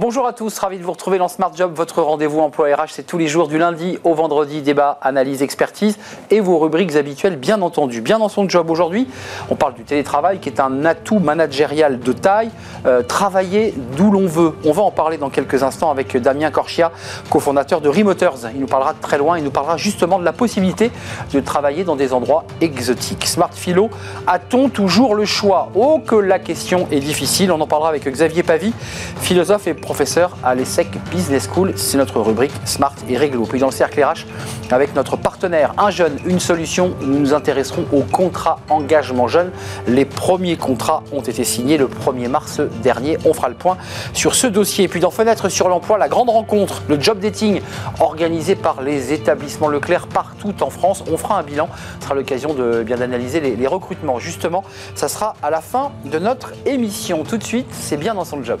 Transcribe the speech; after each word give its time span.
Bonjour 0.00 0.26
à 0.26 0.32
tous, 0.32 0.58
ravi 0.58 0.78
de 0.78 0.82
vous 0.82 0.92
retrouver 0.92 1.18
dans 1.18 1.28
Smart 1.28 1.52
Job, 1.54 1.74
votre 1.74 2.00
rendez-vous 2.00 2.40
emploi 2.40 2.74
RH. 2.74 2.88
C'est 2.88 3.02
tous 3.02 3.18
les 3.18 3.28
jours 3.28 3.48
du 3.48 3.58
lundi 3.58 3.98
au 4.02 4.14
vendredi, 4.14 4.62
débat, 4.62 4.96
analyse, 5.02 5.42
expertise 5.42 5.98
et 6.30 6.40
vos 6.40 6.58
rubriques 6.58 6.96
habituelles, 6.96 7.36
bien 7.36 7.60
entendu. 7.60 8.00
Bien 8.00 8.18
dans 8.18 8.30
son 8.30 8.48
job 8.48 8.70
aujourd'hui, 8.70 9.06
on 9.50 9.56
parle 9.56 9.74
du 9.74 9.84
télétravail 9.84 10.38
qui 10.38 10.48
est 10.48 10.58
un 10.58 10.86
atout 10.86 11.18
managérial 11.18 12.00
de 12.00 12.12
taille. 12.12 12.50
Euh, 12.86 13.02
travailler 13.02 13.74
d'où 13.94 14.10
l'on 14.10 14.26
veut. 14.26 14.54
On 14.64 14.72
va 14.72 14.80
en 14.80 14.90
parler 14.90 15.18
dans 15.18 15.28
quelques 15.28 15.62
instants 15.62 15.90
avec 15.90 16.16
Damien 16.16 16.50
Corchia, 16.50 16.92
cofondateur 17.28 17.82
de 17.82 17.90
Remoters. 17.90 18.52
Il 18.54 18.60
nous 18.62 18.66
parlera 18.66 18.94
de 18.94 19.00
très 19.02 19.18
loin, 19.18 19.36
il 19.36 19.44
nous 19.44 19.50
parlera 19.50 19.76
justement 19.76 20.18
de 20.18 20.24
la 20.24 20.32
possibilité 20.32 20.92
de 21.30 21.40
travailler 21.40 21.84
dans 21.84 21.96
des 21.96 22.14
endroits 22.14 22.44
exotiques. 22.62 23.26
Smart 23.26 23.52
Philo, 23.52 23.90
a-t-on 24.26 24.70
toujours 24.70 25.14
le 25.14 25.26
choix? 25.26 25.68
Oh, 25.74 25.98
que 25.98 26.16
la 26.16 26.38
question 26.38 26.88
est 26.90 27.00
difficile. 27.00 27.52
On 27.52 27.60
en 27.60 27.66
parlera 27.66 27.90
avec 27.90 28.08
Xavier 28.08 28.42
Pavie, 28.42 28.72
philosophe 29.20 29.66
et 29.66 29.74
professeur 29.90 30.36
à 30.44 30.54
l'ESSEC 30.54 30.86
Business 31.10 31.48
School. 31.52 31.72
C'est 31.74 31.98
notre 31.98 32.20
rubrique 32.20 32.52
Smart 32.64 32.94
et 33.08 33.16
Réglo. 33.16 33.42
Puis 33.42 33.58
dans 33.58 33.66
le 33.66 33.72
cercle 33.72 34.00
RH, 34.00 34.24
avec 34.70 34.94
notre 34.94 35.16
partenaire 35.16 35.74
Un 35.78 35.90
jeune, 35.90 36.16
une 36.26 36.38
solution, 36.38 36.94
nous 37.00 37.18
nous 37.18 37.34
intéresserons 37.34 37.84
au 37.92 38.02
contrat 38.02 38.60
engagement 38.68 39.26
jeune. 39.26 39.50
Les 39.88 40.04
premiers 40.04 40.56
contrats 40.56 41.02
ont 41.10 41.22
été 41.22 41.42
signés 41.42 41.76
le 41.76 41.88
1er 41.88 42.28
mars 42.28 42.60
dernier. 42.84 43.18
On 43.24 43.34
fera 43.34 43.48
le 43.48 43.56
point 43.56 43.78
sur 44.12 44.36
ce 44.36 44.46
dossier. 44.46 44.86
Puis 44.86 45.00
dans 45.00 45.10
Fenêtre 45.10 45.48
sur 45.48 45.68
l'emploi, 45.68 45.98
la 45.98 46.08
grande 46.08 46.30
rencontre, 46.30 46.82
le 46.88 47.00
job 47.00 47.18
dating 47.18 47.60
organisé 47.98 48.54
par 48.54 48.82
les 48.82 49.12
établissements 49.12 49.66
Leclerc 49.66 50.06
partout 50.06 50.54
en 50.60 50.70
France. 50.70 51.02
On 51.10 51.16
fera 51.16 51.36
un 51.36 51.42
bilan. 51.42 51.68
Ce 51.98 52.04
sera 52.04 52.14
l'occasion 52.14 52.54
de 52.54 52.84
bien 52.84 52.96
d'analyser 52.96 53.40
les, 53.40 53.56
les 53.56 53.66
recrutements. 53.66 54.20
Justement, 54.20 54.62
ça 54.94 55.08
sera 55.08 55.34
à 55.42 55.50
la 55.50 55.60
fin 55.60 55.90
de 56.04 56.20
notre 56.20 56.52
émission. 56.64 57.24
Tout 57.24 57.38
de 57.38 57.44
suite, 57.44 57.66
c'est 57.72 57.96
bien 57.96 58.14
dans 58.14 58.24
son 58.24 58.44
job. 58.44 58.60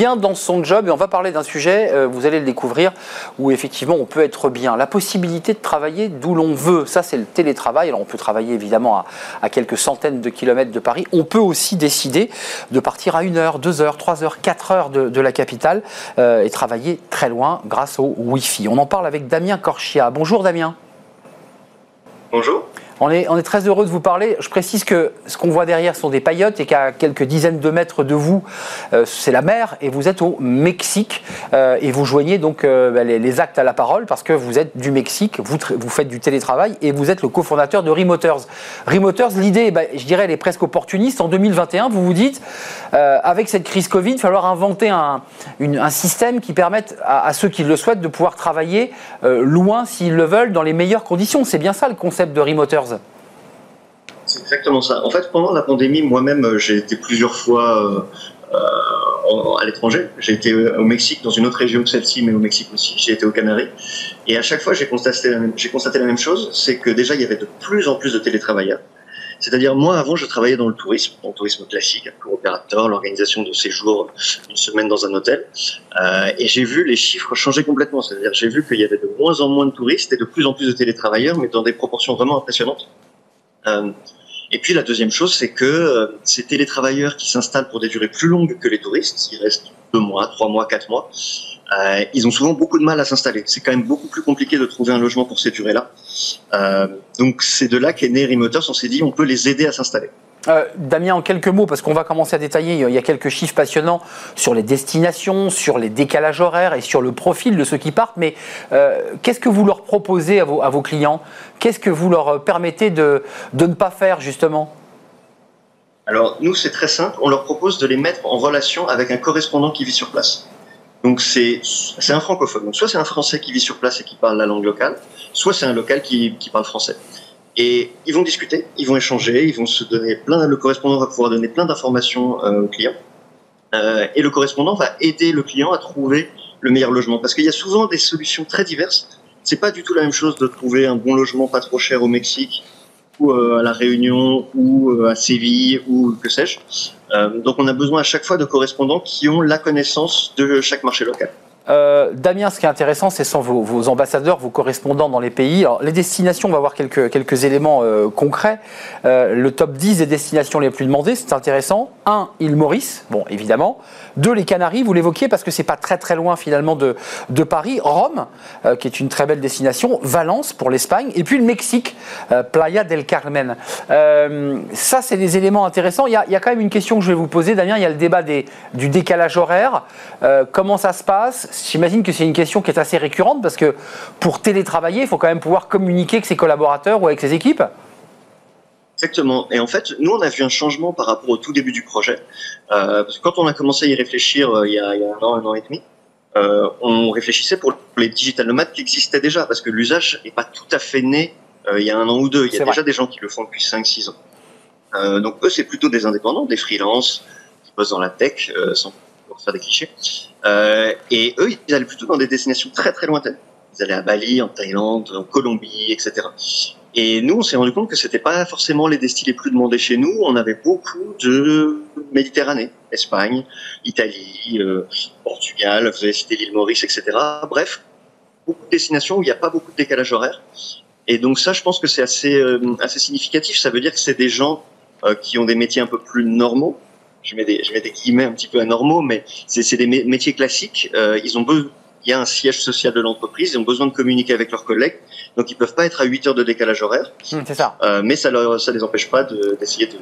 Bien 0.00 0.16
dans 0.16 0.34
son 0.34 0.64
job 0.64 0.88
et 0.88 0.90
on 0.90 0.96
va 0.96 1.08
parler 1.08 1.30
d'un 1.30 1.42
sujet, 1.42 1.90
euh, 1.92 2.06
vous 2.06 2.24
allez 2.24 2.38
le 2.38 2.46
découvrir, 2.46 2.94
où 3.38 3.50
effectivement 3.50 3.96
on 4.00 4.06
peut 4.06 4.22
être 4.22 4.48
bien. 4.48 4.74
La 4.74 4.86
possibilité 4.86 5.52
de 5.52 5.58
travailler 5.58 6.08
d'où 6.08 6.34
l'on 6.34 6.54
veut, 6.54 6.86
ça 6.86 7.02
c'est 7.02 7.18
le 7.18 7.26
télétravail. 7.26 7.88
Alors 7.88 8.00
on 8.00 8.06
peut 8.06 8.16
travailler 8.16 8.54
évidemment 8.54 9.04
à, 9.42 9.50
quelques 9.50 9.76
centaines 9.76 10.22
de 10.22 10.30
kilomètres 10.30 10.72
de 10.72 10.78
Paris. 10.78 11.06
On 11.12 11.24
peut 11.24 11.38
aussi 11.38 11.76
décider 11.76 12.30
de 12.70 12.80
partir 12.80 13.14
à 13.14 13.24
une 13.24 13.36
heure, 13.36 13.58
deux 13.58 13.82
heures, 13.82 13.98
trois 13.98 14.24
heures, 14.24 14.40
quatre 14.40 14.70
heures 14.70 14.88
de, 14.88 15.20
la 15.20 15.32
capitale 15.32 15.82
euh, 16.18 16.44
et 16.44 16.48
travailler 16.48 16.98
très 17.10 17.28
loin 17.28 17.60
grâce 17.66 17.98
au 17.98 18.14
Wi-Fi. 18.16 18.68
On 18.68 18.78
en 18.78 18.86
parle 18.86 19.06
avec 19.06 19.28
Damien 19.28 19.58
Corchia. 19.58 20.08
Bonjour 20.08 20.42
Damien. 20.42 20.76
Bonjour. 22.32 22.64
On 23.02 23.08
est, 23.08 23.42
très 23.42 23.66
heureux 23.66 23.86
de 23.86 23.90
vous 23.90 24.00
parler. 24.00 24.36
Je 24.40 24.50
précise 24.50 24.84
que 24.84 25.12
ce 25.26 25.38
qu'on 25.38 25.48
voit 25.48 25.64
derrière 25.64 25.96
sont 25.96 26.10
des 26.10 26.20
paillotes 26.20 26.60
et 26.60 26.66
qu'à 26.66 26.92
quelques 26.92 27.22
dizaines 27.22 27.58
de 27.58 27.70
mètres 27.70 28.04
de 28.04 28.14
vous, 28.14 28.44
euh, 28.92 29.06
c'est 29.06 29.32
la 29.32 29.40
mer 29.40 29.76
et 29.80 29.88
vous 29.88 30.06
êtes 30.06 30.20
au 30.20 30.36
Mexique 30.38 31.24
euh, 31.54 31.78
et 31.80 31.92
vous 31.92 32.04
joignez 32.04 32.36
donc 32.36 32.62
euh, 32.62 32.90
bah, 32.90 33.02
les, 33.02 33.40
actes 33.40 33.58
à 33.58 33.64
la 33.64 33.72
parole 33.72 34.04
parce 34.04 34.22
que 34.22 34.34
vous 34.34 34.58
êtes 34.58 34.76
du 34.76 34.90
Mexique, 34.90 35.40
vous, 35.42 35.88
faites 35.88 36.08
du 36.08 36.20
télétravail 36.20 36.76
et 36.82 36.92
vous 36.92 37.10
êtes 37.10 37.22
le 37.22 37.28
cofondateur 37.28 37.82
de 37.82 37.90
Remoters. 37.90 38.40
Remoters, 38.86 39.30
l'idée, 39.38 39.70
bah, 39.70 39.82
je 39.94 40.04
dirais, 40.04 40.24
elle 40.24 40.30
est 40.30 40.36
presque 40.36 40.62
opportuniste. 40.62 41.22
En 41.22 41.28
2021, 41.28 41.88
vous 41.88 42.04
vous 42.04 42.12
dites, 42.12 42.42
avec 42.92 43.48
cette 43.48 43.64
crise 43.64 43.88
Covid, 43.88 44.10
il 44.10 44.16
va 44.16 44.22
falloir 44.22 44.44
inventer 44.44 44.90
un, 44.90 45.22
un 45.60 45.90
système 45.90 46.40
qui 46.40 46.52
permette 46.52 46.98
à, 47.02 47.26
à, 47.26 47.32
ceux 47.32 47.48
qui 47.48 47.64
le 47.64 47.76
souhaitent 47.76 48.00
de 48.00 48.08
pouvoir 48.08 48.34
travailler 48.34 48.92
loin 49.22 49.86
s'ils 49.86 50.14
le 50.14 50.24
veulent 50.24 50.52
dans 50.52 50.62
les 50.62 50.74
meilleures 50.74 51.04
conditions. 51.04 51.44
C'est 51.44 51.58
bien 51.58 51.72
ça 51.72 51.88
le 51.88 51.94
concept 51.94 52.34
de 52.34 52.40
Remoters. 52.40 52.89
C'est 54.30 54.42
exactement 54.42 54.80
ça. 54.80 55.04
En 55.04 55.10
fait, 55.10 55.32
pendant 55.32 55.52
la 55.52 55.62
pandémie, 55.62 56.02
moi-même, 56.02 56.44
euh, 56.44 56.56
j'ai 56.56 56.76
été 56.76 56.94
plusieurs 56.94 57.34
fois 57.34 57.66
euh, 57.84 58.54
euh, 58.54 59.56
à 59.60 59.64
l'étranger. 59.64 60.06
J'ai 60.18 60.34
été 60.34 60.54
au 60.54 60.84
Mexique, 60.84 61.20
dans 61.24 61.30
une 61.30 61.46
autre 61.46 61.58
région 61.58 61.82
que 61.82 61.88
celle-ci, 61.88 62.22
mais 62.22 62.32
au 62.32 62.38
Mexique 62.38 62.68
aussi. 62.72 62.94
J'ai 62.96 63.14
été 63.14 63.26
aux 63.26 63.32
Canaries. 63.32 63.70
Et 64.28 64.38
à 64.38 64.42
chaque 64.42 64.60
fois, 64.60 64.72
j'ai 64.72 64.86
constaté, 64.86 65.30
la 65.30 66.06
même 66.06 66.18
chose, 66.18 66.50
c'est 66.52 66.78
que 66.78 66.90
déjà, 66.90 67.16
il 67.16 67.22
y 67.22 67.24
avait 67.24 67.38
de 67.38 67.48
plus 67.58 67.88
en 67.88 67.96
plus 67.96 68.12
de 68.12 68.20
télétravailleurs. 68.20 68.78
C'est-à-dire, 69.40 69.74
moi, 69.74 69.98
avant, 69.98 70.14
je 70.14 70.26
travaillais 70.26 70.56
dans 70.56 70.68
le 70.68 70.74
tourisme, 70.74 71.14
dans 71.24 71.30
le 71.30 71.34
tourisme 71.34 71.66
classique, 71.66 72.06
un 72.06 72.22
tour 72.22 72.34
opérateur, 72.34 72.88
l'organisation 72.88 73.42
de 73.42 73.52
séjours, 73.52 74.12
une 74.48 74.56
semaine 74.56 74.86
dans 74.86 75.06
un 75.06 75.12
hôtel. 75.12 75.46
Euh, 76.00 76.30
et 76.38 76.46
j'ai 76.46 76.62
vu 76.62 76.84
les 76.84 76.94
chiffres 76.94 77.34
changer 77.34 77.64
complètement. 77.64 78.00
C'est-à-dire, 78.00 78.32
j'ai 78.32 78.48
vu 78.48 78.64
qu'il 78.64 78.78
y 78.78 78.84
avait 78.84 78.98
de 78.98 79.10
moins 79.18 79.40
en 79.40 79.48
moins 79.48 79.66
de 79.66 79.72
touristes 79.72 80.12
et 80.12 80.16
de 80.16 80.24
plus 80.24 80.46
en 80.46 80.52
plus 80.52 80.68
de 80.68 80.72
télétravailleurs, 80.72 81.36
mais 81.36 81.48
dans 81.48 81.64
des 81.64 81.72
proportions 81.72 82.14
vraiment 82.14 82.38
impressionnantes. 82.38 82.86
Euh, 83.66 83.90
et 84.52 84.58
puis 84.58 84.74
la 84.74 84.82
deuxième 84.82 85.10
chose, 85.10 85.34
c'est 85.34 85.50
que 85.50 85.64
euh, 85.64 86.18
ces 86.24 86.42
télétravailleurs 86.42 87.16
qui 87.16 87.30
s'installent 87.30 87.68
pour 87.68 87.80
des 87.80 87.88
durées 87.88 88.08
plus 88.08 88.28
longues 88.28 88.58
que 88.58 88.68
les 88.68 88.80
touristes, 88.80 89.30
ils 89.32 89.38
restent 89.38 89.66
deux 89.94 90.00
mois, 90.00 90.26
trois 90.26 90.48
mois, 90.48 90.66
quatre 90.66 90.88
mois, 90.90 91.10
euh, 91.78 92.04
ils 92.14 92.26
ont 92.26 92.32
souvent 92.32 92.52
beaucoup 92.52 92.78
de 92.78 92.84
mal 92.84 92.98
à 92.98 93.04
s'installer. 93.04 93.44
C'est 93.46 93.60
quand 93.60 93.70
même 93.70 93.84
beaucoup 93.84 94.08
plus 94.08 94.22
compliqué 94.22 94.58
de 94.58 94.66
trouver 94.66 94.92
un 94.92 94.98
logement 94.98 95.24
pour 95.24 95.38
ces 95.38 95.52
durées-là. 95.52 95.92
Euh, 96.54 96.88
donc 97.18 97.42
c'est 97.42 97.68
de 97.68 97.76
là 97.76 97.92
qu'est 97.92 98.08
né 98.08 98.26
Remoters. 98.26 98.68
On 98.68 98.72
s'est 98.72 98.88
dit 98.88 99.02
on 99.04 99.12
peut 99.12 99.24
les 99.24 99.48
aider 99.48 99.66
à 99.66 99.72
s'installer. 99.72 100.10
Euh, 100.48 100.64
Damien, 100.76 101.14
en 101.14 101.22
quelques 101.22 101.48
mots, 101.48 101.66
parce 101.66 101.82
qu'on 101.82 101.92
va 101.92 102.04
commencer 102.04 102.34
à 102.34 102.38
détailler, 102.38 102.74
il 102.74 102.94
y 102.94 102.98
a 102.98 103.02
quelques 103.02 103.28
chiffres 103.28 103.54
passionnants 103.54 104.00
sur 104.36 104.54
les 104.54 104.62
destinations, 104.62 105.50
sur 105.50 105.78
les 105.78 105.90
décalages 105.90 106.40
horaires 106.40 106.74
et 106.74 106.80
sur 106.80 107.02
le 107.02 107.12
profil 107.12 107.56
de 107.56 107.64
ceux 107.64 107.76
qui 107.76 107.92
partent, 107.92 108.16
mais 108.16 108.34
euh, 108.72 109.02
qu'est-ce 109.22 109.40
que 109.40 109.50
vous 109.50 109.64
leur 109.64 109.82
proposez 109.82 110.40
à 110.40 110.44
vos, 110.44 110.82
clients? 110.82 111.20
Qu'est-ce 111.58 111.78
que 111.78 111.90
vous 111.90 112.08
leur 112.08 112.42
permettez 112.42 112.90
de, 112.90 113.22
ne 113.52 113.66
pas 113.66 113.90
faire, 113.90 114.20
justement? 114.20 114.74
Alors, 116.06 116.38
nous, 116.40 116.54
c'est 116.54 116.70
très 116.70 116.88
simple, 116.88 117.18
on 117.20 117.28
leur 117.28 117.44
propose 117.44 117.78
de 117.78 117.86
les 117.86 117.98
mettre 117.98 118.24
en 118.24 118.38
relation 118.38 118.88
avec 118.88 119.10
un 119.10 119.18
correspondant 119.18 119.70
qui 119.70 119.84
vit 119.84 119.92
sur 119.92 120.10
place. 120.10 120.48
Donc, 121.04 121.20
c'est 121.20 121.60
un 122.08 122.20
francophone. 122.20 122.64
Donc, 122.64 122.76
soit 122.76 122.88
c'est 122.88 122.98
un 122.98 123.04
Français 123.04 123.40
qui 123.40 123.52
vit 123.52 123.60
sur 123.60 123.78
place 123.78 124.00
et 124.00 124.04
qui 124.04 124.16
parle 124.16 124.38
la 124.38 124.46
langue 124.46 124.64
locale, 124.64 124.98
soit 125.34 125.52
c'est 125.52 125.66
un 125.66 125.72
local 125.72 126.02
qui 126.02 126.50
parle 126.50 126.64
français. 126.64 126.96
Et 127.62 127.92
ils 128.06 128.14
vont 128.14 128.22
discuter, 128.22 128.64
ils 128.78 128.86
vont 128.86 128.96
échanger, 128.96 129.46
ils 129.46 129.54
vont 129.54 129.66
se 129.66 129.84
donner 129.84 130.16
plein. 130.16 130.46
Le 130.46 130.56
correspondant 130.56 130.98
va 130.98 131.06
pouvoir 131.06 131.28
donner 131.28 131.48
plein 131.48 131.66
d'informations 131.66 132.42
euh, 132.42 132.62
au 132.62 132.68
client, 132.68 132.94
euh, 133.74 134.06
et 134.14 134.22
le 134.22 134.30
correspondant 134.30 134.74
va 134.74 134.96
aider 134.98 135.30
le 135.30 135.42
client 135.42 135.70
à 135.70 135.76
trouver 135.76 136.30
le 136.60 136.70
meilleur 136.70 136.90
logement. 136.90 137.18
Parce 137.18 137.34
qu'il 137.34 137.44
y 137.44 137.50
a 137.50 137.52
souvent 137.52 137.84
des 137.84 137.98
solutions 137.98 138.46
très 138.46 138.64
diverses. 138.64 139.20
C'est 139.44 139.60
pas 139.60 139.72
du 139.72 139.82
tout 139.82 139.92
la 139.92 140.00
même 140.00 140.12
chose 140.22 140.36
de 140.36 140.46
trouver 140.46 140.86
un 140.86 140.96
bon 140.96 141.14
logement 141.14 141.48
pas 141.48 141.60
trop 141.60 141.78
cher 141.78 142.02
au 142.02 142.08
Mexique 142.08 142.62
ou 143.18 143.30
euh, 143.30 143.58
à 143.58 143.62
la 143.62 143.72
Réunion 143.72 144.46
ou 144.54 145.02
à 145.04 145.14
Séville 145.14 145.82
ou 145.86 146.12
que 146.12 146.30
sais-je. 146.30 146.60
Donc 147.44 147.56
on 147.58 147.66
a 147.66 147.74
besoin 147.74 148.00
à 148.00 148.04
chaque 148.04 148.24
fois 148.24 148.38
de 148.38 148.46
correspondants 148.46 149.00
qui 149.00 149.28
ont 149.28 149.42
la 149.42 149.58
connaissance 149.58 150.32
de 150.38 150.62
chaque 150.62 150.82
marché 150.82 151.04
local. 151.04 151.30
Euh, 151.70 152.10
Damien, 152.14 152.50
ce 152.50 152.58
qui 152.58 152.66
est 152.66 152.68
intéressant, 152.68 153.10
c'est 153.10 153.24
sont 153.24 153.40
vos, 153.40 153.88
ambassadeurs, 153.88 154.38
vos 154.38 154.50
correspondants 154.50 155.08
dans 155.08 155.20
les 155.20 155.30
pays. 155.30 155.66
Les 155.80 155.92
destinations, 155.92 156.48
on 156.48 156.52
va 156.52 156.58
voir 156.58 156.74
quelques, 156.74 157.44
éléments 157.44 157.80
euh, 157.82 158.08
concrets. 158.08 158.58
Euh, 159.04 159.34
le 159.34 159.52
top 159.52 159.72
10 159.72 159.98
des 159.98 160.06
destinations 160.06 160.58
les 160.58 160.70
plus 160.70 160.86
demandées, 160.86 161.14
c'est 161.14 161.32
intéressant. 161.32 161.90
1. 162.06 162.30
Île 162.40 162.56
Maurice, 162.56 163.04
bon, 163.10 163.24
évidemment. 163.30 163.78
2. 164.16 164.32
Les 164.32 164.44
Canaries, 164.44 164.82
vous 164.82 164.92
l'évoquiez 164.92 165.28
parce 165.28 165.44
que 165.44 165.50
c'est 165.50 165.62
pas 165.62 165.76
très 165.76 165.98
très 165.98 166.16
loin 166.16 166.36
finalement 166.36 166.76
de, 166.76 166.96
Paris. 167.48 167.80
Rome, 167.82 168.26
qui 168.78 168.86
est 168.86 169.00
une 169.00 169.08
très 169.08 169.26
belle 169.26 169.40
destination. 169.40 169.98
Valence 170.02 170.52
pour 170.52 170.70
l'Espagne. 170.70 171.10
Et 171.14 171.24
puis 171.24 171.38
le 171.38 171.44
Mexique, 171.44 171.96
Playa 172.52 172.84
del 172.84 173.06
Carmen. 173.06 173.56
ça, 173.88 175.02
c'est 175.02 175.16
des 175.16 175.36
éléments 175.36 175.64
intéressants. 175.64 176.06
Il 176.06 176.12
y, 176.12 176.16
a, 176.16 176.40
quand 176.40 176.50
même 176.50 176.60
une 176.60 176.70
question 176.70 176.98
que 176.98 177.04
je 177.04 177.08
vais 177.08 177.16
vous 177.16 177.26
poser, 177.26 177.54
Damien. 177.54 177.76
Il 177.76 177.82
y 177.82 177.86
a 177.86 177.88
le 177.88 177.94
débat 177.94 178.22
du 178.22 178.88
décalage 178.88 179.36
horaire. 179.36 179.84
comment 180.52 180.76
ça 180.76 180.92
se 180.92 181.02
passe 181.02 181.59
J'imagine 181.68 182.02
que 182.02 182.12
c'est 182.12 182.24
une 182.24 182.32
question 182.32 182.62
qui 182.62 182.70
est 182.70 182.78
assez 182.78 182.98
récurrente 182.98 183.42
parce 183.42 183.56
que 183.56 183.74
pour 184.18 184.40
télétravailler, 184.40 185.02
il 185.02 185.08
faut 185.08 185.18
quand 185.18 185.28
même 185.28 185.40
pouvoir 185.40 185.68
communiquer 185.68 186.16
avec 186.16 186.26
ses 186.26 186.36
collaborateurs 186.36 187.02
ou 187.02 187.06
avec 187.06 187.20
ses 187.20 187.34
équipes. 187.34 187.62
Exactement. 189.02 189.48
Et 189.50 189.58
en 189.58 189.66
fait, 189.66 189.94
nous, 189.98 190.10
on 190.10 190.20
a 190.20 190.28
vu 190.28 190.42
un 190.42 190.50
changement 190.50 190.92
par 190.92 191.06
rapport 191.06 191.30
au 191.30 191.38
tout 191.38 191.54
début 191.54 191.72
du 191.72 191.82
projet. 191.82 192.18
Euh, 192.70 193.02
parce 193.02 193.18
que 193.18 193.22
quand 193.22 193.38
on 193.38 193.46
a 193.46 193.54
commencé 193.54 193.86
à 193.86 193.88
y 193.88 193.94
réfléchir 193.94 194.54
euh, 194.54 194.68
il, 194.68 194.74
y 194.74 194.78
a, 194.78 194.90
un 194.90 195.22
an, 195.22 195.36
un 195.36 195.44
an 195.46 195.54
et 195.54 195.62
demi, 195.62 195.82
euh, 196.36 196.68
on 196.82 197.10
réfléchissait 197.10 197.56
pour 197.56 197.72
les 197.96 198.10
digital 198.10 198.46
nomades 198.46 198.72
qui 198.72 198.82
existaient 198.82 199.20
déjà, 199.20 199.46
parce 199.46 199.62
que 199.62 199.70
l'usage 199.70 200.20
n'est 200.24 200.30
pas 200.30 200.44
tout 200.44 200.68
à 200.70 200.78
fait 200.78 201.02
né 201.02 201.34
il 201.76 201.82
y 201.82 201.90
a 201.90 201.98
un 201.98 202.08
an 202.08 202.18
ou 202.18 202.28
deux. 202.28 202.46
Il 202.46 202.54
y 202.54 202.60
a 202.60 202.64
déjà 202.64 202.82
des 202.82 202.92
gens 202.92 203.06
qui 203.06 203.20
le 203.20 203.28
font 203.28 203.44
depuis 203.44 203.62
5-6 203.62 204.10
ans. 204.10 205.20
donc 205.20 205.36
eux, 205.44 205.50
c'est 205.50 205.64
plutôt 205.64 205.88
des 205.88 206.04
indépendants, 206.04 206.46
des 206.46 206.56
freelances 206.56 207.24
qui 207.64 207.72
bossent 207.76 207.90
dans 207.90 208.00
la 208.00 208.10
tech, 208.10 208.50
sans 208.74 208.92
pour 209.30 209.40
faire 209.40 209.54
des 209.54 209.60
clichés. 209.60 209.88
Euh, 210.44 210.92
et 211.10 211.34
eux, 211.38 211.50
ils 211.50 211.74
allaient 211.74 211.84
plutôt 211.84 212.06
dans 212.06 212.16
des 212.16 212.26
destinations 212.26 212.70
très 212.70 212.92
très 212.92 213.06
lointaines. 213.06 213.38
Ils 213.78 213.82
allaient 213.84 213.94
à 213.94 214.02
Bali, 214.02 214.42
en 214.42 214.48
Thaïlande, 214.48 215.10
en 215.14 215.22
Colombie, 215.22 215.86
etc. 215.92 216.12
Et 216.94 217.22
nous, 217.22 217.36
on 217.36 217.42
s'est 217.42 217.56
rendu 217.56 217.72
compte 217.72 217.88
que 217.88 217.94
c'était 217.94 218.18
pas 218.18 218.44
forcément 218.44 218.88
les 218.88 218.98
destis 218.98 219.24
les 219.24 219.32
plus 219.32 219.52
demandés 219.52 219.78
chez 219.78 219.96
nous. 219.96 220.12
On 220.22 220.34
avait 220.34 220.58
beaucoup 220.62 221.14
de 221.20 221.82
Méditerranée, 222.12 222.70
Espagne, 222.90 223.46
Italie, 223.84 224.58
euh, 224.58 224.88
Portugal, 225.22 225.88
vous 225.88 226.04
avez 226.04 226.12
cité 226.12 226.36
l'île 226.36 226.52
Maurice, 226.52 226.82
etc. 226.82 227.04
Bref, 227.48 227.82
beaucoup 228.44 228.64
de 228.64 228.70
destinations 228.70 229.18
où 229.18 229.22
il 229.22 229.26
n'y 229.26 229.30
a 229.30 229.36
pas 229.36 229.50
beaucoup 229.50 229.70
de 229.70 229.76
décalage 229.76 230.12
horaire. 230.12 230.42
Et 231.06 231.18
donc 231.18 231.38
ça, 231.38 231.52
je 231.52 231.62
pense 231.62 231.78
que 231.78 231.86
c'est 231.86 232.02
assez, 232.02 232.34
euh, 232.34 232.60
assez 232.80 232.98
significatif. 232.98 233.56
Ça 233.56 233.70
veut 233.70 233.80
dire 233.80 233.92
que 233.92 234.00
c'est 234.00 234.18
des 234.18 234.28
gens 234.28 234.64
qui 235.22 235.38
ont 235.38 235.46
des 235.46 235.54
métiers 235.54 235.80
un 235.80 235.86
peu 235.86 235.98
plus 235.98 236.26
normaux. 236.26 236.78
Je 237.22 237.36
mets 237.36 237.44
des, 237.44 237.62
je 237.62 237.72
mets 237.72 237.80
des 237.80 237.90
guillemets 237.90 238.24
un 238.24 238.32
petit 238.32 238.48
peu 238.48 238.60
anormaux, 238.60 239.02
mais 239.02 239.24
c'est 239.46 239.76
des 239.76 239.86
métiers 239.86 240.32
classiques. 240.32 240.90
ils 240.94 241.38
ont 241.38 241.42
besoin 241.42 241.70
il 242.04 242.10
y 242.10 242.12
a 242.12 242.20
un 242.20 242.24
siège 242.24 242.62
social 242.62 242.92
de 242.92 243.00
l'entreprise, 243.00 243.52
ils 243.52 243.58
ont 243.58 243.62
besoin 243.62 243.86
de 243.86 243.92
communiquer 243.92 244.32
avec 244.32 244.50
leurs 244.50 244.64
collègues, 244.64 244.98
donc 245.36 245.50
ils 245.50 245.54
peuvent 245.54 245.74
pas 245.74 245.86
être 245.86 246.00
à 246.00 246.04
8 246.04 246.28
heures 246.28 246.34
de 246.34 246.42
décalage 246.42 246.82
horaire. 246.82 247.12
Hum, 247.32 247.42
c'est 247.46 247.54
ça. 247.54 247.76
Euh, 247.82 248.02
mais 248.04 248.16
ça 248.16 248.30
ne 248.30 248.58
ça 248.58 248.72
les 248.72 248.82
empêche 248.82 249.10
pas 249.10 249.24
d'essayer 249.24 249.86
de, 249.86 249.96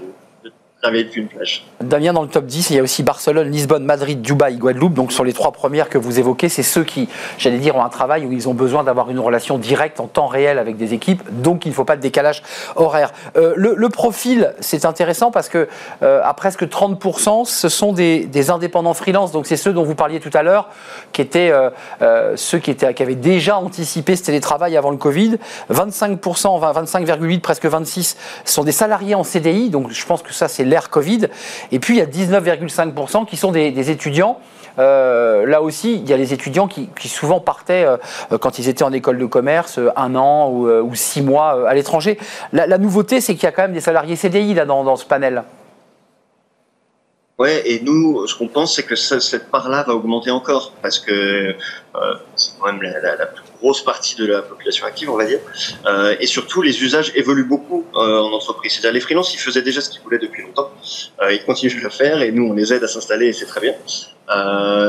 une 1.16 1.26
plage. 1.26 1.66
Damien, 1.80 2.12
dans 2.12 2.22
le 2.22 2.28
top 2.28 2.46
10, 2.46 2.70
il 2.70 2.76
y 2.76 2.78
a 2.78 2.82
aussi 2.82 3.02
Barcelone, 3.02 3.50
Lisbonne, 3.50 3.84
Madrid, 3.84 4.22
Dubaï, 4.22 4.56
Guadeloupe. 4.56 4.94
Donc 4.94 5.12
sur 5.12 5.24
les 5.24 5.32
trois 5.32 5.50
premières 5.50 5.88
que 5.88 5.98
vous 5.98 6.20
évoquez, 6.20 6.48
c'est 6.48 6.62
ceux 6.62 6.84
qui, 6.84 7.08
j'allais 7.36 7.58
dire, 7.58 7.76
ont 7.76 7.84
un 7.84 7.88
travail 7.88 8.24
où 8.24 8.32
ils 8.32 8.48
ont 8.48 8.54
besoin 8.54 8.84
d'avoir 8.84 9.10
une 9.10 9.18
relation 9.18 9.58
directe 9.58 9.98
en 9.98 10.06
temps 10.06 10.28
réel 10.28 10.58
avec 10.58 10.76
des 10.76 10.94
équipes. 10.94 11.22
Donc 11.42 11.66
il 11.66 11.70
ne 11.70 11.74
faut 11.74 11.84
pas 11.84 11.96
de 11.96 12.00
décalage 12.00 12.42
horaire. 12.76 13.12
Euh, 13.36 13.54
le, 13.56 13.88
profil, 13.88 14.54
c'est 14.60 14.84
intéressant 14.84 15.30
parce 15.32 15.48
que 15.48 15.68
euh, 16.02 16.22
presque 16.36 16.62
30%, 16.64 17.44
ce 17.44 17.68
sont 17.68 17.92
des, 17.92 18.50
indépendants 18.50 18.94
freelance. 18.94 19.32
Donc 19.32 19.46
c'est 19.46 19.56
ceux 19.56 19.72
dont 19.72 19.82
vous 19.82 19.96
parliez 19.96 20.20
tout 20.20 20.30
à 20.34 20.44
l'heure, 20.44 20.68
qui 21.12 21.22
étaient 21.22 21.50
euh, 21.50 22.36
ceux 22.36 22.58
qui, 22.58 22.70
étaient, 22.70 22.94
qui 22.94 23.02
avaient 23.02 23.16
déjà 23.16 23.58
anticipé 23.58 24.14
ce 24.14 24.22
télétravail 24.22 24.76
avant 24.76 24.90
le 24.90 24.96
Covid. 24.96 25.38
25%, 25.72 26.20
25,8, 26.20 27.40
presque 27.40 27.66
26 27.66 28.16
sont 28.44 28.62
des 28.62 28.72
salariés 28.72 29.16
en 29.16 29.24
CDI. 29.24 29.70
Donc 29.70 29.90
je 29.90 30.06
pense 30.06 30.22
que 30.22 30.32
ça, 30.32 30.46
c'est 30.46 30.67
l'ère 30.68 30.90
Covid. 30.90 31.28
Et 31.72 31.78
puis 31.78 31.94
il 31.94 31.98
y 31.98 32.02
a 32.02 32.06
19,5% 32.06 33.26
qui 33.26 33.36
sont 33.36 33.52
des, 33.52 33.90
étudiants. 33.90 34.38
Euh, 34.78 35.46
là 35.46 35.60
aussi, 35.60 35.94
il 35.94 36.08
y 36.08 36.12
a 36.12 36.16
les 36.16 36.32
étudiants 36.32 36.68
qui, 36.68 36.88
souvent 37.08 37.40
partaient 37.40 37.84
euh, 37.84 38.38
quand 38.38 38.58
ils 38.58 38.68
étaient 38.68 38.84
en 38.84 38.92
école 38.92 39.18
de 39.18 39.26
commerce 39.26 39.78
euh, 39.78 39.90
un 39.96 40.14
an 40.14 40.50
ou, 40.50 40.94
six 40.94 41.22
mois 41.22 41.68
à 41.68 41.74
l'étranger. 41.74 42.18
La, 42.52 42.78
nouveauté, 42.78 43.20
c'est 43.20 43.34
qu'il 43.34 43.44
y 43.44 43.46
a 43.46 43.52
quand 43.52 43.62
même 43.62 43.72
des 43.72 43.80
salariés 43.80 44.16
CDI 44.16 44.54
là 44.54 44.64
dans, 44.64 44.96
ce 44.96 45.04
panel. 45.04 45.42
Ouais, 47.38 47.62
et 47.70 47.80
nous, 47.80 48.26
ce 48.26 48.36
qu'on 48.36 48.48
pense, 48.48 48.74
c'est 48.74 48.82
que 48.82 48.96
cette 48.96 49.50
part-là 49.50 49.84
va 49.86 49.94
augmenter 49.94 50.30
encore, 50.30 50.72
parce 50.82 50.98
que 50.98 51.54
c'est 52.36 52.52
quand 52.58 52.72
même 52.72 52.82
la, 52.82 53.16
la, 53.16 53.26
plus 53.26 53.42
grosse 53.60 53.82
partie 53.82 54.14
de 54.16 54.26
la 54.26 54.42
population 54.42 54.86
active, 54.86 55.10
on 55.10 55.16
va 55.16 55.24
dire. 55.24 55.40
Euh, 55.86 56.16
et 56.20 56.26
surtout, 56.26 56.62
les 56.62 56.82
usages 56.82 57.12
évoluent 57.14 57.44
beaucoup 57.44 57.84
euh, 57.94 58.20
en 58.20 58.32
entreprise. 58.32 58.72
C'est-à-dire, 58.72 58.92
les 58.92 59.00
freelances, 59.00 59.34
ils 59.34 59.38
faisaient 59.38 59.62
déjà 59.62 59.80
ce 59.80 59.90
qu'ils 59.90 60.02
voulaient 60.02 60.18
depuis 60.18 60.42
longtemps. 60.42 60.70
Euh, 61.22 61.32
ils 61.32 61.44
continuent 61.44 61.78
de 61.78 61.84
le 61.84 61.90
faire 61.90 62.22
et 62.22 62.32
nous, 62.32 62.44
on 62.44 62.54
les 62.54 62.72
aide 62.72 62.84
à 62.84 62.88
s'installer 62.88 63.26
et 63.26 63.32
c'est 63.32 63.46
très 63.46 63.60
bien. 63.60 63.74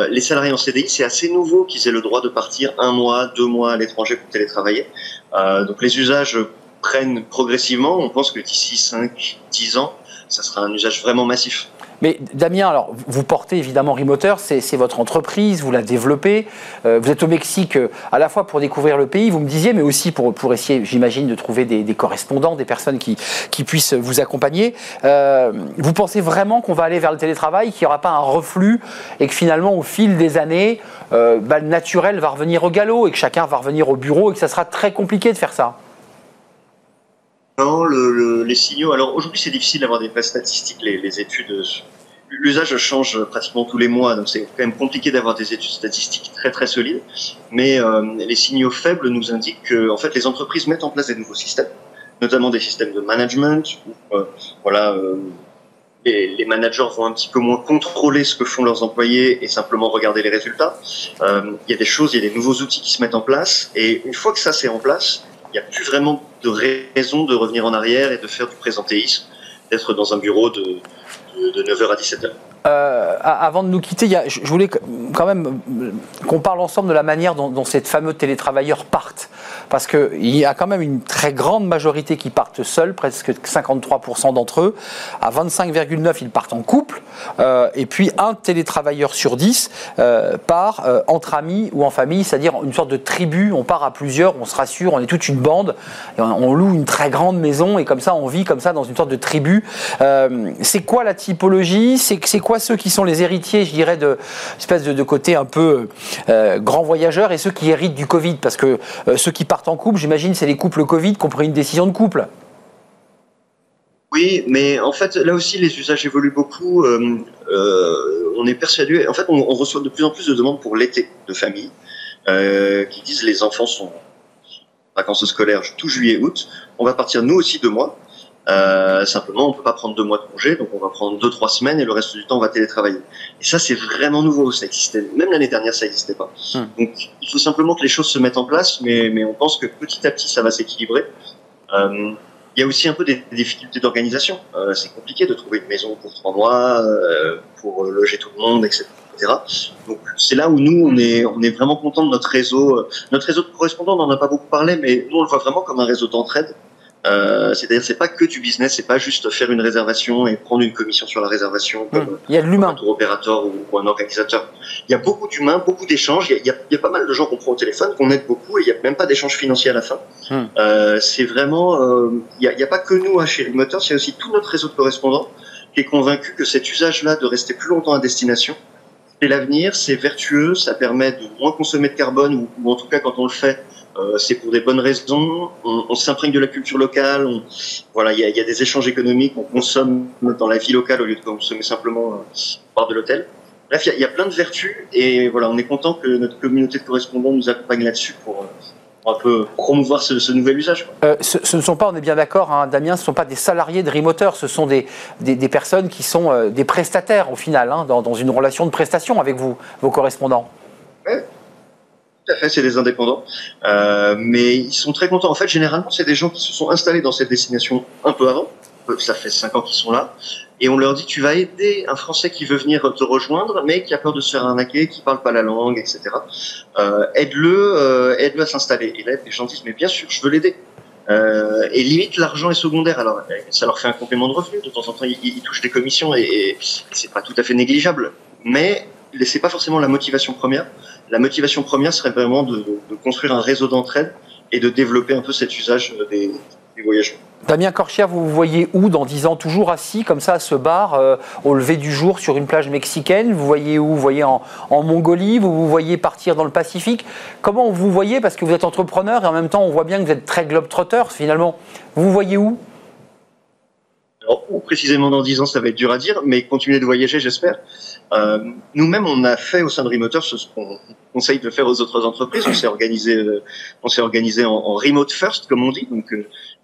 Les 0.10 0.22
salariés 0.22 0.52
en 0.52 0.58
CDI, 0.58 0.90
c'est 0.90 1.04
assez 1.04 1.30
nouveau 1.30 1.64
qu'ils 1.64 1.88
aient 1.88 1.92
le 1.92 2.02
droit 2.02 2.22
de 2.22 2.30
partir 2.30 2.74
un 2.78 2.92
mois, 2.92 3.28
deux 3.28 3.46
mois 3.46 3.74
à 3.74 3.78
l'étranger 3.78 4.18
pour 4.18 4.30
télétravailler. 4.30 4.86
Donc, 5.34 5.82
les 5.82 5.98
usages 5.98 6.38
prennent 6.82 7.24
progressivement. 7.26 7.98
On 8.00 8.10
pense 8.10 8.32
que 8.32 8.42
d'ici 8.42 8.76
5, 8.76 9.40
10 9.52 9.78
ans, 9.78 9.94
ça 10.28 10.44
sera 10.44 10.62
un 10.62 10.74
usage 10.74 11.02
vraiment 11.02 11.26
massif. 11.26 11.70
Mais 12.02 12.18
Damien, 12.34 12.70
alors 12.70 12.92
vous 13.08 13.24
portez 13.24 13.58
évidemment 13.58 13.94
Remoter, 13.94 14.40
c'est 14.40 14.78
votre 14.78 15.00
entreprise, 15.00 15.62
vous 15.62 15.72
la 15.72 15.82
développez. 15.82 16.48
Euh, 16.86 17.00
vous 17.02 17.12
êtes 17.12 17.24
au 17.24 17.28
Mexique 17.28 17.76
euh, 17.76 17.90
à 18.12 18.20
la 18.20 18.30
fois 18.30 18.48
pour 18.48 18.60
découvrir 18.60 18.98
le 18.98 19.08
pays, 19.08 19.30
vous 19.30 19.40
me 19.40 19.48
disiez, 19.48 19.74
mais 19.74 19.82
aussi 19.82 20.12
pour, 20.12 20.54
essayer, 20.54 20.86
j'imagine, 20.86 21.28
de 21.28 21.36
trouver 21.36 21.66
des, 21.66 21.96
correspondants, 21.96 22.56
des 22.56 22.66
personnes 22.66 22.98
qui, 22.98 23.18
qui 23.52 23.64
puissent 23.64 23.94
vous 23.94 24.20
accompagner. 24.20 24.74
Euh, 25.04 25.52
vous 25.78 25.94
pensez 25.94 26.22
vraiment 26.22 26.62
qu'on 26.62 26.74
va 26.74 26.84
aller 26.84 27.00
vers 27.00 27.12
le 27.12 27.18
télétravail, 27.18 27.72
qu'il 27.72 27.86
n'y 27.86 27.88
aura 27.88 28.02
pas 28.02 28.12
un 28.12 28.20
reflux 28.20 28.80
et 29.20 29.28
que 29.28 29.34
finalement, 29.34 29.74
au 29.74 29.84
fil 29.84 30.18
des 30.18 30.38
années, 30.38 30.80
bah, 31.12 31.60
le 31.60 31.68
naturel 31.68 32.20
va 32.20 32.30
revenir 32.30 32.64
au 32.64 32.70
galop 32.70 33.08
et 33.08 33.12
que 33.12 33.18
chacun 33.18 33.46
va 33.46 33.58
revenir 33.58 33.90
au 33.90 33.96
bureau 33.96 34.32
et 34.32 34.34
que 34.34 34.40
ça 34.40 34.48
sera 34.48 34.66
très 34.66 34.94
compliqué 34.94 35.32
de 35.34 35.38
faire 35.38 35.54
ça? 35.54 35.76
Non, 37.60 37.84
le, 37.84 38.44
les 38.44 38.56
signaux. 38.56 38.94
Alors 38.94 39.14
aujourd'hui, 39.16 39.40
c'est 39.40 39.52
difficile 39.52 39.82
d'avoir 39.82 40.00
des 40.00 40.08
vraies 40.08 40.30
statistiques. 40.34 40.82
Les, 40.82 41.20
études, 41.20 41.54
l'usage 42.30 42.76
change 42.78 43.22
pratiquement 43.26 43.66
tous 43.66 43.78
les 43.78 43.90
mois, 43.90 44.16
donc 44.16 44.30
c'est 44.30 44.44
quand 44.44 44.60
même 44.60 44.78
compliqué 44.84 45.12
d'avoir 45.12 45.36
des 45.36 45.54
études 45.54 45.72
statistiques 45.72 46.32
très 46.34 46.52
très 46.52 46.68
solides. 46.68 47.02
Mais 47.52 47.78
euh, 47.80 48.02
les 48.18 48.36
signaux 48.36 48.72
faibles 48.72 49.10
nous 49.10 49.34
indiquent 49.34 49.64
que, 49.64 49.90
en 49.90 49.98
fait, 49.98 50.16
les 50.16 50.26
entreprises 50.26 50.68
mettent 50.68 50.86
en 50.86 50.90
place 50.90 51.08
des 51.08 51.16
nouveaux 51.16 51.42
systèmes, 51.46 51.74
notamment 52.22 52.50
des 52.50 52.62
systèmes 52.62 52.94
de 52.94 53.02
management. 53.02 53.66
Où, 53.86 54.16
euh, 54.16 54.24
voilà. 54.64 54.94
Euh, 54.94 55.16
les, 56.06 56.34
les, 56.38 56.46
managers 56.46 56.88
vont 56.96 57.08
un 57.08 57.12
petit 57.12 57.28
peu 57.28 57.40
moins 57.40 57.58
contrôler 57.58 58.24
ce 58.24 58.34
que 58.34 58.46
font 58.46 58.64
leurs 58.64 58.84
employés 58.84 59.44
et 59.44 59.50
simplement 59.50 59.90
regarder 59.90 60.24
les 60.24 60.30
résultats. 60.30 60.80
Il 61.22 61.72
y 61.72 61.74
a 61.74 61.78
des 61.78 61.84
choses, 61.84 62.14
il 62.14 62.24
y 62.24 62.26
a 62.26 62.30
des 62.30 62.34
nouveaux 62.34 62.54
outils 62.64 62.80
qui 62.80 62.94
se 62.94 63.02
mettent 63.02 63.16
en 63.16 63.20
place 63.20 63.70
et 63.76 64.02
une 64.06 64.14
fois 64.14 64.32
que 64.32 64.40
ça 64.40 64.54
c'est 64.54 64.70
en 64.70 64.80
place, 64.80 65.26
n'y 65.54 65.60
a 65.60 65.64
plus 65.64 65.84
vraiment 65.84 66.24
de 66.44 66.50
raison 66.96 67.26
de 67.26 67.36
revenir 67.36 67.66
en 67.66 67.74
arrière 67.74 68.12
et 68.12 68.18
de 68.18 68.28
faire 68.28 68.48
du 68.48 68.56
présentéisme, 68.56 69.26
d'être 69.72 69.94
dans 69.94 70.14
un 70.14 70.18
bureau 70.18 70.50
de, 70.50 70.80
de, 71.36 71.64
9h 71.64 71.92
à 71.92 71.96
17h. 71.96 72.32
Euh, 72.68 73.16
avant 73.22 73.64
de 73.64 73.70
nous 73.70 73.80
quitter, 73.80 74.10
je 74.28 74.46
voulais 74.46 74.70
quand 75.14 75.26
même 75.26 75.60
qu'on 76.28 76.40
parle 76.40 76.60
ensemble 76.60 76.90
de 76.90 76.94
la 76.94 77.04
manière 77.04 77.36
dont, 77.36 77.64
ces 77.64 77.82
fameux 77.82 78.14
télétravailleurs 78.14 78.86
partent. 78.86 79.30
Parce 79.70 79.88
qu'il 79.88 80.36
y 80.36 80.46
a 80.46 80.54
quand 80.54 80.68
même 80.68 80.82
une 80.82 81.02
très 81.02 81.32
grande 81.32 81.66
majorité 81.66 82.18
qui 82.18 82.30
partent 82.30 82.64
seuls, 82.64 82.94
presque 82.94 83.32
53% 83.32 84.34
d'entre 84.34 84.62
eux. 84.62 84.76
À 85.22 85.30
25,9%, 85.32 86.18
ils 86.22 86.30
partent 86.30 86.54
en 86.54 86.62
couple. 86.62 87.02
Euh, 87.40 87.70
et 87.76 87.86
puis 87.86 88.12
un 88.18 88.34
télétravailleur 88.34 89.14
sur 89.14 89.38
10 89.38 89.72
euh, 90.00 90.38
part 90.38 90.88
entre 91.08 91.36
amis 91.36 91.70
ou 91.74 91.86
en 91.86 91.90
famille, 91.90 92.24
c'est-à-dire 92.24 92.54
une 92.64 92.74
sorte 92.74 92.90
de 92.90 92.98
tribu. 92.98 93.54
On 93.54 93.64
part 93.64 93.84
à 93.84 93.94
plusieurs, 93.94 94.36
on 94.40 94.46
se 94.46 94.56
rassure, 94.56 94.94
on 94.94 95.00
est 95.00 95.06
toute 95.06 95.28
une 95.28 95.38
bande. 95.38 95.76
Et 96.18 96.22
on, 96.22 96.54
loue 96.54 96.74
une 96.74 96.86
très 96.86 97.10
grande 97.10 97.40
maison 97.40 97.78
et 97.78 97.86
comme 97.86 98.00
ça, 98.02 98.16
on 98.16 98.28
vit 98.28 98.44
comme 98.44 98.60
ça 98.60 98.74
dans 98.74 98.84
une 98.84 98.96
sorte 98.96 99.10
de 99.10 99.16
tribu. 99.16 99.64
c'est 100.62 100.82
quoi 100.82 101.04
la 101.04 101.14
typologie? 101.14 101.98
C'est 101.98 102.40
ceux 102.58 102.76
qui 102.76 102.90
sont 102.90 103.04
les 103.04 103.22
héritiers, 103.22 103.66
je 103.66 103.72
dirais, 103.72 103.98
de 103.98 104.18
de, 104.70 105.04
côté 105.04 105.36
un 105.36 105.46
peu 105.46 105.88
euh, 106.30 106.58
grand 106.58 106.82
voyageur 106.82 107.32
et 107.32 107.38
ceux 107.38 107.52
qui 107.52 107.70
héritent 107.70 107.94
du 107.94 108.08
Covid? 108.08 108.36
Parce 108.42 108.58
que 108.58 108.80
euh, 109.08 109.18
ceux 109.18 109.32
qui 109.32 109.46
partent 109.46 109.68
en 109.68 109.76
couple, 109.76 110.00
j'imagine, 110.00 110.34
c'est 110.34 110.48
les 110.48 110.58
couples 110.58 110.86
Covid 110.86 111.16
qui 111.16 111.26
ont 111.26 111.30
pris 111.30 111.46
une 111.46 111.54
décision 111.54 111.86
de 111.86 111.92
couple. 111.92 112.28
Oui, 114.12 114.44
mais 114.48 114.80
en 114.80 114.92
fait, 114.92 115.16
là 115.18 115.34
aussi, 115.34 115.60
les 115.60 115.78
usages 115.80 116.06
évoluent 116.06 116.34
beaucoup. 116.34 116.84
Euh, 116.84 117.24
on 118.38 118.48
est 118.48 118.56
persuadé, 118.56 119.08
en 119.08 119.14
fait, 119.14 119.26
on, 119.28 119.44
reçoit 119.54 119.82
de 119.82 119.90
plus 119.90 120.04
en 120.04 120.10
plus 120.10 120.26
de 120.26 120.34
demandes 120.34 120.62
pour 120.62 120.76
l'été 120.76 121.10
de 121.28 121.34
famille 121.34 121.70
qui 122.92 123.02
disent 123.02 123.24
les 123.24 123.42
enfants 123.42 123.66
sont 123.66 123.92
vacances 124.96 125.26
scolaires 125.26 125.64
tout 125.78 125.90
juillet, 125.90 126.18
août. 126.18 126.48
On 126.78 126.86
va 126.86 126.94
partir 126.94 127.24
nous 127.24 127.36
aussi 127.36 127.60
deux 127.60 127.70
mois. 127.70 127.98
Euh, 128.50 129.06
simplement, 129.06 129.50
on 129.50 129.54
peut 129.54 129.64
pas 129.64 129.74
prendre 129.74 129.96
deux 129.96 130.04
mois 130.04 130.18
de 130.18 130.32
congé, 130.32 130.56
donc 130.56 130.70
on 130.74 130.80
va 130.80 130.90
prendre 130.90 131.20
deux 131.20 131.30
trois 131.30 131.50
semaines 131.50 131.80
et 131.80 131.86
le 131.86 131.92
reste 131.92 132.16
du 132.16 132.26
temps 132.26 132.38
on 132.38 132.42
va 132.42 132.50
télétravailler. 132.50 133.00
Et 133.40 133.44
ça, 133.44 133.60
c'est 133.60 133.76
vraiment 133.76 134.24
nouveau. 134.24 134.52
Ça 134.52 134.66
existait 134.66 135.04
même 135.16 135.32
l'année 135.32 135.48
dernière, 135.48 135.74
ça 135.74 135.86
n'existait 135.86 136.16
pas. 136.16 136.32
Hmm. 136.56 136.66
Donc, 136.78 137.10
il 137.22 137.30
faut 137.30 137.38
simplement 137.38 137.76
que 137.76 137.84
les 137.84 137.88
choses 137.88 138.08
se 138.08 138.18
mettent 138.18 138.38
en 138.38 138.46
place, 138.46 138.82
mais 138.82 139.10
mais 139.10 139.24
on 139.24 139.34
pense 139.34 139.58
que 139.58 139.68
petit 139.68 140.06
à 140.08 140.12
petit, 140.12 140.30
ça 140.30 140.42
va 140.42 140.52
s'équilibrer. 140.52 141.06
Euh, 141.74 142.14
il 142.56 142.62
y 142.62 142.64
a 142.64 142.68
aussi 142.68 142.88
un 142.88 142.94
peu 142.94 143.06
des, 143.06 143.24
difficultés 143.32 143.80
d'organisation. 143.80 144.40
Euh, 144.56 144.74
c'est 144.74 144.94
compliqué 144.94 145.26
de 145.28 145.34
trouver 145.34 145.60
une 145.60 145.68
maison 145.68 145.96
pour 145.96 146.14
trois 146.14 146.34
mois, 146.34 146.82
euh, 146.82 147.38
pour 147.62 147.84
loger 147.84 148.18
tout 148.18 148.30
le 148.36 148.42
monde, 148.42 148.66
etc. 148.66 148.86
Donc 149.88 150.00
c'est 150.18 150.36
là 150.36 150.50
où 150.50 150.58
nous 150.60 150.88
on 150.88 150.98
est 150.98 151.26
on 151.26 151.42
est 151.42 151.52
vraiment 151.52 151.76
content 151.76 152.06
de 152.06 152.12
notre 152.12 152.30
réseau. 152.30 152.88
Notre 153.12 153.28
réseau 153.28 153.44
de 153.44 153.50
correspondants, 153.50 153.94
on 153.94 154.08
n'en 154.08 154.10
a 154.10 154.18
pas 154.18 154.28
beaucoup 154.28 154.48
parlé, 154.48 154.78
mais 154.78 155.06
nous 155.10 155.18
on 155.18 155.24
le 155.24 155.28
voit 155.28 155.40
vraiment 155.40 155.62
comme 155.62 155.80
un 155.80 155.86
réseau 155.86 156.08
d'entraide. 156.08 156.56
Euh, 157.08 157.54
c'est-à-dire, 157.54 157.82
c'est 157.82 157.98
pas 157.98 158.10
que 158.10 158.26
du 158.26 158.42
business, 158.42 158.76
c'est 158.76 158.86
pas 158.86 158.98
juste 158.98 159.30
faire 159.30 159.50
une 159.52 159.62
réservation 159.62 160.28
et 160.28 160.36
prendre 160.36 160.64
une 160.64 160.74
commission 160.74 161.08
sur 161.08 161.22
la 161.22 161.30
réservation 161.30 161.86
comme 161.86 162.02
hum, 162.02 162.20
il 162.28 162.36
y 162.36 162.38
a 162.38 162.42
de 162.42 162.48
l'humain. 162.48 162.70
un 162.70 162.74
tour 162.74 162.90
opérateur 162.90 163.46
ou, 163.46 163.78
un 163.78 163.88
organisateur. 163.88 164.52
Il 164.90 164.92
y 164.92 164.96
a 164.96 164.98
beaucoup 164.98 165.30
d'humains, 165.30 165.64
beaucoup 165.66 165.86
d'échanges. 165.86 166.30
Il, 166.30 166.42
il, 166.44 166.54
y 166.72 166.76
a 166.76 166.80
pas 166.80 166.90
mal 166.90 167.08
de 167.08 167.14
gens 167.14 167.26
qu'on 167.26 167.38
prend 167.38 167.54
au 167.54 167.56
téléphone, 167.56 167.96
qu'on 167.98 168.10
aide 168.10 168.26
beaucoup, 168.28 168.60
et 168.60 168.64
il 168.64 168.68
y 168.68 168.72
a 168.72 168.76
même 168.84 168.96
pas 168.96 169.06
d'échange 169.06 169.38
financier 169.38 169.72
à 169.72 169.74
la 169.74 169.82
fin. 169.82 170.00
Hum. 170.30 170.50
Euh, 170.58 171.00
c'est 171.00 171.24
vraiment, 171.24 171.82
euh, 171.82 172.12
il 172.42 172.54
n'y 172.54 172.64
a, 172.64 172.66
a, 172.66 172.68
pas 172.68 172.80
que 172.80 172.96
nous 172.96 173.20
à 173.22 173.26
chez 173.26 173.50
Motors, 173.50 173.82
il 173.86 173.90
y 173.92 173.94
a 173.94 173.96
aussi 173.96 174.14
tout 174.14 174.34
notre 174.34 174.50
réseau 174.50 174.68
de 174.68 174.74
correspondants 174.74 175.30
qui 175.74 175.82
est 175.82 175.86
convaincu 175.86 176.36
que 176.36 176.44
cet 176.44 176.70
usage-là 176.70 177.16
de 177.16 177.26
rester 177.26 177.54
plus 177.54 177.70
longtemps 177.70 177.94
à 177.94 178.00
destination, 178.00 178.56
c'est 179.22 179.28
l'avenir, 179.30 179.74
c'est 179.76 179.96
vertueux, 179.96 180.54
ça 180.56 180.74
permet 180.74 181.14
de 181.14 181.28
moins 181.40 181.54
consommer 181.54 181.90
de 181.90 181.94
carbone, 181.94 182.36
ou, 182.36 182.50
ou 182.62 182.72
en 182.72 182.76
tout 182.76 182.88
cas 182.88 183.00
quand 183.00 183.14
on 183.20 183.24
le 183.24 183.32
fait, 183.32 183.64
euh, 184.00 184.18
c'est 184.18 184.36
pour 184.36 184.52
des 184.52 184.62
bonnes 184.62 184.80
raisons. 184.80 185.50
On, 185.64 185.96
s'imprègne 185.96 186.32
de 186.32 186.40
la 186.40 186.48
culture 186.48 186.78
locale. 186.78 187.28
voilà, 187.94 188.14
il 188.14 188.20
y 188.20 188.40
a, 188.40 188.44
des 188.44 188.62
échanges 188.62 188.88
économiques. 188.88 189.34
On 189.38 189.44
consomme 189.44 190.08
dans 190.22 190.48
la 190.48 190.58
vie 190.58 190.74
locale 190.74 191.02
au 191.02 191.06
lieu 191.06 191.16
de 191.16 191.22
consommer 191.22 191.62
simplement 191.62 192.24
euh, 192.78 192.86
de 192.88 192.94
l'hôtel. 192.94 193.28
Bref, 193.70 193.86
il 193.86 194.00
y, 194.00 194.04
a, 194.04 194.08
plein 194.08 194.26
de 194.26 194.34
vertus 194.34 194.76
et 194.94 195.30
voilà, 195.30 195.48
on 195.48 195.58
est 195.60 195.66
content 195.66 195.94
que 195.94 196.08
notre 196.08 196.40
communauté 196.40 196.80
de 196.80 196.84
correspondants 196.84 197.32
nous 197.32 197.50
accompagne 197.50 197.84
là-dessus 197.84 198.16
pour, 198.26 198.42
euh, 198.42 198.46
pour 199.04 199.16
un 199.16 199.20
peu 199.20 199.48
promouvoir 199.58 200.02
ce, 200.02 200.32
nouvel 200.32 200.58
usage. 200.58 200.90
Euh, 201.04 201.16
ce, 201.22 201.56
ne 201.56 201.62
sont 201.62 201.76
pas, 201.76 201.90
on 201.92 201.96
est 201.96 202.02
bien 202.02 202.16
d'accord, 202.16 202.52
hein, 202.52 202.66
Damien, 202.66 202.96
ce 202.96 203.04
ne 203.04 203.06
sont 203.06 203.14
pas 203.14 203.26
des 203.26 203.36
salariés 203.36 203.84
de 203.84 203.92
Remoteur, 203.92 204.36
ce 204.36 204.48
sont 204.48 204.66
des, 204.66 204.88
des, 205.22 205.50
personnes 205.50 205.88
qui 205.88 206.02
sont 206.02 206.32
euh, 206.32 206.50
des 206.50 206.64
prestataires 206.64 207.32
au 207.32 207.36
final, 207.36 207.72
hein, 207.72 207.86
dans, 207.88 208.02
dans, 208.02 208.16
une 208.16 208.32
relation 208.32 208.66
de 208.66 208.72
prestation 208.72 209.22
avec 209.22 209.36
vous, 209.36 209.56
vos 209.82 209.92
correspondants. 209.92 210.50
Tout 212.30 212.40
fait, 212.40 212.50
c'est 212.50 212.62
des 212.62 212.78
indépendants. 212.78 213.24
Euh, 213.66 214.16
mais 214.18 214.56
ils 214.58 214.74
sont 214.74 214.94
très 214.94 215.10
contents. 215.10 215.30
En 215.30 215.36
fait, 215.36 215.48
généralement, 215.48 215.90
c'est 215.90 216.06
des 216.06 216.16
gens 216.16 216.30
qui 216.30 216.42
se 216.42 216.54
sont 216.54 216.70
installés 216.70 217.02
dans 217.02 217.12
cette 217.12 217.30
destination 217.30 217.86
un 218.04 218.14
peu 218.14 218.30
avant. 218.30 218.50
Ça 218.98 219.14
fait 219.14 219.30
cinq 219.30 219.56
ans 219.56 219.62
qu'ils 219.62 219.76
sont 219.76 219.92
là 219.92 220.16
et 220.62 220.68
on 220.68 220.78
leur 220.78 220.96
dit 220.96 221.06
tu 221.06 221.22
vas 221.22 221.36
aider 221.36 221.86
un 221.88 221.96
Français 221.96 222.32
qui 222.32 222.44
veut 222.46 222.58
venir 222.58 222.82
te 222.98 223.04
rejoindre, 223.04 223.64
mais 223.64 223.84
qui 223.84 223.94
a 223.94 224.00
peur 224.00 224.14
de 224.14 224.20
se 224.20 224.32
faire 224.32 224.46
arnaquer, 224.46 224.88
qui 224.88 225.02
parle 225.02 225.22
pas 225.22 225.32
la 225.32 225.44
langue, 225.44 225.78
etc. 225.78 226.02
Euh, 226.80 227.06
aide-le, 227.14 227.76
euh, 227.78 228.18
aide-le 228.18 228.42
à 228.42 228.46
s'installer. 228.48 228.94
Et 228.98 229.04
là, 229.04 229.18
les 229.24 229.32
gens 229.32 229.46
disent 229.46 229.64
mais 229.64 229.74
bien 229.74 229.88
sûr, 229.88 230.10
je 230.10 230.22
veux 230.22 230.30
l'aider. 230.30 230.56
Et 231.72 231.84
limite, 231.84 232.18
l'argent 232.18 232.52
est 232.52 232.56
secondaire. 232.56 233.00
Alors, 233.00 233.22
ça 233.50 233.66
leur 233.66 233.80
fait 233.80 233.88
un 233.88 233.94
complément 233.94 234.28
de 234.28 234.34
revenu. 234.34 234.60
De 234.64 234.70
temps 234.70 234.88
en 234.88 234.94
temps, 234.94 235.06
ils, 235.06 235.42
touchent 235.42 235.62
des 235.62 235.70
commissions 235.70 236.14
et, 236.16 236.22
et 236.22 236.58
c'est 236.60 237.12
pas 237.12 237.22
tout 237.24 237.34
à 237.38 237.42
fait 237.42 237.56
négligeable. 237.56 238.12
Mais 238.44 238.88
c'est 239.24 239.40
pas 239.40 239.50
forcément 239.50 239.80
la 239.80 239.88
motivation 239.88 240.34
première. 240.34 240.68
La 241.12 241.20
motivation 241.20 241.64
première 241.64 241.94
serait 241.94 242.12
vraiment 242.12 242.44
de, 242.44 242.64
construire 243.04 243.34
un 243.34 243.42
réseau 243.42 243.68
d'entraide 243.68 244.14
et 244.52 244.60
de 244.60 244.70
développer 244.70 245.14
un 245.14 245.22
peu 245.22 245.32
cet 245.32 245.58
usage 245.58 245.94
des, 246.10 246.32
des 246.76 246.82
voyageurs. 246.84 247.18
Damien 247.48 247.72
Corchia, 247.72 248.06
vous 248.06 248.26
vous 248.26 248.36
voyez 248.36 248.68
où 248.74 248.90
dans 248.90 249.06
10 249.06 249.26
ans? 249.26 249.36
Toujours 249.36 249.72
assis 249.72 250.04
comme 250.04 250.20
ça 250.20 250.34
à 250.34 250.40
ce 250.40 250.56
bar 250.56 250.94
euh, 250.94 251.16
au 251.46 251.54
lever 251.54 251.78
du 251.78 251.92
jour 251.92 252.20
sur 252.20 252.38
une 252.38 252.46
plage 252.46 252.70
mexicaine? 252.70 253.34
Vous 253.34 253.46
voyez 253.46 253.80
où? 253.80 253.88
Vous 253.88 253.98
voyez 253.98 254.24
en, 254.24 254.42
Mongolie? 254.70 255.40
Vous 255.40 255.54
vous 255.54 255.68
voyez 255.68 255.98
partir 255.98 256.36
dans 256.36 256.44
le 256.44 256.50
Pacifique? 256.50 257.06
Comment 257.42 257.72
vous 257.72 257.92
voyez? 257.92 258.20
Parce 258.20 258.36
que 258.36 258.44
vous 258.44 258.52
êtes 258.52 258.66
entrepreneur 258.66 259.24
et 259.24 259.28
en 259.28 259.32
même 259.32 259.50
temps 259.50 259.64
on 259.64 259.72
voit 259.72 259.86
bien 259.86 260.00
que 260.00 260.04
vous 260.04 260.12
êtes 260.12 260.26
très 260.26 260.46
globe-trotter 260.46 261.04
finalement. 261.10 261.58
Vous 261.96 262.04
vous 262.04 262.12
voyez 262.12 262.38
où? 262.38 262.58
Alors, 264.30 264.46
précisément 264.64 265.10
dans 265.10 265.24
10 265.24 265.42
ans, 265.42 265.46
ça 265.48 265.60
va 265.60 265.70
être 265.70 265.76
dur 265.76 265.92
à 265.92 265.98
dire, 265.98 266.22
mais 266.24 266.44
continuer 266.44 266.80
de 266.80 266.86
voyager, 266.86 267.20
j'espère. 267.20 267.60
Euh, 268.14 268.38
nous-mêmes, 268.76 269.08
on 269.08 269.24
a 269.24 269.36
fait 269.36 269.64
au 269.64 269.70
sein 269.70 269.84
de 269.84 269.90
Remoter 269.90 270.22
ce 270.22 270.36
qu'on 270.54 270.78
conseille 271.14 271.40
de 271.40 271.50
faire 271.50 271.68
aux 271.68 271.82
autres 271.82 272.06
entreprises. 272.06 272.46
On 272.48 272.54
s'est 272.54 272.68
organisé, 272.68 273.16
euh, 273.16 273.44
on 273.82 273.90
organisé 274.02 274.46
en, 274.46 274.76
remote 274.76 275.12
first, 275.12 275.48
comme 275.48 275.64
on 275.64 275.72
dit. 275.72 275.88
Donc, 275.90 276.14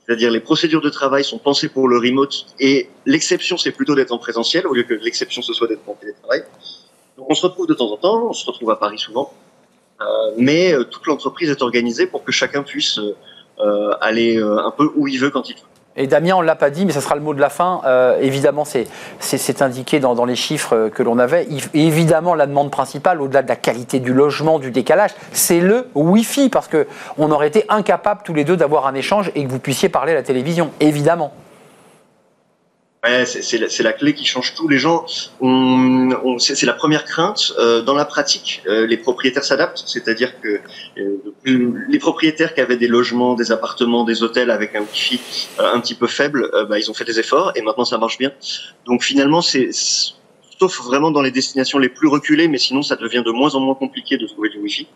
c'est-à-dire 0.05 0.31
les 0.31 0.39
procédures 0.39 0.81
de 0.81 0.89
travail 0.89 1.23
sont 1.23 1.39
pensées 1.39 1.69
pour 1.69 1.87
le 1.87 1.97
remote 1.97 2.45
et 2.59 2.89
l'exception 3.05 3.57
c'est 3.57 3.71
plutôt 3.71 3.95
d'être 3.95 4.11
en 4.11 4.17
présentiel 4.17 4.67
au 4.67 4.73
lieu 4.73 4.83
que 4.83 4.93
l'exception 4.93 5.41
ce 5.41 5.53
soit 5.53 5.67
d'être 5.67 5.81
en 5.87 5.93
télétravail. 5.93 6.43
Donc 7.17 7.27
on 7.29 7.33
se 7.33 7.45
retrouve 7.45 7.67
de 7.67 7.73
temps 7.73 7.91
en 7.91 7.97
temps, 7.97 8.27
on 8.29 8.33
se 8.33 8.45
retrouve 8.45 8.69
à 8.69 8.75
Paris 8.75 8.99
souvent, 8.99 9.33
euh, 10.01 10.05
mais 10.37 10.73
euh, 10.73 10.83
toute 10.83 11.07
l'entreprise 11.07 11.49
est 11.49 11.61
organisée 11.61 12.05
pour 12.05 12.23
que 12.23 12.31
chacun 12.31 12.61
puisse 12.61 12.99
euh, 13.59 13.91
aller 14.01 14.37
un 14.37 14.71
peu 14.71 14.91
où 14.95 15.07
il 15.07 15.19
veut 15.19 15.31
quand 15.31 15.49
il 15.49 15.55
veut. 15.55 15.61
Et 15.97 16.07
Damien, 16.07 16.35
on 16.35 16.41
ne 16.41 16.45
l'a 16.45 16.55
pas 16.55 16.69
dit, 16.69 16.85
mais 16.85 16.91
ça 16.91 16.99
sera 16.99 17.15
le 17.15 17.21
mot 17.21 17.33
de 17.33 17.39
la 17.39 17.49
fin. 17.49 17.81
Euh, 17.85 18.19
évidemment, 18.19 18.65
c'est 18.65 19.61
indiqué 19.61 19.99
dans, 19.99 20.25
les 20.25 20.35
chiffres 20.35 20.89
que 20.89 21.03
l'on 21.03 21.19
avait. 21.19 21.47
évidemment, 21.73 22.35
la 22.35 22.47
demande 22.47 22.69
principale, 22.69 23.21
au-delà 23.21 23.43
de 23.43 23.47
la 23.47 23.55
qualité 23.55 23.99
du 23.99 24.13
logement, 24.13 24.59
du 24.59 24.71
décalage, 24.71 25.11
c'est 25.31 25.59
le 25.59 25.87
Wi-Fi, 25.95 26.49
parce 26.49 26.67
qu'on 26.67 27.31
aurait 27.31 27.47
été 27.47 27.65
incapables 27.69 28.21
tous 28.23 28.33
les 28.33 28.43
deux 28.43 28.57
d'avoir 28.57 28.87
un 28.87 28.93
échange 28.93 29.31
et 29.35 29.45
que 29.45 29.49
vous 29.49 29.59
puissiez 29.59 29.89
parler 29.89 30.11
à 30.11 30.15
la 30.15 30.23
télévision, 30.23 30.71
évidemment 30.79 31.31
c'est 33.25 33.83
la, 33.83 33.93
clé 33.93 34.13
qui 34.13 34.25
change 34.25 34.53
tout. 34.55 34.67
Les 34.67 34.77
gens, 34.77 35.05
c'est 36.39 36.65
la 36.65 36.73
première 36.73 37.05
crainte. 37.05 37.53
Euh, 37.57 37.81
dans 37.81 37.93
la 37.93 38.05
pratique, 38.05 38.63
euh, 38.67 38.85
les 38.87 38.97
propriétaires 38.97 39.43
s'adaptent, 39.43 39.83
c'est-à-dire 39.85 40.39
que 40.41 40.59
euh, 40.97 41.85
les 41.87 41.99
propriétaires 41.99 42.53
qui 42.53 42.61
avaient 42.61 42.77
des 42.77 42.87
logements, 42.87 43.35
des 43.35 43.51
appartements, 43.51 44.03
des 44.03 44.23
hôtels 44.23 44.51
avec 44.51 44.75
un 44.75 44.81
wifi 44.81 45.19
un 45.59 45.79
petit 45.79 45.95
peu 45.95 46.07
faible, 46.07 46.49
bah, 46.69 46.79
ils 46.79 46.89
ont 46.89 46.93
fait 46.93 47.05
des 47.05 47.19
efforts 47.19 47.51
et 47.55 47.61
maintenant 47.61 47.85
ça 47.85 47.97
marche 47.97 48.17
bien. 48.17 48.31
Donc 48.85 49.03
finalement, 49.03 49.41
c'est 49.41 49.69
sauf 49.71 50.81
vraiment 50.81 51.11
dans 51.11 51.21
les 51.21 51.31
destinations 51.31 51.79
les 51.79 51.89
plus 51.89 52.07
reculées, 52.07 52.47
mais 52.47 52.57
sinon 52.57 52.81
ça 52.81 52.95
devient 52.95 53.23
de 53.25 53.31
moins 53.31 53.55
en 53.55 53.59
moins 53.59 53.75
compliqué 53.75 54.17
de 54.17 54.25
trouver 54.25 54.49
du 54.49 54.59
wifi. 54.59 54.87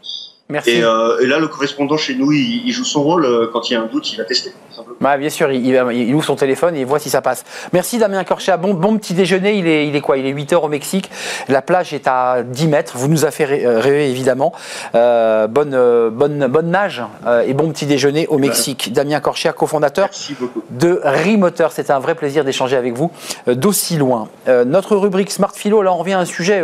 Merci. 0.51 0.81
Euh, 0.81 1.19
et, 1.19 1.27
là, 1.27 1.37
le 1.37 1.47
correspondant 1.47 1.95
chez 1.95 2.15
nous, 2.15 2.31
il, 2.31 2.71
joue 2.71 2.83
son 2.83 3.03
rôle. 3.03 3.23
Euh, 3.23 3.47
quand 3.53 3.69
il 3.69 3.73
y 3.73 3.75
a 3.75 3.81
un 3.81 3.85
doute, 3.85 4.11
il 4.11 4.17
va 4.17 4.23
tester. 4.23 4.51
Bah, 4.99 5.15
bien 5.15 5.29
sûr, 5.29 5.51
il, 5.51 6.15
ouvre 6.15 6.25
son 6.25 6.35
téléphone 6.35 6.75
et 6.75 6.79
il 6.79 6.87
voit 6.87 6.97
si 6.97 7.11
ça 7.11 7.21
passe. 7.21 7.45
Merci 7.71 7.99
Damien 7.99 8.23
Corchat. 8.23 8.57
Bon, 8.57 8.73
bon 8.73 8.97
petit 8.97 9.13
déjeuner. 9.13 9.53
Il 9.53 9.67
est, 9.67 9.87
il 9.87 9.95
est 9.95 10.01
quoi? 10.01 10.17
Il 10.17 10.25
est 10.25 10.31
8 10.31 10.53
heures 10.53 10.63
au 10.63 10.67
Mexique. 10.67 11.11
La 11.49 11.61
plage 11.61 11.93
est 11.93 12.07
à 12.07 12.41
10 12.41 12.67
mètres. 12.67 12.93
Vous 12.95 13.07
nous 13.07 13.25
avez 13.25 13.31
fait 13.31 13.63
euh, 13.63 13.79
rêver, 13.79 14.09
évidemment. 14.09 14.51
bonne, 14.93 16.09
bonne, 16.09 16.47
bonne 16.47 16.71
nage 16.71 17.03
et 17.45 17.53
bon 17.53 17.69
petit 17.69 17.85
déjeuner 17.85 18.25
au 18.25 18.39
Mexique. 18.39 18.91
Damien 18.91 19.19
Corchat, 19.19 19.53
cofondateur 19.53 20.09
de 20.71 20.99
Remoteur. 21.03 21.71
C'était 21.73 21.93
un 21.93 21.99
vrai 21.99 22.15
plaisir 22.15 22.43
d'échanger 22.43 22.75
avec 22.75 22.95
vous 22.95 23.11
d'aussi 23.45 23.97
loin. 23.97 24.29
notre 24.47 24.95
rubrique 24.95 25.29
Smart 25.29 25.53
Philo, 25.53 25.83
là, 25.83 25.93
on 25.93 25.97
revient 25.97 26.13
à 26.13 26.19
un 26.19 26.25
sujet 26.25 26.63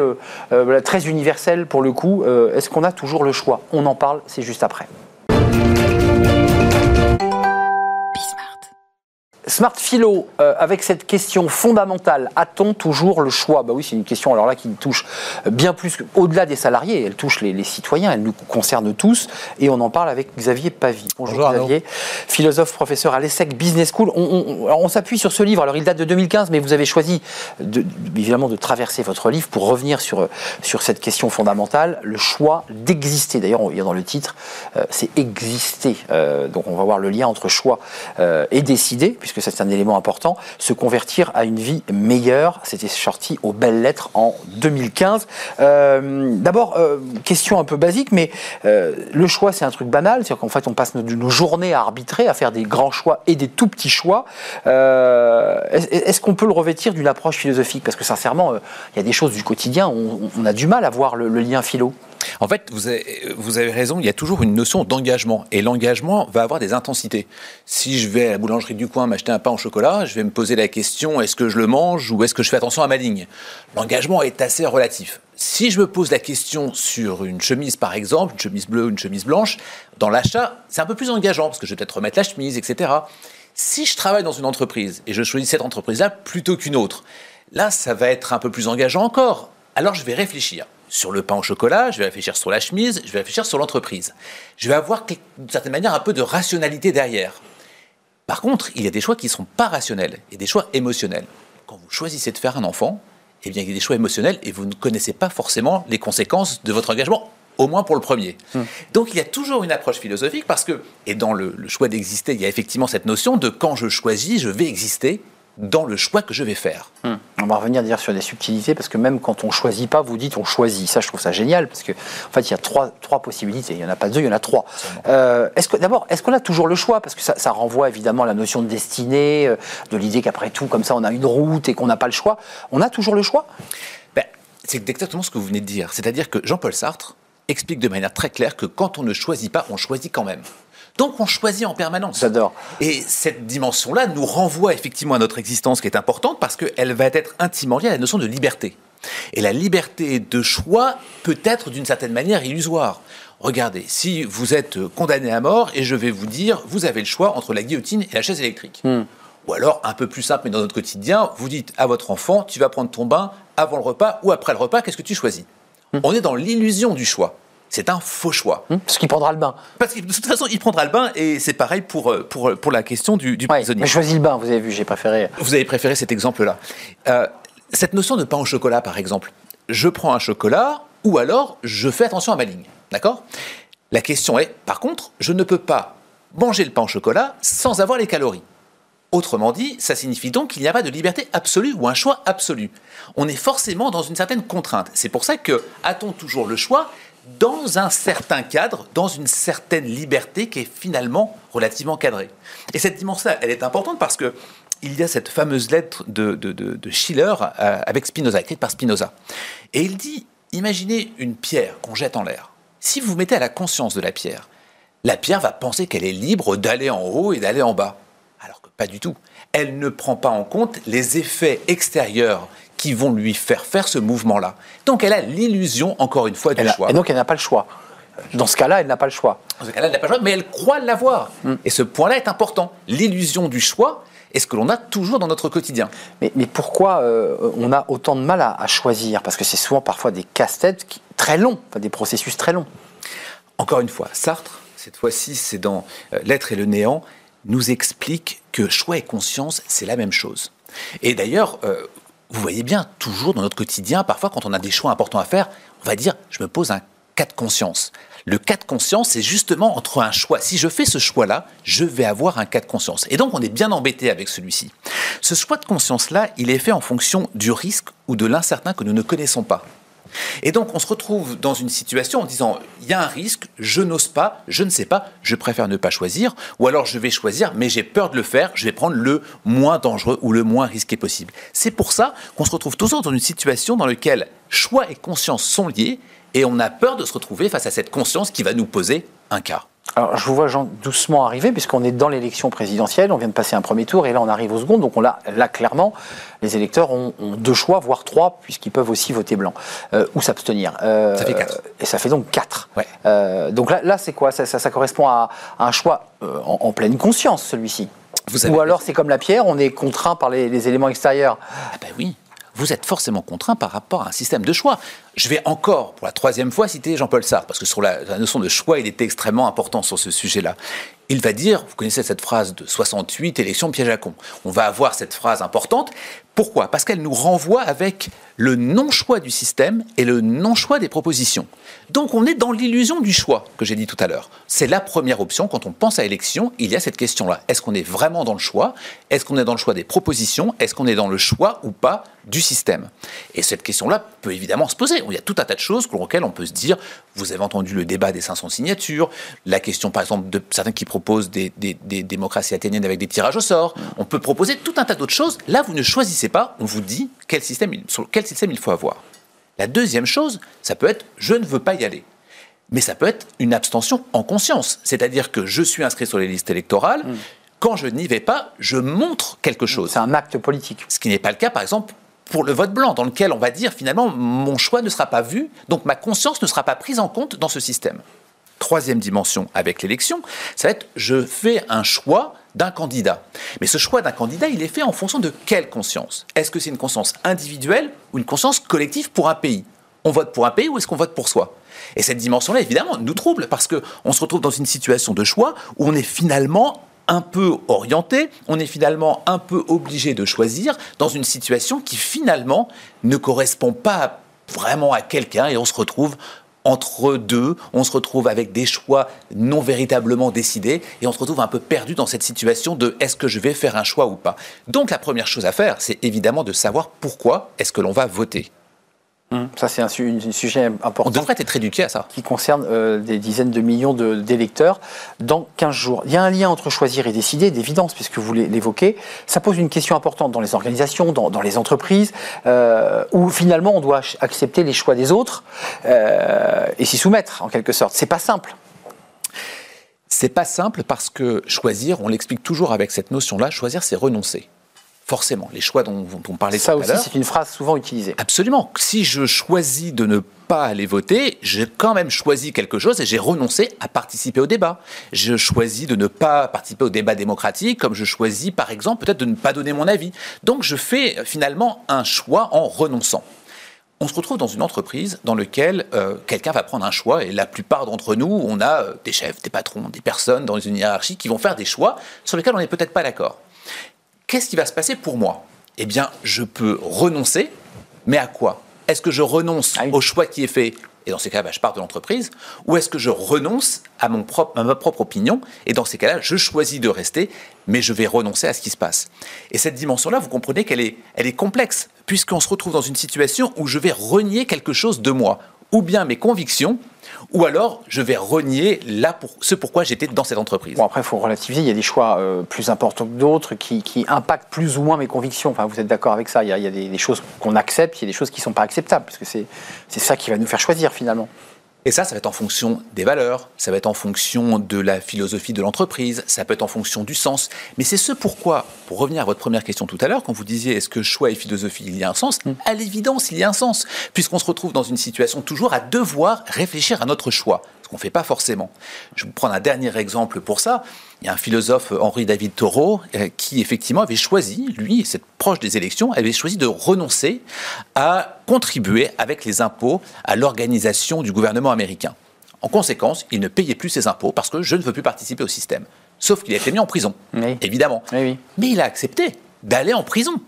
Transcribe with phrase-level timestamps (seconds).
[0.83, 2.23] très universel pour le coup.
[2.55, 3.61] Est-ce qu'on a toujours le choix?
[3.75, 4.87] On en parle, c'est juste après.
[9.47, 13.61] Smart Philo, euh, avec cette question fondamentale, a-t-on toujours le choix?
[13.61, 15.05] Bah oui, c'est une question alors là qui touche
[15.45, 19.27] bien plus au-delà des salariés, elle touche les, citoyens, elle nous concerne tous,
[19.59, 21.07] et on en parle avec Xavier Pavie.
[21.17, 21.83] Bonjour, Xavier,
[22.27, 24.11] philosophe, professeur à l'ESSEC Business School.
[24.15, 27.21] On, s'appuie sur ce livre, alors il date de 2015, mais vous avez choisi
[27.59, 27.83] de,
[28.15, 30.29] évidemment de traverser votre livre pour revenir sur,
[30.61, 33.39] sur cette question fondamentale, le choix d'exister.
[33.39, 34.35] D'ailleurs, il y a dans le titre,
[34.77, 35.97] euh, c'est exister.
[36.11, 37.79] Euh, donc on va voir le lien entre choix
[38.51, 42.61] et décider, puisque que c'est un élément important, se convertir à une vie meilleure.
[42.63, 45.27] C'était sorti aux belles lettres en 2015.
[45.59, 48.31] Euh, d'abord, euh, question un peu basique, mais
[48.63, 50.23] euh, le choix, c'est un truc banal.
[50.23, 53.35] C'est-à-dire qu'en fait, on passe nos, journées à arbitrer, à faire des grands choix et
[53.35, 54.25] des tout petits choix.
[54.65, 57.83] Est-ce qu'on peut le revêtir d'une approche philosophique?
[57.83, 58.53] Parce que sincèrement,
[58.93, 61.27] il y a des choses du quotidien, on, on a du mal à voir le
[61.27, 61.93] lien philo.
[62.39, 65.45] En fait, vous avez, raison, il y a toujours une notion d'engagement.
[65.51, 67.27] Et l'engagement va avoir des intensités.
[67.65, 70.23] Si je vais à la boulangerie du coin m'acheter un pain au chocolat, je vais
[70.23, 72.83] me poser la question est-ce que je le mange ou est-ce que je fais attention
[72.83, 73.27] à ma ligne?
[73.75, 75.21] L'engagement est assez relatif.
[75.35, 78.97] Si je me pose la question sur une chemise, par exemple, une chemise bleue, une
[78.97, 79.57] chemise blanche,
[79.99, 82.57] dans l'achat, c'est un peu plus engageant parce que je vais peut-être remettre la chemise,
[82.57, 82.91] etc.
[83.53, 87.03] Si je travaille dans une entreprise et je choisis cette entreprise-là plutôt qu'une autre,
[87.51, 89.49] là, ça va être un peu plus engageant encore.
[89.75, 93.01] Alors, je vais réfléchir sur le pain au chocolat, je vais réfléchir sur la chemise,
[93.05, 94.13] je vais réfléchir sur l'entreprise.
[94.57, 97.41] Je vais avoir d'une certaine manière un peu de rationalité derrière.
[98.27, 100.69] Par contre, il y a des choix qui ne sont pas rationnels et des choix
[100.73, 101.25] émotionnels.
[101.67, 103.01] Quand vous choisissez de faire un enfant,
[103.43, 105.99] eh bien, il y a des choix émotionnels et vous ne connaissez pas forcément les
[105.99, 108.37] conséquences de votre engagement, au moins pour le premier.
[108.53, 108.63] Hmm.
[108.93, 112.33] Donc il y a toujours une approche philosophique parce que, et dans le choix d'exister,
[112.33, 115.21] il y a effectivement cette notion de quand je choisis, je vais exister
[115.57, 116.89] dans le choix que je vais faire.
[117.03, 117.15] Hmm.
[117.41, 120.17] On va revenir dire sur des subtilités parce que même quand on choisit pas, vous
[120.17, 120.89] dites on choisit.
[120.89, 123.73] Ça, je trouve ça génial parce que en fait, il y a trois, trois possibilités.
[123.73, 124.65] Il y en a pas deux, il y en a trois.
[125.07, 127.01] Euh, est-ce que d'abord, est-ce qu'on a toujours le choix?
[127.01, 129.55] Parce que ça, renvoie évidemment à la notion de destinée, euh,
[129.91, 132.11] de l'idée qu'après tout, comme ça, on a une route et qu'on n'a pas le
[132.11, 132.37] choix.
[132.71, 133.47] On a toujours le choix?
[134.15, 134.25] Ben,
[134.65, 135.93] C'est exactement ce que vous venez de dire.
[135.93, 137.15] C'est-à-dire que Jean-Paul Sartre
[137.47, 140.41] explique de manière très claire que quand on ne choisit pas, on choisit quand même.
[140.97, 142.19] Donc on choisit en permanence.
[142.19, 142.53] J'adore.
[142.79, 147.05] Et cette dimension-là nous renvoie effectivement à notre existence qui est importante parce qu'elle va
[147.05, 148.77] être intimement liée à la notion de liberté.
[149.33, 153.01] Et la liberté de choix peut être d'une certaine manière illusoire.
[153.39, 157.05] Regardez, si vous êtes condamné à mort et je vais vous dire, vous avez le
[157.05, 158.81] choix entre la guillotine et la chaise électrique.
[158.83, 159.03] Hmm.
[159.47, 162.43] Ou alors, un peu plus simple, mais dans notre quotidien, vous dites à votre enfant,
[162.43, 165.13] tu vas prendre ton bain avant le repas ou après le repas, qu'est-ce que tu
[165.13, 165.43] choisis?
[165.93, 165.99] Hmm.
[166.03, 167.37] On est dans l'illusion du choix.
[167.69, 168.65] C'est un faux choix.
[168.69, 169.55] Hmm Parce qu'il prendra le bain.
[169.79, 172.55] Parce que de toute façon, il prendra le bain et c'est pareil pour, euh, pour,
[172.57, 173.81] pour la question du, du Ouais, prisonnier.
[173.81, 175.29] mais choisis le bain, vous avez vu, j'ai préféré.
[175.39, 176.57] Vous avez préféré cet exemple-là.
[177.09, 177.27] Euh,
[177.73, 179.31] cette notion de pain au chocolat, par exemple.
[179.67, 182.63] Je prends un chocolat ou alors je fais attention à ma ligne.
[182.91, 183.23] D'accord?
[183.91, 185.95] La question est, par contre, je ne peux pas
[186.37, 188.43] manger le pain au chocolat sans avoir les calories.
[189.11, 192.21] Autrement dit, ça signifie donc qu'il n'y a pas de liberté absolue ou un choix
[192.25, 192.69] absolu.
[193.15, 194.91] On est forcément dans une certaine contrainte.
[194.93, 196.91] C'est pour ça que a-t-on toujours le choix
[197.39, 202.29] dans un certain cadre, dans une certaine liberté qui est finalement relativement cadrée.
[202.73, 204.33] Et cette dimension-là, elle est importante parce que
[204.81, 208.71] il y a cette fameuse lettre de, de, de, Schiller euh, avec Spinoza, écrite par
[208.71, 209.13] Spinoza.
[209.73, 212.51] Et il dit, imaginez une pierre qu'on jette en l'air.
[212.79, 214.47] Si vous vous mettez à la conscience de la pierre,
[215.03, 217.97] la pierre va penser qu'elle est libre d'aller en haut et d'aller en bas.
[218.41, 219.15] Alors que pas du tout.
[219.53, 223.99] Elle ne prend pas en compte les effets extérieurs qui vont lui faire faire ce
[223.99, 224.55] mouvement-là.
[224.85, 226.89] Donc elle a l'illusion, encore une fois, du Elle a- choix.
[226.89, 227.67] et donc elle n'a pas le choix.
[228.33, 229.39] Dans ce cas-là, elle n'a pas le choix.
[229.59, 231.31] Dans ce cas-là, elle n'a pas le choix, mais elle croit l'avoir.
[231.65, 232.71] Et ce point-là est important.
[232.87, 234.03] L'illusion du choix
[234.33, 235.89] est ce que l'on a toujours dans notre quotidien.
[236.21, 239.21] Mais, mais pourquoi euh, on a autant de mal à, à choisir?
[239.21, 240.85] Parce que c'est souvent parfois des casse-têtes
[241.17, 242.65] très longs, enfin, des processus très longs.
[243.57, 247.01] Encore une fois, Sartre, cette fois-ci, c'est dans euh, L'être et le néant,
[247.45, 250.51] nous explique que choix et conscience, c'est la même chose.
[251.01, 251.85] Et d'ailleurs, euh,
[252.29, 255.25] vous voyez bien, toujours dans notre quotidien, parfois quand on a des choix importants à
[255.25, 255.49] faire,
[255.83, 256.81] on va dire, je me pose un
[257.15, 257.91] cas de conscience.
[258.25, 260.41] Le cas de conscience, c'est justement entre un choix.
[260.41, 263.05] Si je fais ce choix-là, je vais avoir un cas de conscience.
[263.09, 264.71] Et donc, on est bien embêté avec celui-ci.
[265.21, 268.83] Ce choix de conscience-là, il est fait en fonction du risque ou de l'incertain que
[268.83, 269.63] nous ne connaissons pas.
[270.43, 273.47] Et donc, on se retrouve dans une situation en disant il y a un risque,
[273.59, 276.99] je n'ose pas, je ne sais pas, je préfère ne pas choisir, ou alors je
[276.99, 280.31] vais choisir, mais j'ai peur de le faire, je vais prendre le moins dangereux ou
[280.31, 281.33] le moins risqué possible.
[281.53, 285.43] C'est pour ça qu'on se retrouve toujours dans une situation dans laquelle choix et conscience
[285.43, 285.99] sont liés,
[286.33, 289.05] et on a peur de se retrouver face à cette conscience qui va nous poser
[289.29, 289.67] un cas.
[289.95, 293.33] Alors, je vous vois Jean, doucement arriver, puisqu'on est dans l'élection présidentielle, on vient de
[293.33, 295.93] passer un premier tour, et là on arrive au second, donc on l'a, là clairement,
[296.41, 299.53] les électeurs ont, ont deux choix, voire trois, puisqu'ils peuvent aussi voter blanc,
[299.93, 300.75] euh, ou s'abstenir.
[300.81, 301.61] Euh, Ça fait quatre.
[301.79, 302.67] Et ça fait donc quatre.
[302.75, 302.85] Ouais.
[303.05, 304.31] Euh, donc là, là c'est quoi?
[304.31, 307.87] Ça, ça, ça correspond à, à un choix en, en pleine conscience, celui-ci.
[308.31, 311.37] Vous Ou alors c'est comme la pierre, on est contraint par les, les éléments extérieurs.
[311.51, 312.15] Ah ben oui,
[312.55, 314.79] vous êtes forcément contraint par rapport à un système de choix.
[315.15, 318.39] Je vais encore, pour la troisième fois, citer Jean-Paul Sartre, parce que sur la, notion
[318.39, 320.55] de choix, il était extrêmement important sur ce sujet-là.
[321.07, 324.13] Il va dire, vous connaissez cette phrase de 68, élection piège à con.
[324.43, 325.91] On va avoir cette phrase importante.
[326.33, 326.71] Pourquoi?
[326.71, 331.47] Parce qu'elle nous renvoie avec le non-choix du système et le non-choix des propositions.
[331.91, 334.29] Donc on est dans l'illusion du choix que j'ai dit tout à l'heure.
[334.47, 335.47] C'est la première option.
[335.47, 337.41] Quand on pense à élection, il y a cette question-là.
[337.47, 338.73] Est-ce qu'on est vraiment dans le choix?
[339.11, 340.55] Est-ce qu'on est dans le choix des propositions?
[340.59, 342.89] Est-ce qu'on est dans le choix ou pas du système
[343.35, 344.95] Et cette question-là peut évidemment se poser.
[345.07, 346.77] Il y a tout un tas de choses pour lesquelles on peut se dire,
[347.15, 349.09] vous avez entendu le débat des 500 signatures,
[349.45, 353.07] la question par exemple de certains qui proposent des, des- des démocraties athéniennes avec des
[353.07, 353.75] tirages au sort.
[353.97, 355.37] On peut proposer tout un tas d'autres choses.
[355.47, 358.71] Là, vous ne choisissez pas, on vous dit quel système, sur quel système il faut
[358.71, 359.03] avoir.
[359.57, 362.03] La deuxième chose, ça peut être je ne veux pas y aller.
[362.71, 364.79] Mais ça peut être une abstention en conscience.
[364.83, 367.03] C'est-à-dire que je suis inscrit sur les listes électorales.
[367.59, 369.91] Quand je n'y vais pas, je montre quelque chose.
[369.91, 370.83] C'est un acte politique.
[370.89, 371.93] Ce qui n'est pas le cas, par exemple,
[372.25, 375.21] pour le vote blanc, dans lequel on va dire finalement mon choix ne sera pas
[375.21, 377.99] vu, donc ma conscience ne sera pas prise en compte dans ce système.
[378.59, 380.21] Troisième dimension avec l'élection,
[380.55, 383.21] ça va être je fais un choix d'un candidat.
[383.61, 386.25] Mais ce choix d'un candidat, il est fait en fonction de quelle conscience?
[386.35, 389.65] Est-ce que c'est une conscience individuelle ou une conscience collective pour un pays?
[390.03, 391.55] On vote pour un pays ou est-ce qu'on vote pour soi?
[391.95, 395.55] Et cette dimension-là, évidemment, nous trouble parce qu'on se retrouve dans une situation de choix
[395.77, 400.77] où on est finalement un peu orienté, on est finalement un peu obligé de choisir
[400.99, 402.67] dans une situation qui finalement
[403.03, 404.21] ne correspond pas
[404.53, 406.15] vraiment à quelqu'un et on se retrouve
[406.65, 411.39] entre deux, on se retrouve avec des choix non véritablement décidés et on se retrouve
[411.39, 414.15] un peu perdu dans cette situation de est-ce que je vais faire un choix ou
[414.15, 414.35] pas?
[414.67, 418.07] Donc la première chose à faire, c'est évidemment de savoir pourquoi est-ce que l'on va
[418.07, 418.51] voter.
[419.55, 421.09] Ça, c'est un, su- un sujet On important.
[421.11, 422.07] devrait être éduqué à ça.
[422.09, 424.79] qui concerne euh, des dizaines de millions de- d'électeurs
[425.19, 426.03] dans 15 jours.
[426.05, 428.97] Il y a un lien entre choisir et décider, d'évidence, puisque vous l'é- l'évoquez.
[429.27, 432.11] Ça pose une question importante dans les organisations, dans, dans les entreprises,
[432.45, 435.43] euh, où finalement on doit accepter les choix des autres
[435.85, 437.93] euh, et s'y soumettre, en quelque sorte.
[437.93, 438.55] C'est pas simple.
[440.07, 444.47] C'est pas simple parce que choisir, on l'explique toujours avec cette notion-là, choisir c'est renoncer
[445.05, 448.15] forcément, les choix dont, on parlait ça aussi, c'est une phrase souvent utilisée.
[448.17, 448.71] Absolument.
[448.75, 453.05] Si je choisis de ne pas aller voter, j'ai quand même choisi quelque chose et
[453.05, 454.81] j'ai renoncé à participer au débat.
[455.13, 459.19] Je choisis de ne pas participer au débat démocratique, comme je choisis, par exemple, peut-être
[459.19, 460.11] de ne pas donner mon avis.
[460.43, 463.23] Donc, je fais finalement un choix en renonçant.
[463.99, 467.31] On se retrouve dans une entreprise dans laquelle euh, quelqu'un va prendre un choix, et
[467.31, 470.75] la plupart d'entre nous, on a euh, des chefs, des patrons, des personnes dans une
[470.75, 473.39] hiérarchie qui vont faire des choix sur lesquels on n'est peut-être pas d'accord
[474.27, 475.45] qu'est-ce qui va se passer pour moi?
[475.77, 477.49] Eh bien, je peux renoncer,
[478.07, 478.61] mais à quoi?
[478.87, 480.73] Est-ce que je renonce ah au choix qui est fait
[481.05, 482.31] et dans ces cas-là, bah, je pars de l'entreprise,
[482.65, 485.97] ou est-ce que je renonce à, mon propre, à ma propre opinion, et dans ces
[485.97, 487.29] cas-là, je choisis de rester,
[487.67, 489.09] mais je vais renoncer à ce qui se passe?
[489.51, 492.95] Et cette dimension-là, vous comprenez qu'elle est, elle est complexe, puisqu'on se retrouve dans une
[492.95, 495.39] situation où je vais renier quelque chose de moi,
[495.71, 496.77] ou bien mes convictions,
[497.31, 500.75] ou alors je vais renier là pour, ce pourquoi j'étais dans cette entreprise.
[500.75, 501.61] Bon, après, il faut relativiser.
[501.61, 504.97] Il y a des choix euh, plus importants que d'autres qui, impactent plus ou moins
[504.97, 505.51] mes convictions.
[505.51, 508.05] Enfin, vous êtes d'accord avec ça il y, a, des, des, choses qu'on accepte, il
[508.05, 509.45] y a des choses qui ne sont pas acceptables, parce que c'est
[509.99, 511.27] ça qui va nous faire choisir finalement.
[511.87, 514.79] Et ça, ça va être en fonction des valeurs, ça va être en fonction de
[514.79, 517.49] la philosophie de l'entreprise, ça peut être en fonction du sens.
[517.77, 520.43] Mais c'est ce pourquoi, pour revenir à votre première question tout à l'heure, quand vous
[520.43, 522.43] disiez est-ce que choix et philosophie, il y a un sens?
[522.43, 522.53] Mm.
[522.65, 525.79] À l'évidence, il y a un sens, puisqu'on se retrouve dans une situation toujours à
[525.79, 528.71] devoir réfléchir à notre choix ce qu'on ne fait pas forcément.
[529.15, 530.83] Je vais vous prendre un dernier exemple pour ça.
[531.21, 535.23] Il y a un philosophe, Henri David Thoreau, euh, qui effectivement avait choisi, lui, cette
[535.37, 537.41] proche des élections, avait choisi de renoncer
[537.93, 542.15] à contribuer avec les impôts à l'organisation du gouvernement américain.
[542.63, 545.43] En conséquence, il ne payait plus ses impôts parce que je ne veux plus participer
[545.43, 545.85] au système.
[546.17, 547.13] Sauf qu'il a été mis en prison,
[547.61, 548.01] évidemment.
[548.57, 550.41] Mais il a accepté d'aller en prison.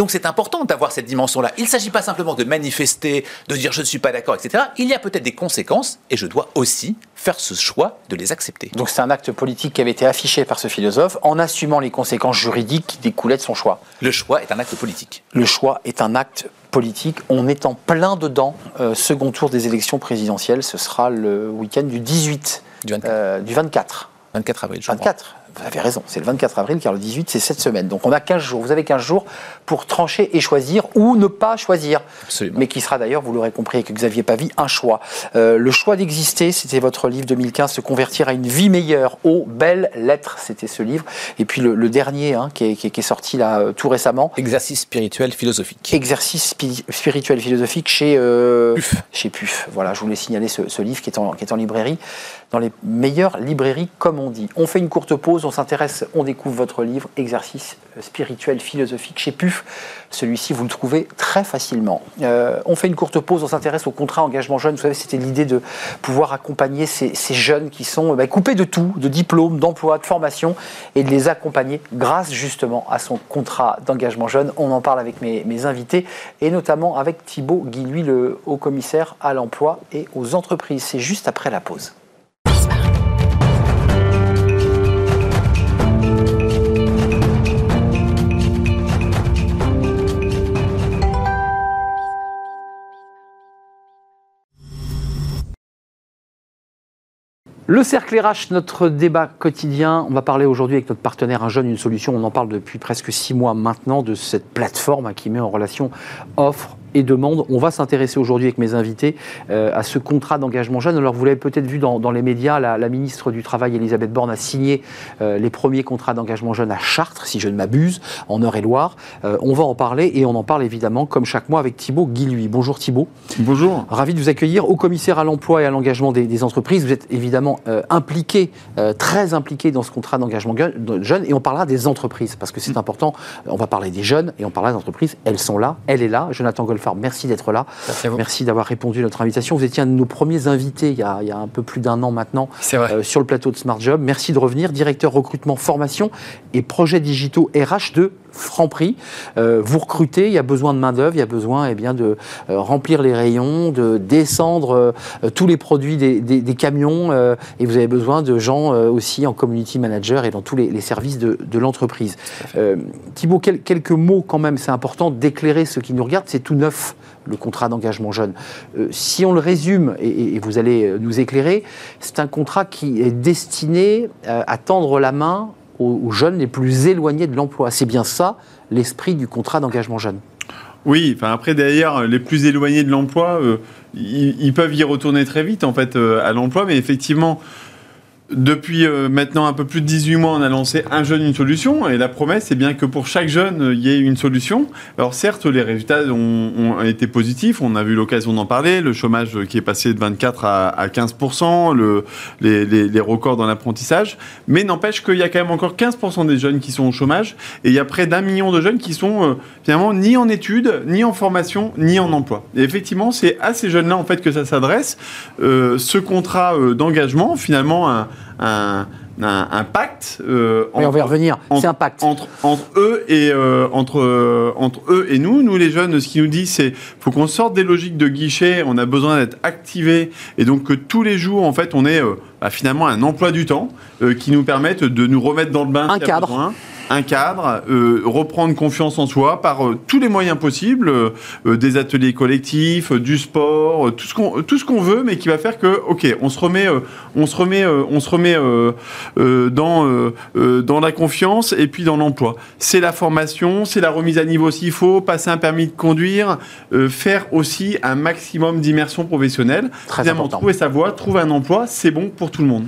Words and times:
Donc 0.00 0.10
c'est 0.10 0.24
important 0.24 0.64
d'avoir 0.64 0.92
cette 0.92 1.04
dimension-là. 1.04 1.52
Il 1.58 1.64
ne 1.64 1.68
s'agit 1.68 1.90
pas 1.90 2.00
simplement 2.00 2.32
de 2.32 2.42
manifester, 2.42 3.22
de 3.48 3.54
dire 3.54 3.70
je 3.70 3.82
ne 3.82 3.84
suis 3.84 3.98
pas 3.98 4.12
d'accord, 4.12 4.34
etc. 4.34 4.64
Il 4.78 4.88
y 4.88 4.94
a 4.94 4.98
peut-être 4.98 5.22
des 5.22 5.34
conséquences 5.34 5.98
et 6.08 6.16
je 6.16 6.26
dois 6.26 6.48
aussi 6.54 6.96
faire 7.14 7.38
ce 7.38 7.52
choix 7.52 7.98
de 8.08 8.16
les 8.16 8.32
accepter. 8.32 8.70
Donc 8.76 8.88
c'est 8.88 9.02
un 9.02 9.10
acte 9.10 9.30
politique 9.30 9.74
qui 9.74 9.82
avait 9.82 9.90
été 9.90 10.06
affiché 10.06 10.46
par 10.46 10.58
ce 10.58 10.68
philosophe 10.68 11.18
en 11.20 11.38
assumant 11.38 11.80
les 11.80 11.90
conséquences 11.90 12.38
juridiques 12.38 12.86
qui 12.86 12.96
découlaient 12.96 13.36
de 13.36 13.42
son 13.42 13.52
choix. 13.52 13.82
Le 14.00 14.10
choix 14.10 14.42
est 14.42 14.50
un 14.50 14.58
acte 14.58 14.74
politique. 14.74 15.22
Le 15.34 15.44
choix 15.44 15.82
est 15.84 16.00
un 16.00 16.14
acte 16.14 16.48
politique. 16.70 17.18
On 17.28 17.46
est 17.46 17.66
en 17.66 17.74
plein 17.74 18.16
dedans. 18.16 18.56
Euh, 18.80 18.94
second 18.94 19.32
tour 19.32 19.50
des 19.50 19.66
élections 19.66 19.98
présidentielles, 19.98 20.62
ce 20.62 20.78
sera 20.78 21.10
le 21.10 21.50
week-end 21.50 21.82
du 21.82 22.00
18. 22.00 22.62
Du 22.86 22.94
24. 22.94 23.44
du 23.44 23.52
24. 23.52 24.10
24 24.32 24.64
avril, 24.64 24.80
je 24.80 24.90
24 24.90 25.36
vous 25.56 25.66
avez 25.66 25.80
raison, 25.80 26.02
c'est 26.06 26.20
le 26.20 26.26
24 26.26 26.58
avril, 26.58 26.78
car 26.78 26.92
le 26.92 26.98
18, 26.98 27.30
c'est 27.30 27.40
cette 27.40 27.60
semaine. 27.60 27.88
Donc 27.88 28.06
on 28.06 28.12
a 28.12 28.20
15 28.20 28.42
jours. 28.42 28.60
Vous 28.60 28.72
avez 28.72 28.84
15 28.84 29.02
jours 29.02 29.24
pour 29.66 29.86
trancher 29.86 30.36
et 30.36 30.40
choisir 30.40 30.84
ou 30.94 31.16
ne 31.16 31.26
pas 31.26 31.56
choisir. 31.56 32.00
Absolument. 32.24 32.58
Mais 32.58 32.66
qui 32.66 32.80
sera 32.80 32.98
d'ailleurs, 32.98 33.22
vous 33.22 33.32
l'aurez 33.32 33.50
compris 33.50 33.78
avec 33.78 33.92
Xavier 33.92 34.22
Pavie, 34.22 34.50
un 34.56 34.68
choix. 34.68 35.00
Euh, 35.36 35.58
le 35.58 35.70
choix 35.70 35.96
d'exister, 35.96 36.52
c'était 36.52 36.80
votre 36.80 37.08
livre 37.08 37.26
2015, 37.26 37.72
Se 37.72 37.80
convertir 37.80 38.28
à 38.28 38.32
une 38.32 38.46
vie 38.46 38.70
meilleure 38.70 39.18
aux 39.24 39.44
belles 39.46 39.90
lettres. 39.94 40.36
C'était 40.38 40.66
ce 40.66 40.82
livre. 40.82 41.04
Et 41.38 41.44
puis 41.44 41.60
le, 41.60 41.90
dernier 41.90 42.34
hein, 42.34 42.50
qui, 42.54 42.64
est, 42.64 43.02
sorti 43.02 43.36
là 43.36 43.60
euh, 43.60 43.72
tout 43.72 43.88
récemment. 43.88 44.32
Exercice 44.36 44.80
spirituel 44.80 45.32
philosophique. 45.32 45.92
Exercice 45.92 46.54
spirituel 46.90 47.40
philosophique 47.40 47.88
chez, 47.88 48.14
euh, 48.16 48.74
Puf. 48.74 48.94
chez 49.12 49.30
Puf. 49.30 49.68
Voilà, 49.72 49.94
je 49.94 50.00
voulais 50.00 50.16
signaler 50.16 50.48
ce, 50.48 50.68
ce 50.68 50.82
livre 50.82 51.00
qui 51.00 51.10
est, 51.10 51.18
en, 51.18 51.32
qui 51.32 51.44
est 51.44 51.52
en 51.52 51.56
librairie 51.56 51.98
dans 52.50 52.58
les 52.58 52.72
meilleures 52.82 53.38
librairies, 53.38 53.88
comme 53.98 54.18
on 54.18 54.30
dit. 54.30 54.48
On 54.56 54.66
fait 54.66 54.80
une 54.80 54.88
courte 54.88 55.14
pause, 55.14 55.44
on 55.44 55.50
s'intéresse, 55.50 56.04
on 56.14 56.24
découvre 56.24 56.56
votre 56.56 56.82
livre, 56.82 57.08
Exercice 57.16 57.76
spirituel 58.00 58.60
philosophique 58.60 59.18
chez 59.18 59.32
PUF. 59.32 59.64
Celui-ci, 60.10 60.52
vous 60.52 60.64
le 60.64 60.68
trouvez 60.68 61.06
très 61.16 61.44
facilement. 61.44 62.02
Euh, 62.22 62.60
on 62.64 62.76
fait 62.76 62.88
une 62.88 62.94
courte 62.94 63.20
pause, 63.20 63.44
on 63.44 63.48
s'intéresse 63.48 63.86
au 63.86 63.90
contrat 63.90 64.22
engagement 64.22 64.58
jeune. 64.58 64.74
Vous 64.74 64.82
savez, 64.82 64.94
c'était 64.94 65.16
l'idée 65.16 65.44
de 65.44 65.60
pouvoir 66.02 66.32
accompagner 66.32 66.86
ces, 66.86 67.14
jeunes 67.34 67.70
qui 67.70 67.84
sont 67.84 68.14
bah, 68.14 68.26
coupés 68.26 68.54
de 68.54 68.64
tout, 68.64 68.92
de 68.96 69.08
diplômes, 69.08 69.58
d'emploi, 69.58 69.98
de 69.98 70.06
formation, 70.06 70.56
et 70.94 71.04
de 71.04 71.10
les 71.10 71.28
accompagner 71.28 71.80
grâce 71.92 72.32
justement 72.32 72.86
à 72.90 72.98
son 72.98 73.18
contrat 73.28 73.78
d'engagement 73.86 74.28
jeune. 74.28 74.52
On 74.56 74.70
en 74.72 74.80
parle 74.80 75.00
avec 75.00 75.20
mes, 75.22 75.44
mes 75.44 75.66
invités, 75.66 76.06
et 76.40 76.50
notamment 76.50 76.96
avec 76.96 77.24
Thibaut 77.24 77.64
Guilluy, 77.66 78.02
le 78.02 78.40
haut 78.46 78.56
commissaire 78.56 79.16
à 79.20 79.34
l'emploi 79.34 79.80
et 79.92 80.06
aux 80.14 80.34
entreprises. 80.34 80.82
C'est 80.82 81.00
juste 81.00 81.28
après 81.28 81.50
la 81.50 81.60
pause. 81.60 81.92
Le 97.72 97.84
cercle 97.84 98.18
RH, 98.18 98.50
notre 98.50 98.88
débat 98.88 99.28
quotidien. 99.28 100.04
On 100.10 100.12
va 100.12 100.22
parler 100.22 100.44
aujourd'hui 100.44 100.74
avec 100.74 100.88
notre 100.88 101.00
partenaire 101.00 101.44
Un 101.44 101.48
Jeune, 101.48 101.70
une 101.70 101.78
solution. 101.78 102.12
On 102.16 102.24
en 102.24 102.32
parle 102.32 102.48
depuis 102.48 102.80
presque 102.80 103.12
six 103.12 103.32
mois 103.32 103.54
maintenant 103.54 104.02
de 104.02 104.16
cette 104.16 104.52
plateforme 104.52 105.06
hein, 105.06 105.14
qui 105.14 105.30
met 105.30 105.38
en 105.38 105.48
relation 105.48 105.92
offre, 106.36 106.76
et 106.94 107.02
demande. 107.02 107.44
On 107.48 107.58
va 107.58 107.70
s'intéresser 107.70 108.18
aujourd'hui 108.18 108.46
avec 108.46 108.58
mes 108.58 108.74
invités 108.74 109.16
euh, 109.50 109.70
à 109.74 109.82
ce 109.82 109.98
contrat 109.98 110.38
d'engagement 110.38 110.80
jeune. 110.80 110.96
Alors 110.96 111.14
vous 111.14 111.24
l'avez 111.24 111.36
peut-être 111.36 111.66
vu 111.66 111.78
dans, 111.78 112.10
les 112.10 112.22
médias, 112.22 112.60
la, 112.60 112.88
ministre 112.88 113.30
du 113.30 113.42
Travail, 113.42 113.76
Elisabeth 113.76 114.12
Borne, 114.12 114.30
a 114.30 114.36
signé 114.36 114.82
euh, 115.20 115.38
les 115.38 115.50
premiers 115.50 115.82
contrats 115.82 116.14
d'engagement 116.14 116.52
jeune 116.52 116.70
à 116.70 116.78
Chartres, 116.78 117.26
si 117.26 117.40
je 117.40 117.48
ne 117.48 117.54
m'abuse, 117.54 118.00
en 118.28 118.40
Eure-et-Loire. 118.42 118.96
Euh, 119.24 119.38
on 119.40 119.54
va 119.54 119.64
en 119.64 119.74
parler 119.74 120.10
et 120.14 120.24
on 120.26 120.34
en 120.34 120.42
parle 120.42 120.64
évidemment, 120.64 121.06
comme 121.06 121.24
chaque 121.24 121.48
mois, 121.48 121.60
avec 121.60 121.76
Thibault 121.76 122.06
Guilluy. 122.06 122.48
Bonjour 122.48 122.78
Thibault. 122.78 123.08
Bonjour. 123.38 123.86
Ravi 123.88 124.14
de 124.14 124.18
vous 124.18 124.28
accueillir 124.28 124.68
au 124.68 124.76
commissaire 124.76 125.18
à 125.18 125.24
l'emploi 125.24 125.62
et 125.62 125.66
à 125.66 125.70
l'engagement 125.70 126.12
des, 126.12 126.40
entreprises. 126.44 126.84
Vous 126.84 126.92
êtes 126.92 127.06
évidemment 127.10 127.60
impliqué, 127.90 128.50
très 128.96 129.34
impliqué 129.34 129.70
dans 129.70 129.82
ce 129.82 129.90
contrat 129.90 130.16
d'engagement 130.16 130.54
jeune 131.02 131.24
et 131.26 131.34
on 131.34 131.40
parlera 131.40 131.66
des 131.66 131.86
entreprises 131.86 132.36
parce 132.36 132.52
que 132.52 132.60
c'est 132.60 132.76
important. 132.76 133.12
On 133.46 133.56
va 133.56 133.66
parler 133.66 133.90
des 133.90 134.02
jeunes 134.02 134.32
et 134.38 134.44
on 134.44 134.50
parlera 134.50 134.72
des 134.72 134.78
entreprises. 134.78 135.16
Elles 135.24 135.38
sont 135.38 135.58
là, 135.58 135.76
elle 135.86 136.02
est 136.02 136.08
là. 136.08 136.28
Jonathan 136.30 136.64
Golf 136.64 136.79
merci 136.96 137.26
d'être 137.26 137.52
là. 137.52 137.66
Merci, 138.16 138.44
d'avoir 138.44 138.66
répondu 138.66 139.00
à 139.00 139.02
notre 139.02 139.22
invitation. 139.22 139.56
Vous 139.56 139.64
étiez 139.64 139.82
un 139.82 139.86
de 139.86 139.92
nos 139.92 140.04
premiers 140.04 140.46
invités 140.46 140.90
il 140.90 140.98
y 140.98 141.02
a, 141.02 141.36
un 141.36 141.48
peu 141.48 141.62
plus 141.62 141.80
d'un 141.80 142.02
an 142.02 142.10
maintenant 142.10 142.48
euh, 142.74 143.02
sur 143.02 143.20
le 143.20 143.26
plateau 143.26 143.50
de 143.50 143.56
Smart 143.56 143.80
Job. 143.80 144.00
Merci 144.02 144.32
de 144.32 144.38
revenir, 144.38 144.72
directeur 144.72 145.12
recrutement, 145.12 145.56
formation 145.56 146.10
et 146.54 146.62
projets 146.62 147.00
digitaux 147.00 147.50
RH 147.54 147.94
de 147.94 148.12
Franprix. 148.32 148.96
Euh, 149.36 149.60
vous 149.64 149.78
recrutez, 149.78 150.26
il 150.26 150.32
y 150.32 150.38
a 150.38 150.42
besoin 150.42 150.74
de 150.74 150.78
main-d'œuvre, 150.78 151.14
il 151.14 151.18
y 151.18 151.22
a 151.22 151.26
besoin 151.26 151.68
eh 151.68 151.74
bien, 151.74 151.94
de 151.94 152.16
euh, 152.48 152.60
remplir 152.60 153.02
les 153.02 153.14
rayons, 153.14 153.70
de 153.70 153.98
descendre 153.98 154.94
tous 155.34 155.46
les 155.46 155.56
produits 155.56 155.96
des, 155.96 156.54
camions 156.54 157.12
et 157.58 157.66
vous 157.66 157.76
avez 157.76 157.86
besoin 157.86 158.22
de 158.22 158.38
gens 158.38 158.70
aussi 158.70 159.26
en 159.26 159.32
community 159.32 159.78
manager 159.78 160.24
et 160.24 160.30
dans 160.30 160.42
tous 160.42 160.56
les, 160.56 160.80
services 160.80 161.18
de, 161.18 161.58
l'entreprise. 161.58 162.16
Thibault, 163.14 163.38
quelques 163.38 163.90
mots 163.90 164.24
quand 164.26 164.38
même, 164.38 164.58
c'est 164.58 164.70
important 164.70 165.10
d'éclairer 165.10 165.64
ceux 165.64 165.80
qui 165.80 165.94
nous 165.94 166.04
regardent, 166.04 166.28
c'est 166.28 166.40
tout 166.40 166.54
neuf 166.54 166.94
le 167.24 167.36
contrat 167.36 167.68
d'engagement 167.68 168.12
jeune. 168.12 168.32
Euh, 168.78 168.88
si 168.90 169.24
on 169.24 169.32
le 169.32 169.40
résume, 169.40 169.96
et, 170.00 170.38
vous 170.40 170.58
allez 170.58 170.84
euh, 170.84 170.98
nous 170.98 171.20
éclairer, 171.20 171.64
c'est 172.00 172.18
un 172.18 172.26
contrat 172.26 172.64
qui 172.64 173.00
est 173.02 173.10
destiné 173.10 174.08
euh, 174.26 174.42
à 174.46 174.58
tendre 174.58 175.00
la 175.00 175.12
main 175.12 175.50
aux, 175.80 176.10
jeunes 176.10 176.38
les 176.38 176.46
plus 176.46 176.86
éloignés 176.86 177.26
de 177.26 177.34
l'emploi. 177.34 177.70
C'est 177.70 177.86
bien 177.86 178.04
ça 178.04 178.36
l'esprit 178.70 179.14
du 179.14 179.26
contrat 179.26 179.60
d'engagement 179.60 179.98
jeune. 179.98 180.20
Oui, 180.86 181.14
enfin 181.16 181.32
après 181.32 181.54
d'ailleurs, 181.54 182.06
les 182.06 182.20
plus 182.20 182.46
éloignés 182.46 182.84
de 182.84 182.90
l'emploi, 182.90 183.40
ils, 183.94 184.52
peuvent 184.54 184.74
y 184.74 184.82
retourner 184.82 185.24
très 185.24 185.42
vite 185.42 185.64
en 185.64 185.74
fait 185.74 185.96
à 185.96 186.32
l'emploi, 186.32 186.64
mais 186.66 186.78
effectivement, 186.78 187.40
depuis 188.32 188.86
euh, 188.86 189.08
maintenant 189.08 189.46
un 189.46 189.52
peu 189.52 189.64
plus 189.64 189.80
de 189.80 189.86
18 189.86 190.16
mois, 190.16 190.32
on 190.32 190.42
a 190.42 190.48
lancé 190.48 190.84
un 190.90 191.02
jeune, 191.02 191.22
une 191.22 191.34
solution. 191.34 191.88
Et 191.88 191.98
la 191.98 192.08
promesse, 192.08 192.46
c'est 192.46 192.54
bien 192.54 192.74
que 192.74 192.86
pour 192.86 193.06
chaque 193.06 193.28
jeune, 193.28 193.60
euh, 193.60 193.74
il 193.74 193.80
y 193.80 193.90
ait 193.90 193.98
une 193.98 194.16
solution. 194.16 194.68
Alors 194.98 195.14
certes, 195.14 195.46
les 195.46 195.62
résultats 195.62 196.02
ont, 196.04 196.80
été 196.82 197.06
positifs. 197.06 197.60
On 197.60 197.76
a 197.76 197.82
eu 197.82 197.94
l'occasion 197.94 198.32
d'en 198.32 198.46
parler. 198.46 198.80
Le 198.80 198.92
chômage 198.92 199.36
qui 199.48 199.58
est 199.58 199.62
passé 199.62 199.92
de 199.94 199.98
24 199.98 200.44
à, 200.44 200.68
à 200.68 200.86
15%, 200.88 201.74
le, 201.74 202.04
les, 202.40 203.00
records 203.00 203.36
dans 203.36 203.46
l'apprentissage. 203.46 204.16
Mais 204.46 204.64
n'empêche 204.64 205.02
qu'il 205.02 205.16
y 205.16 205.22
a 205.22 205.28
quand 205.28 205.40
même 205.40 205.50
encore 205.50 205.74
15% 205.74 206.26
des 206.26 206.38
jeunes 206.38 206.60
qui 206.60 206.70
sont 206.70 206.84
au 206.84 206.92
chômage. 206.92 207.36
Et 207.64 207.70
il 207.70 207.74
y 207.74 207.78
a 207.78 207.84
près 207.84 208.06
d'un 208.06 208.20
million 208.20 208.52
de 208.52 208.60
jeunes 208.60 208.78
qui 208.78 208.94
sont 208.94 209.24
euh, 209.24 209.34
finalement 209.64 209.92
ni 209.92 210.16
en 210.16 210.28
études, 210.28 210.82
ni 210.86 211.02
en 211.02 211.12
formation, 211.12 211.72
ni 211.76 211.98
en 211.98 212.12
emploi. 212.12 212.44
Et 212.56 212.62
effectivement, 212.62 213.10
c'est 213.10 213.38
à 213.40 213.54
ces 213.54 213.70
jeunes-là 213.70 213.96
en 213.96 214.04
fait 214.04 214.20
que 214.20 214.30
ça 214.30 214.44
s'adresse. 214.44 214.98
Ce 215.40 215.98
contrat 215.98 216.54
d'engagement, 216.74 217.36
finalement, 217.36 217.90
un, 217.90 218.08
un, 218.38 218.86
un, 219.22 219.48
un 219.50 219.64
pacte. 219.64 220.18
euh, 220.26 220.64
Mais 220.76 220.86
on 220.86 220.90
va 220.90 220.98
y 220.98 221.02
revenir. 221.02 221.38
entre- 221.50 221.60
C'est 221.60 221.66
un 221.66 221.74
pacte. 221.74 222.02
entre, 222.02 222.26
entre 222.42 222.62
eux 222.76 223.04
et 223.08 223.30
euh, 223.32 223.68
entre 223.72 224.00
euh, 224.00 224.52
entre 224.56 224.80
eux 224.88 225.06
et 225.10 225.18
nous. 225.18 225.42
Nous 225.42 225.56
les 225.56 225.70
jeunes, 225.70 226.00
ce 226.00 226.08
qu'ils 226.08 226.22
nous 226.22 226.28
disent, 226.28 226.50
c'est 226.50 226.72
faut 227.00 227.10
qu'on 227.10 227.26
sorte 227.26 227.54
des 227.54 227.64
logiques 227.64 227.96
de 227.98 228.08
guichet. 228.08 228.62
On 228.66 228.78
a 228.78 228.86
besoin 228.86 229.18
d'être 229.18 229.36
activés 229.42 230.10
et 230.38 230.44
donc 230.44 230.64
que 230.64 230.72
tous 230.72 231.02
les 231.02 231.18
jours, 231.18 231.44
en 231.44 231.52
fait, 231.52 231.74
on 231.74 231.84
ait 231.84 232.00
euh, 232.02 232.14
bah, 232.40 232.50
finalement 232.50 232.86
un 232.88 233.02
emploi 233.02 233.30
du 233.32 233.44
temps 233.46 233.68
euh, 234.02 234.14
qui 234.14 234.30
nous 234.30 234.42
permette 234.42 234.84
de 234.84 235.06
nous 235.06 235.20
remettre 235.20 235.50
dans 235.50 235.64
le 235.64 235.70
bain. 235.72 235.88
Un 235.90 235.98
cadre. 235.98 236.52
Un 236.92 237.02
cadre, 237.02 237.62
euh, 237.70 238.02
reprendre 238.04 238.52
confiance 238.56 238.98
en 238.98 239.06
soi 239.06 239.40
par 239.40 239.64
euh, 239.64 239.78
tous 239.86 240.00
les 240.00 240.08
moyens 240.08 240.36
possibles, 240.36 240.88
euh, 240.90 241.56
des 241.56 241.76
ateliers 241.76 242.12
collectifs, 242.12 242.90
du 242.90 243.16
sport, 243.16 243.94
tout 243.94 244.06
ce 244.08 244.12
qu'on 244.12 244.42
tout 244.42 244.58
ce 244.58 244.64
qu'on 244.64 244.80
veut, 244.80 245.04
mais 245.04 245.16
qui 245.16 245.28
va 245.28 245.38
faire 245.38 245.56
que, 245.56 245.80
ok, 245.86 246.16
on 246.20 246.28
se 246.28 246.40
remet, 246.40 246.66
on 247.14 247.26
se 247.26 247.36
remet, 247.36 247.64
on 247.64 248.00
se 248.00 248.10
remet 248.10 248.36
dans 249.16 250.10
dans 250.34 250.80
la 250.80 250.90
confiance 250.92 251.54
et 251.56 251.68
puis 251.68 251.84
dans 251.84 251.96
l'emploi. 251.96 252.34
C'est 252.58 252.80
la 252.80 252.90
formation, 252.90 253.64
c'est 253.64 253.80
la 253.80 253.90
remise 253.90 254.18
à 254.18 254.24
niveau 254.24 254.50
s'il 254.50 254.72
faut, 254.72 255.00
passer 255.00 255.30
un 255.30 255.36
permis 255.36 255.66
de 255.66 255.72
conduire, 255.72 256.38
faire 256.88 257.32
aussi 257.32 257.78
un 257.84 257.94
maximum 257.94 258.60
d'immersion 258.60 259.04
professionnelle. 259.04 259.70
Très 259.86 260.08
important. 260.08 260.38
trouver 260.38 260.54
sa 260.54 260.66
voie, 260.66 260.90
trouver 260.90 261.20
un 261.20 261.30
emploi, 261.30 261.66
c'est 261.68 261.92
bon 261.92 262.10
pour 262.10 262.32
tout 262.32 262.42
le 262.42 262.48
monde. 262.48 262.64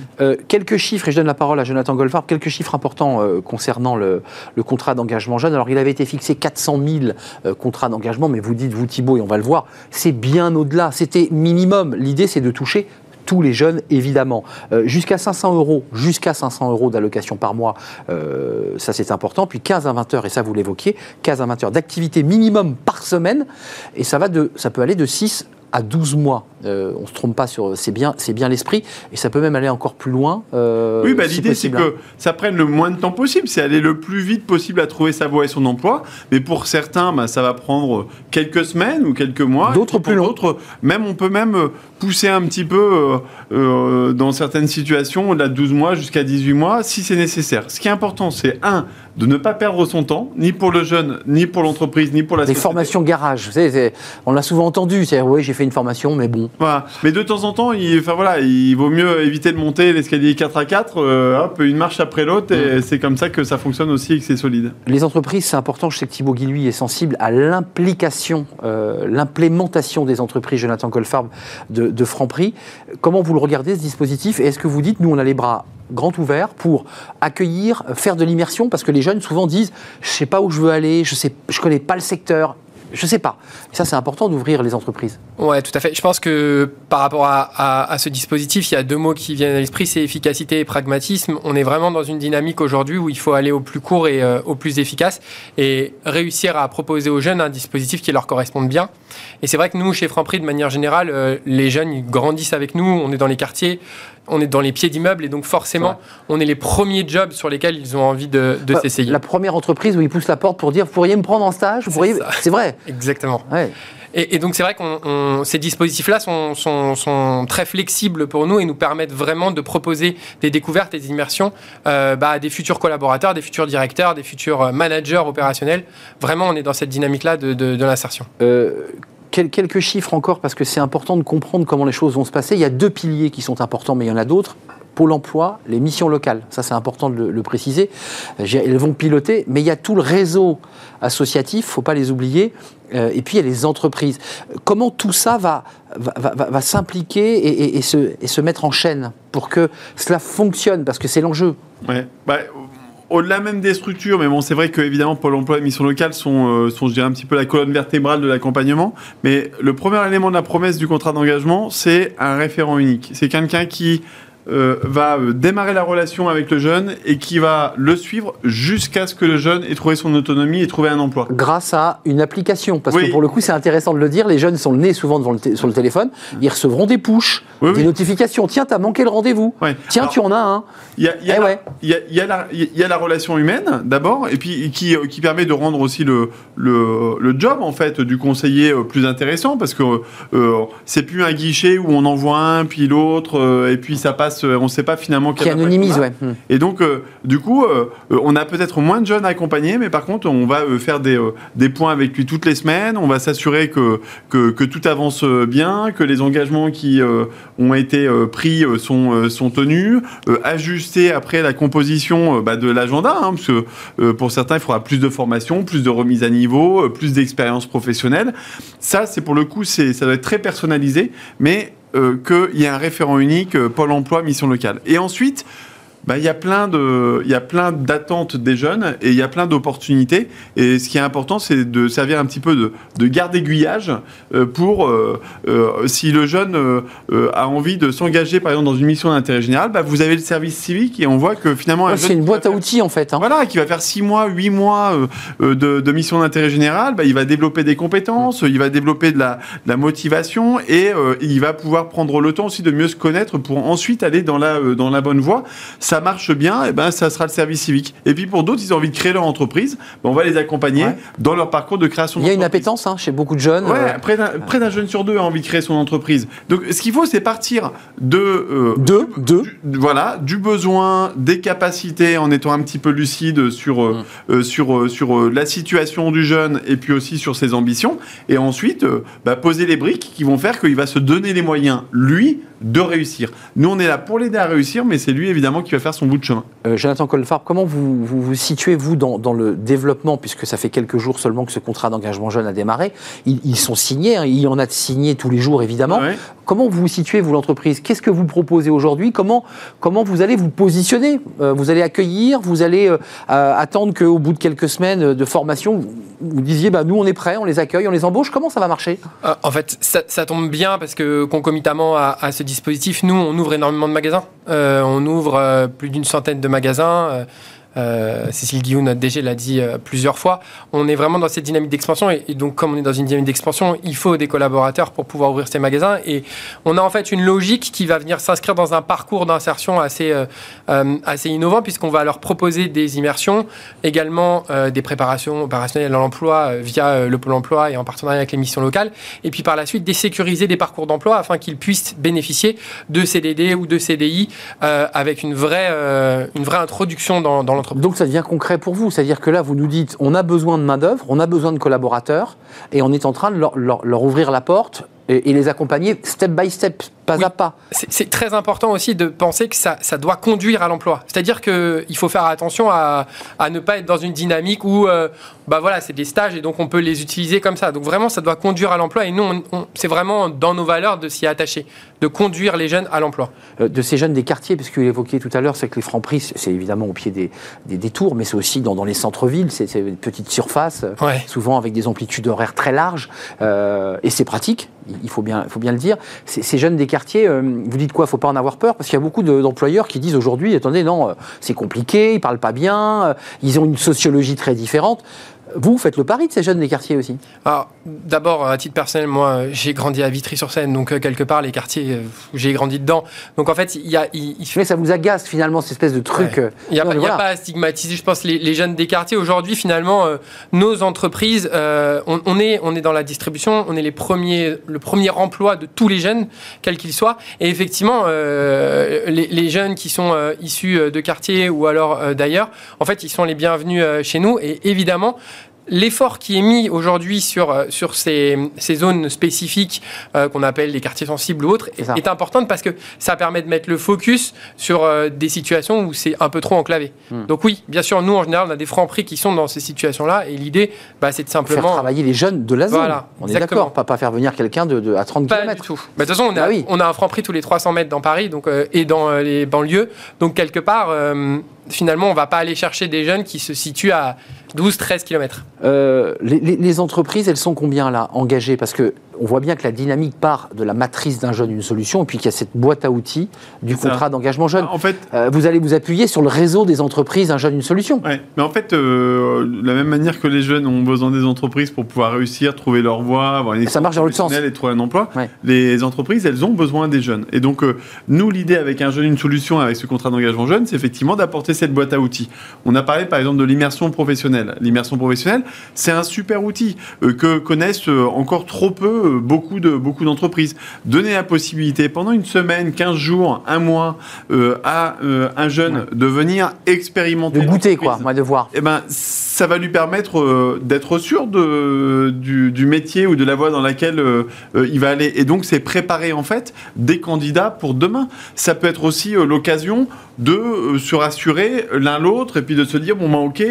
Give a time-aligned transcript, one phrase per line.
[0.46, 4.11] Quelques chiffres, et je donne la parole à Jonathan Goldfarb, quelques chiffres importants concernant le,
[4.54, 5.54] le contrat d'engagement jeune.
[5.54, 7.04] Alors, il avait été fixé 400 000
[7.46, 10.54] euh, contrats d'engagement, mais vous dites, vous Thibault, et on va le voir, c'est bien
[10.54, 10.90] au-delà.
[10.92, 11.94] C'était minimum.
[11.94, 12.88] L'idée, c'est de toucher
[13.26, 14.44] tous les jeunes, évidemment.
[14.72, 17.74] Euh, jusqu'à 500 euros, jusqu'à 500 euros d'allocation par mois,
[18.10, 19.46] euh, ça c'est important.
[19.46, 22.74] Puis 15 à 20 heures, et ça vous l'évoquiez, 15 à 20 heures d'activité minimum
[22.74, 23.46] par semaine,
[23.94, 26.46] et ça, va de, ça peut aller de 6 à 12 mois.
[26.64, 27.76] Euh, on se trompe pas sur.
[27.76, 30.44] C'est bien, c'est bien l'esprit, et ça peut même aller encore plus loin.
[30.54, 31.78] euh, Oui, bah, si l'idée c'est hein.
[31.78, 34.86] que ça prenne le moins de temps possible, c'est aller le plus vite possible à
[34.86, 36.02] trouver sa voie et son emploi.
[36.30, 39.72] Mais pour certains, bah, ça va prendre quelques semaines ou quelques mois.
[39.72, 40.26] D'autres plus pour long.
[40.28, 43.18] D'autres, même on peut même euh, pousser un petit peu
[43.52, 47.64] euh, dans certaines situations au-delà de 12 mois jusqu'à 18 mois si c'est nécessaire.
[47.68, 50.84] Ce qui est important, c'est un de ne pas perdre son temps, ni pour le
[50.84, 52.62] jeune, ni pour l'entreprise, ni pour la Des société.
[52.62, 53.92] formations garage, vous savez,
[54.26, 55.04] on l'a souvent entendu.
[55.04, 56.48] C'est oui, j'ai fait une formation, mais bon.
[56.58, 56.86] Voilà.
[57.02, 60.34] Mais de temps en temps, il, enfin, voilà, il vaut mieux éviter de monter l'escalier
[60.34, 62.82] 4 à 4, euh, hop, une marche après l'autre, et Mm.
[62.82, 64.72] c'est comme ça que ça fonctionne aussi et que c'est solide.
[64.86, 65.90] Les entreprises, c'est important.
[65.90, 70.88] Je sais que Thibaut Guy, lui, est sensible à l'implication, euh, l'implémentation des entreprises, Jonathan
[70.88, 71.28] Goldfarb,
[71.70, 72.54] de, de Franprix.
[73.00, 75.34] Comment vous le regardez, ce dispositif Et est-ce que vous dites, nous, on a les
[75.34, 76.84] bras grands ouverts pour
[77.20, 80.60] accueillir, faire de l'immersion Parce que les jeunes, souvent, disent, je sais pas où je
[80.60, 82.56] veux aller, je sais, je connais pas le secteur.
[82.92, 83.38] Je sais pas.
[83.72, 85.18] Et ça, c'est important d'ouvrir les entreprises.
[85.38, 85.94] Ouais, tout à fait.
[85.94, 89.56] Je pense que par rapport à, ce dispositif, il y a deux mots qui viennent
[89.56, 91.38] à l'esprit, c'est efficacité et pragmatisme.
[91.44, 94.22] On est vraiment dans une dynamique aujourd'hui où il faut aller au plus court et
[94.22, 95.20] euh, au plus efficace
[95.56, 98.90] et réussir à proposer aux jeunes un dispositif qui leur corresponde bien.
[99.42, 102.74] Et c'est vrai que nous, chez Franprix, de manière générale, euh, les jeunes grandissent avec
[102.74, 103.80] nous, on est dans les quartiers,
[104.28, 107.48] on est dans les pieds d'immeubles et donc forcément, on est les premiers jobs sur
[107.48, 109.10] lesquels ils ont envie de, de Bah, s'essayer.
[109.10, 111.52] La première entreprise où ils poussent la porte pour dire, vous pourriez me prendre en
[111.52, 112.14] stage vous C'est pourriez...
[112.14, 112.28] ça.
[112.40, 112.76] C'est vrai.
[112.86, 113.42] Exactement.
[113.50, 113.70] Ouais.
[114.14, 118.60] Et, et donc c'est vrai que ces dispositifs-là sont, sont- sont très flexibles pour nous
[118.60, 121.50] et nous permettent vraiment de proposer des découvertes et des immersions
[121.86, 125.84] euh, bah, à des futurs collaborateurs, des futurs directeurs, des futurs euh, managers opérationnels.
[126.20, 128.26] Vraiment, on est dans cette dynamique-là de, de- de l'insertion.
[128.42, 128.86] Euh,
[129.32, 132.30] quel- quelques chiffres encore, parce que c'est important de comprendre comment les choses vont se
[132.30, 132.54] passer.
[132.54, 134.56] Il y a deux piliers qui sont importants, mais il y en a d'autres.
[134.94, 136.42] Pôle emploi, les missions locales.
[136.50, 137.88] Ça, c'est important de le, préciser.
[138.40, 140.58] Euh, Elles vont piloter, mais il y a tout le réseau
[141.00, 142.52] associatif, faut pas les oublier.
[142.94, 144.18] Euh, et puis, il y a les entreprises.
[144.64, 145.64] Comment tout ça va,
[145.96, 150.84] va, va- s'impliquer et se, et se mettre en chaîne pour que cela fonctionne?
[150.84, 151.56] Parce que c'est l'enjeu.
[151.88, 152.06] Ouais.
[152.26, 152.40] Bah,
[153.12, 156.14] au-delà même des structures, mais bon, c'est vrai que évidemment Pôle Emploi et Mission Locale
[156.14, 158.94] sont, euh, sont, je dirais, un petit peu la colonne vertébrale de l'accompagnement.
[159.22, 163.10] Mais le premier élément de la promesse du contrat d'engagement, c'est un référent unique.
[163.12, 164.02] C'est quelqu'un qui
[164.50, 169.06] euh, va euh, démarrer la relation avec le jeune et qui va le suivre jusqu'à
[169.06, 171.28] ce que le jeune ait trouvé son autonomie et trouvé un emploi.
[171.30, 172.78] grâce à une application.
[172.80, 173.06] Parce Oui.
[173.06, 175.18] que pour le coup, c'est intéressant de le dire, les jeunes sont le nez souvent
[175.18, 177.84] devant le sur le téléphone, ils recevront des pushs, Oui, des oui.
[177.86, 178.46] notifications.
[178.46, 179.54] Tiens, t'as manqué le rendez-vous.
[179.88, 180.64] Tiens, Alors, tu en as un.
[180.98, 181.60] Il y a, la- ouais.
[181.82, 184.36] il y a- il y a la- il y a la relation humaine d'abord, et
[184.36, 188.72] puis qui, qui permet de rendre aussi le, le, le job en fait du conseiller
[188.72, 189.82] euh, plus intéressant parce que
[190.34, 194.12] euh, c'est plus un guichet où on envoie un puis l'autre euh, et puis ça
[194.12, 196.12] passe, on ne sait pas finalement Qui anonymise, ouais.
[196.48, 197.64] Et donc, euh, du coup,
[198.10, 201.18] on a peut-être moins de jeunes à accompagner, mais par contre, on va faire des,
[201.56, 202.96] des points avec lui toutes les semaines.
[202.96, 207.00] On va s'assurer que, que, que tout avance bien, que les engagements qui
[207.58, 210.02] ont été pris sont, sont tenus,
[210.44, 214.98] ajuster après la composition bah, de l'agenda, hein, parce que pour certains, il faudra plus
[214.98, 218.34] de formation, plus de remise à niveau, euh, plus d'expérience professionnelle.
[218.80, 222.64] Ça, c'est pour le coup, c'est, ça doit être très personnalisé, mais euh, qu'il y
[222.64, 224.80] ait un référent unique euh, Pôle Emploi mission locale.
[224.86, 225.44] Et ensuite,
[226.06, 229.14] bah, il y a plein de, il y a plein d'attentes des jeunes et il
[229.14, 230.28] y a plein d'opportunités.
[230.56, 233.92] Et ce qui est important, c'est de servir un petit peu de, de garde aiguillage
[234.34, 238.76] euh, pour euh, euh, si le jeune euh, a envie de s'engager, par exemple, dans
[238.76, 241.86] une mission d'intérêt général, bah, vous avez le service civique et on voit que finalement
[241.88, 243.14] un C'est une boîte à outils en fait.
[243.14, 243.18] hein.
[243.18, 244.96] voilà, qui va faire 6 mois, 8 mois
[245.40, 249.18] de, de mission d'intérêt général, bah, il va développer des compétences, il va développer de
[249.18, 249.36] la,
[249.66, 253.38] de la motivation et il va pouvoir prendre le temps aussi de mieux se connaître
[253.38, 255.44] pour ensuite aller dans la, dans la bonne voie.
[255.78, 257.94] Ça marche bien, et ben, ça sera le service civique.
[258.06, 260.36] Et puis pour d'autres, ils ont envie de créer leur entreprise, bah, on va les
[260.36, 260.96] accompagner Ouais.
[261.18, 263.64] dans leur parcours de création Il y a une appétence hein, chez beaucoup de jeunes.
[263.66, 266.26] Ouais, euh, près d'un près d'un jeune sur deux a envie de créer son entreprise.
[266.48, 269.42] Donc, ce qu'il faut, c'est partir de euh, Deux, deux.
[269.64, 274.42] du- voilà, du besoin, des capacités, en étant un petit peu lucide sur euh, euh,
[274.42, 277.98] sur euh, sur euh, la situation du jeune et puis aussi sur ses ambitions.
[278.28, 281.42] Et ensuite, euh, bah, poser les briques qui vont faire qu'il va se donner les
[281.42, 283.30] moyens, lui, de réussir.
[283.56, 285.94] Nous, on est là pour l'aider à réussir, mais c'est lui évidemment qui va faire
[285.94, 286.44] son bout de chemin.
[286.66, 290.56] Euh, Jonathan Colfarb, comment vous vous, vous situez, vous, dans, dans le développement, puisque ça
[290.56, 292.92] fait quelques jours seulement que ce contrat d'engagement jeune a démarré?
[293.26, 295.98] Ils, ils sont signés, hein, il y en a de signés tous les jours, évidemment.
[295.98, 296.16] Ouais.
[296.44, 297.80] Comment vous vous situez, vous, l'entreprise?
[297.80, 299.12] Qu'est-ce que vous proposez aujourd'hui?
[299.12, 299.44] Comment,
[299.80, 301.20] comment vous allez vous positionner?
[301.40, 302.98] Euh, Vous allez accueillir Vous allez euh,
[303.30, 307.06] euh, attendre qu'au bout de quelques semaines de formation, vous, vous disiez, bah, nous, on
[307.06, 308.98] est prêts, on les accueille, on les embauche Comment ça va marcher?
[309.24, 312.42] Euh, En fait, ça, ça tombe bien parce que concomitamment à, à ce
[313.02, 314.24] nous, on ouvre énormément de magasins.
[314.48, 317.26] Euh, on ouvre euh, plus d'une centaine de magasins.
[317.76, 320.40] Euh, Cécile Guillaume, notre DG, l'a dit euh, plusieurs fois.
[320.72, 322.10] On est vraiment dans cette dynamique d'expansion.
[322.10, 325.30] Et, donc, comme on est dans une dynamique d'expansion, il faut des collaborateurs pour pouvoir
[325.30, 325.98] ouvrir ces magasins.
[326.06, 326.24] Et
[326.64, 330.12] on a en fait une logique qui va venir s'inscrire dans un parcours d'insertion assez,
[330.68, 333.46] euh, innovant, puisqu'on va leur proposer des immersions,
[333.82, 338.38] également des préparations opérationnelles à l'emploi via le Pôle emploi et en partenariat avec les
[338.38, 338.90] missions locales
[339.24, 342.58] et puis par la suite désécuriser des parcours d'emploi afin qu'ils puissent bénéficier
[342.88, 344.28] de CDD ou de CDI
[344.60, 345.68] avec une vraie,
[346.34, 349.54] une vraie introduction dans, dans Donc ça devient concret pour vous, c'est-à-dire que là, vous
[349.54, 352.36] nous dites, on a besoin de main-d'œuvre, on a besoin de collaborateurs,
[352.72, 356.30] et on est en train de leur ouvrir la porte et, et les accompagner step
[356.32, 357.24] by step, pas Oui.
[357.24, 357.56] à pas.
[357.70, 361.00] C'est très important aussi de penser que ça, ça doit conduire à l'emploi.
[361.06, 363.06] C'est-à-dire qu'il faut faire attention à,
[363.38, 365.08] à ne pas être dans une dynamique où euh,
[365.48, 367.72] bah voilà, c'est des stages et donc on peut les utiliser comme ça.
[367.72, 369.42] Donc vraiment, ça doit conduire à l'emploi et nous,
[369.74, 371.66] c'est vraiment dans nos valeurs de s'y attacher,
[372.00, 373.30] de conduire les jeunes à l'emploi.
[373.60, 375.76] Euh, de ces jeunes des quartiers, parce que vous l'évoquiez tout à l'heure, c'est que
[375.76, 377.30] les francs prix, c'est- évidemment au pied des,
[377.66, 381.22] des, des tours, mais c'est aussi dans, dans les centres-villes, c'est une petite surface, Ouais.
[381.26, 383.08] souvent avec des amplitudes horaires très larges,
[383.40, 385.96] euh, et c'est pratique, il- il faut bien, il le dire.
[386.26, 388.96] Ces, jeunes des quartiers, euh, vous dites quoi, faut pas en avoir peur, parce qu'il
[388.96, 392.38] y a beaucoup de- d'employeurs qui disent aujourd'hui, attendez, non, euh, c'est compliqué, ils parlent
[392.38, 395.02] pas bien, euh, ils ont une sociologie très différente.
[395.54, 397.18] Vous faites le pari de ces jeunes des quartiers aussi?
[397.44, 401.50] Alors, d'abord, à titre personnel, moi, j'ai grandi à Vitry-sur-Seine, donc euh, quelque part, les
[401.50, 402.02] quartiers, euh,
[402.32, 403.04] j'ai grandi dedans.
[403.36, 406.00] Donc en fait, il y a, il Mais ça vous agace finalement cette espèce de
[406.00, 406.36] truc.
[406.36, 406.44] Ouais.
[406.44, 408.86] euh, Il n'y a, pas- y a à stigmatiser, je pense, les, les jeunes des
[408.86, 409.16] quartiers.
[409.16, 410.16] Aujourd'hui, finalement, euh,
[410.52, 414.56] nos entreprises, euh, on, on est, on est dans la distribution, on est les premiers,
[414.66, 416.28] le premier emploi de tous les jeunes,
[416.62, 417.18] quels qu'ils soient.
[417.40, 422.50] Et effectivement, euh, les, les jeunes qui sont issus de quartiers ou alors d'ailleurs,
[422.80, 424.38] en fait, ils sont les bienvenus chez nous.
[424.40, 425.16] Et évidemment,
[425.74, 429.80] L'effort qui est mis aujourd'hui sur, euh, sur ces, ces zones spécifiques
[430.14, 433.40] euh, qu'on appelle les quartiers sensibles ou autres est, est importante parce que ça permet
[433.40, 436.92] de mettre le focus sur euh, des situations où c'est un peu trop enclavé.
[437.10, 437.24] Hmm.
[437.24, 439.48] Donc oui, bien sûr, nous en général, on a des francs prix qui sont dans
[439.48, 441.72] ces situations-là et l'idée, bah, c'est de Faire simplement...
[441.72, 442.78] travailler les jeunes de la zone.
[442.78, 445.62] Voilà, on est d'accord, pas, pas faire venir quelqu'un de, de- à 30 Pas km.
[445.62, 445.80] du tout.
[445.96, 446.66] Bah, de toute façon, on a, Ah oui.
[446.68, 449.10] on a un franc prix tous les 300 mètres dans Paris donc, euh, et dans
[449.18, 449.88] les banlieues.
[450.20, 450.90] Donc, quelque part,
[451.68, 454.16] finalement, on va pas aller chercher des jeunes qui se situent à
[454.56, 455.44] 12-13 km.
[455.64, 458.56] Euh, les entreprises, elles sont combien là engagées?
[458.56, 461.62] Parce que on voit bien que la dynamique part de la matrice d'un jeune, une
[461.62, 463.28] solution, et puis qu'il y a cette boîte à outils
[463.62, 464.64] du contrat d'engagement jeune.
[464.70, 467.62] En fait, Euh, vous allez vous appuyer sur le réseau des entreprises, un jeune, une
[467.62, 468.02] solution.
[468.04, 471.24] Ouais, mais en fait, euh, de la même manière que les jeunes ont besoin des
[471.24, 474.32] entreprises pour pouvoir réussir, trouver leur voie, avoir une Ça marche dans sens.
[474.32, 475.30] et trouver un emploi, Ouais.
[475.44, 477.24] les entreprises, elles ont besoin des jeunes.
[477.32, 477.76] Et donc, euh,
[478.08, 481.54] nous, l'idée avec un jeune, une solution, avec ce contrat d'engagement jeune, c'est effectivement d'apporter
[481.54, 482.28] cette boîte à outils.
[482.64, 484.56] On a parlé par exemple de l'immersion professionnelle.
[484.60, 485.42] L'immersion professionnelle,
[485.74, 490.56] c'est un super outil que connaissent encore trop peu beaucoup de beaucoup d'entreprises.
[490.84, 493.98] Donner la possibilité pendant une semaine, 15 jours, un mois
[494.30, 498.48] euh, à euh, un jeune de venir expérimenter De goûter, quoi, moi, de voir.
[498.54, 503.24] Eh ben, ça va lui permettre euh, d'être sûr de, du, du métier ou de
[503.24, 504.02] la voie dans laquelle
[504.54, 505.12] il va aller.
[505.16, 508.08] Et donc, c'est préparer en fait des candidats pour demain.
[508.34, 509.86] Ça peut être aussi l'occasion
[510.18, 513.42] de se rassurer l'un l'autre et puis de se dire bon ben ok,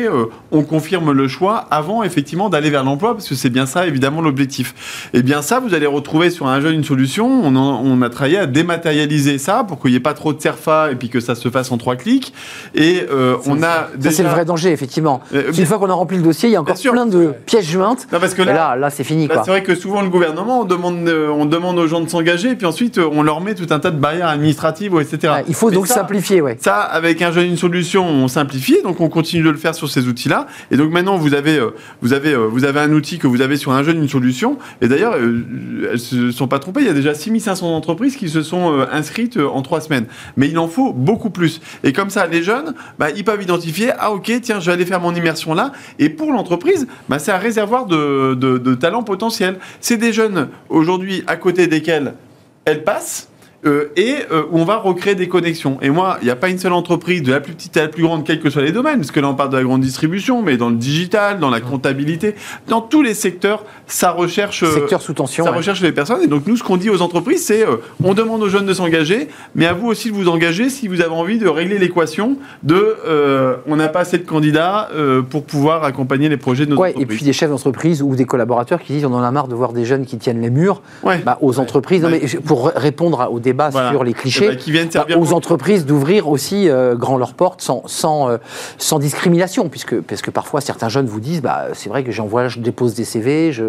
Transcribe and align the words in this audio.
on 0.51 0.63
confirme 0.63 1.11
le 1.11 1.27
choix 1.27 1.57
avant 1.71 2.03
effectivement 2.03 2.49
d'aller 2.49 2.69
vers 2.69 2.83
l'emploi 2.83 3.13
parce 3.13 3.27
que 3.27 3.35
c'est 3.35 3.49
bien 3.49 3.65
ça 3.65 3.87
évidemment 3.87 4.21
l'objectif. 4.21 5.09
Et 5.13 5.23
bien 5.23 5.40
bien 5.41 5.47
ça, 5.47 5.59
vous 5.59 5.73
allez 5.73 5.85
retrouver 5.87 6.29
sur 6.29 6.47
un 6.47 6.61
jeune 6.61 6.75
une 6.75 6.83
solution. 6.83 7.27
On, 7.43 7.55
en- 7.55 7.81
on 7.83 8.01
a 8.01 8.09
travaillé 8.09 8.37
à 8.37 8.45
dématérialiser 8.45 9.37
ça 9.37 9.63
pour 9.67 9.79
qu'il 9.81 9.91
n'y 9.91 9.97
ait 9.97 10.01
pas 10.01 10.13
trop 10.13 10.33
de 10.33 10.41
serfa 10.41 10.91
et 10.91 10.95
puis 10.95 11.09
que 11.09 11.19
ça 11.19 11.35
se 11.35 11.49
fasse 11.49 11.71
en 11.71 11.77
trois 11.77 11.95
clics. 11.95 12.33
Et 12.75 13.03
euh, 13.11 13.35
on 13.45 13.61
a 13.63 13.87
Ça, 14.01 14.11
c'est 14.11 14.23
le 14.23 14.29
vrai 14.29 14.45
danger, 14.45 14.71
effectivement. 14.71 15.21
Euh, 15.33 15.51
qu'une 15.51 15.65
fois 15.65 15.79
qu'on 15.79 15.89
a 15.89 15.93
rempli 15.93 16.17
le 16.17 16.23
dossier, 16.23 16.49
il 16.49 16.51
y 16.53 16.55
a 16.55 16.61
encore 16.61 16.75
plein 16.79 17.05
de 17.05 17.33
pièces 17.45 17.67
jointes. 17.67 18.07
Non, 18.11 18.19
parce 18.19 18.33
que 18.33 18.41
Et 18.43 18.45
là, 18.45 18.53
là, 18.53 18.75
là, 18.75 18.89
c'est 18.89 19.03
fini, 19.03 19.27
Bah, 19.27 19.41
c'est 19.43 19.51
vrai 19.51 19.63
que 19.63 19.75
souvent 19.75 20.01
le 20.01 20.09
gouvernement, 20.09 20.61
on 20.61 20.65
demande, 20.65 21.07
euh, 21.07 21.29
on 21.29 21.45
demande 21.45 21.77
aux 21.79 21.87
gens 21.87 22.01
de 22.01 22.09
s'engager, 22.09 22.51
et 22.51 22.55
puis 22.55 22.65
ensuite 22.67 22.97
on 22.99 23.23
leur 23.23 23.41
met 23.41 23.55
tout 23.55 23.67
un 23.71 23.79
tas 23.79 23.91
de 23.91 23.97
barrières 23.99 24.27
administratives, 24.29 24.93
etc. 24.99 25.33
Il 25.47 25.53
faut 25.55 25.69
Mais 25.69 25.75
donc 25.75 25.87
ça, 25.87 25.95
simplifier, 25.95 26.41
ouais. 26.41 26.57
Ça, 26.59 26.75
avec 26.81 27.21
un 27.21 27.31
jeune 27.31 27.45
une 27.47 27.57
solution, 27.57 28.05
on 28.07 28.27
simplifie, 28.27 28.77
donc 28.83 29.01
on 29.01 29.09
continue 29.09 29.43
de 29.43 29.49
le 29.49 29.57
faire 29.57 29.75
sur 29.75 29.89
ces 29.89 30.07
outils-là. 30.07 30.47
Et 30.69 30.77
donc 30.77 30.91
maintenant, 30.91 31.17
vous 31.17 31.33
avez, 31.33 31.59
vous 32.01 32.13
avez, 32.13 32.35
vous 32.35 32.65
avez 32.65 32.79
un 32.79 32.91
outil 32.91 33.17
que 33.17 33.27
vous 33.27 33.41
avez 33.41 33.57
sur 33.57 33.71
un 33.71 33.83
jeune 33.83 33.97
une 33.97 34.09
solution. 34.09 34.57
Et 34.81 34.87
d'ailleurs, 34.87 35.15
elles 35.91 35.99
se 35.99 36.31
sont 36.31 36.47
pas 36.47 36.59
trompées. 36.59 36.81
Il 36.81 36.87
y 36.87 36.89
a 36.89 36.93
déjà 36.93 37.13
6500 37.13 37.75
entreprises 37.75 38.15
qui 38.15 38.29
se 38.29 38.41
sont 38.41 38.73
euh, 38.73 38.85
inscrites 38.91 39.37
euh, 39.37 39.47
en 39.47 39.61
trois 39.61 39.81
semaines. 39.81 40.05
Mais 40.37 40.47
il 40.47 40.57
en 40.57 40.67
faut 40.67 40.93
beaucoup 40.93 41.29
plus. 41.29 41.61
Et 41.83 41.93
comme 41.93 42.09
ça, 42.09 42.27
les 42.27 42.43
jeunes, 42.43 42.73
bah, 42.99 43.09
ils 43.09 43.23
peuvent 43.23 43.41
identifier, 43.41 43.91
ah 43.97 44.11
ok, 44.11 44.31
tiens, 44.41 44.59
je 44.59 44.67
vais 44.67 44.73
aller 44.73 44.85
faire 44.85 45.01
mon 45.01 45.15
immersion 45.15 45.53
là. 45.53 45.71
Et 45.99 46.09
pour 46.09 46.31
l'entreprise, 46.31 46.87
bah, 47.09 47.19
c'est 47.19 47.31
un 47.31 47.37
réservoir 47.37 47.85
de, 47.85 48.35
de, 48.35 48.57
de 48.57 48.75
talents 48.75 49.03
potentiels. 49.03 49.57
C'est 49.79 49.97
des 49.97 50.13
jeunes 50.13 50.49
aujourd'hui 50.69 51.23
à 51.27 51.35
côté 51.35 51.67
desquels 51.67 52.13
elles 52.65 52.83
passent. 52.83 53.30
Euh, 53.65 53.89
et 53.95 54.15
euh, 54.31 54.43
où 54.51 54.57
on 54.59 54.63
va 54.65 54.77
recréer 54.77 55.13
des 55.15 55.27
connexions. 55.27 55.77
Et 55.81 55.89
moi, 55.89 56.17
il 56.21 56.25
n'y 56.25 56.31
a 56.31 56.35
pas 56.35 56.49
une 56.49 56.57
seule 56.57 56.73
entreprise, 56.73 57.21
de 57.21 57.31
la 57.31 57.39
plus 57.39 57.53
petite 57.53 57.77
à 57.77 57.81
la 57.83 57.87
plus 57.89 58.03
grande, 58.03 58.23
quels 58.25 58.39
que 58.39 58.49
soient 58.49 58.63
les 58.63 58.71
domaines, 58.71 58.97
parce 58.97 59.11
que 59.11 59.19
là 59.19 59.29
on 59.29 59.35
parle 59.35 59.49
de 59.51 59.57
la 59.57 59.63
grande 59.63 59.81
distribution, 59.81 60.41
mais 60.41 60.57
dans 60.57 60.69
le 60.69 60.75
digital, 60.77 61.39
dans 61.39 61.49
la 61.51 61.61
comptabilité, 61.61 62.35
dans 62.67 62.81
tous 62.81 63.01
les 63.03 63.13
secteurs, 63.13 63.63
ça 63.87 64.11
recherche, 64.11 64.63
euh, 64.63 64.71
Secteur 64.73 65.01
sous 65.01 65.13
tension. 65.13 65.43
ça 65.43 65.51
ouais. 65.51 65.57
recherche 65.57 65.81
les 65.81 65.91
personnes. 65.91 66.21
Et 66.23 66.27
donc 66.27 66.47
nous, 66.47 66.57
ce 66.57 66.63
qu'on 66.63 66.77
dit 66.77 66.89
aux 66.89 67.01
entreprises, 67.01 67.45
c'est 67.45 67.65
on 68.03 68.13
demande 68.13 68.41
aux 68.41 68.49
jeunes 68.49 68.65
de 68.65 68.73
s'engager, 68.73 69.27
mais 69.53 69.67
à 69.67 69.73
vous 69.73 69.87
aussi 69.87 70.09
de 70.11 70.15
vous 70.15 70.27
engager 70.27 70.69
si 70.69 70.87
vous 70.87 71.01
avez 71.01 71.13
envie 71.13 71.37
de 71.37 71.47
régler 71.47 71.77
l'équation 71.77 72.37
de 72.63 72.95
on 73.67 73.75
n'a 73.75 73.89
pas 73.89 73.99
assez 74.01 74.17
de 74.17 74.25
candidats 74.25 74.89
pour 75.29 75.43
pouvoir 75.43 75.83
accompagner 75.83 76.29
les 76.29 76.37
projets 76.37 76.65
de 76.65 76.71
nos 76.71 76.77
Ouais, 76.81 76.93
et 76.97 77.05
puis 77.05 77.23
des 77.23 77.33
chefs 77.33 77.49
d'entreprise 77.49 78.01
ou 78.01 78.15
des 78.15 78.25
collaborateurs 78.25 78.81
qui 78.81 78.93
disent 78.93 79.05
on 79.05 79.13
en 79.13 79.21
a 79.21 79.29
marre 79.31 79.47
de 79.47 79.55
voir 79.55 79.73
des 79.73 79.85
jeunes 79.85 80.05
qui 80.05 80.17
tiennent 80.17 80.41
les 80.41 80.49
murs 80.49 80.81
Ouais. 81.03 81.19
bah, 81.23 81.37
aux 81.41 81.59
entreprises. 81.59 82.01
Non, 82.03 82.09
mais 82.09 82.21
pour 82.43 82.71
répondre 82.75 83.21
à- 83.21 83.29
au 83.29 83.39
débat 83.51 83.69
Voilà. 83.69 83.91
sur 83.91 84.03
les 84.03 84.11
Eh 84.11 84.13
clichés, 84.13 84.55
qui 84.57 84.71
viennent 84.71 84.85
bah, 84.87 84.91
servir 84.91 85.19
aux 85.19 85.25
pour- 85.25 85.35
entreprises 85.35 85.85
d'ouvrir 85.85 86.27
aussi 86.29 86.69
euh, 86.69 86.95
grand 86.95 87.17
leurs 87.17 87.33
portes 87.33 87.61
sans, 87.61 87.83
sans, 87.87 88.29
euh, 88.29 88.37
sans 88.77 88.99
discrimination, 88.99 89.69
puisque 89.69 89.99
parce 90.01 90.21
que 90.21 90.31
parfois 90.31 90.61
certains 90.61 90.89
jeunes 90.89 91.05
vous 91.07 91.19
disent 91.19 91.41
bah, 91.41 91.67
c'est 91.73 91.89
vrai 91.89 92.03
que 92.03 92.11
j'envoie, 92.11 92.47
je 92.47 92.59
dépose 92.59 92.93
des 92.93 93.03
CV, 93.05 93.51
je... 93.51 93.65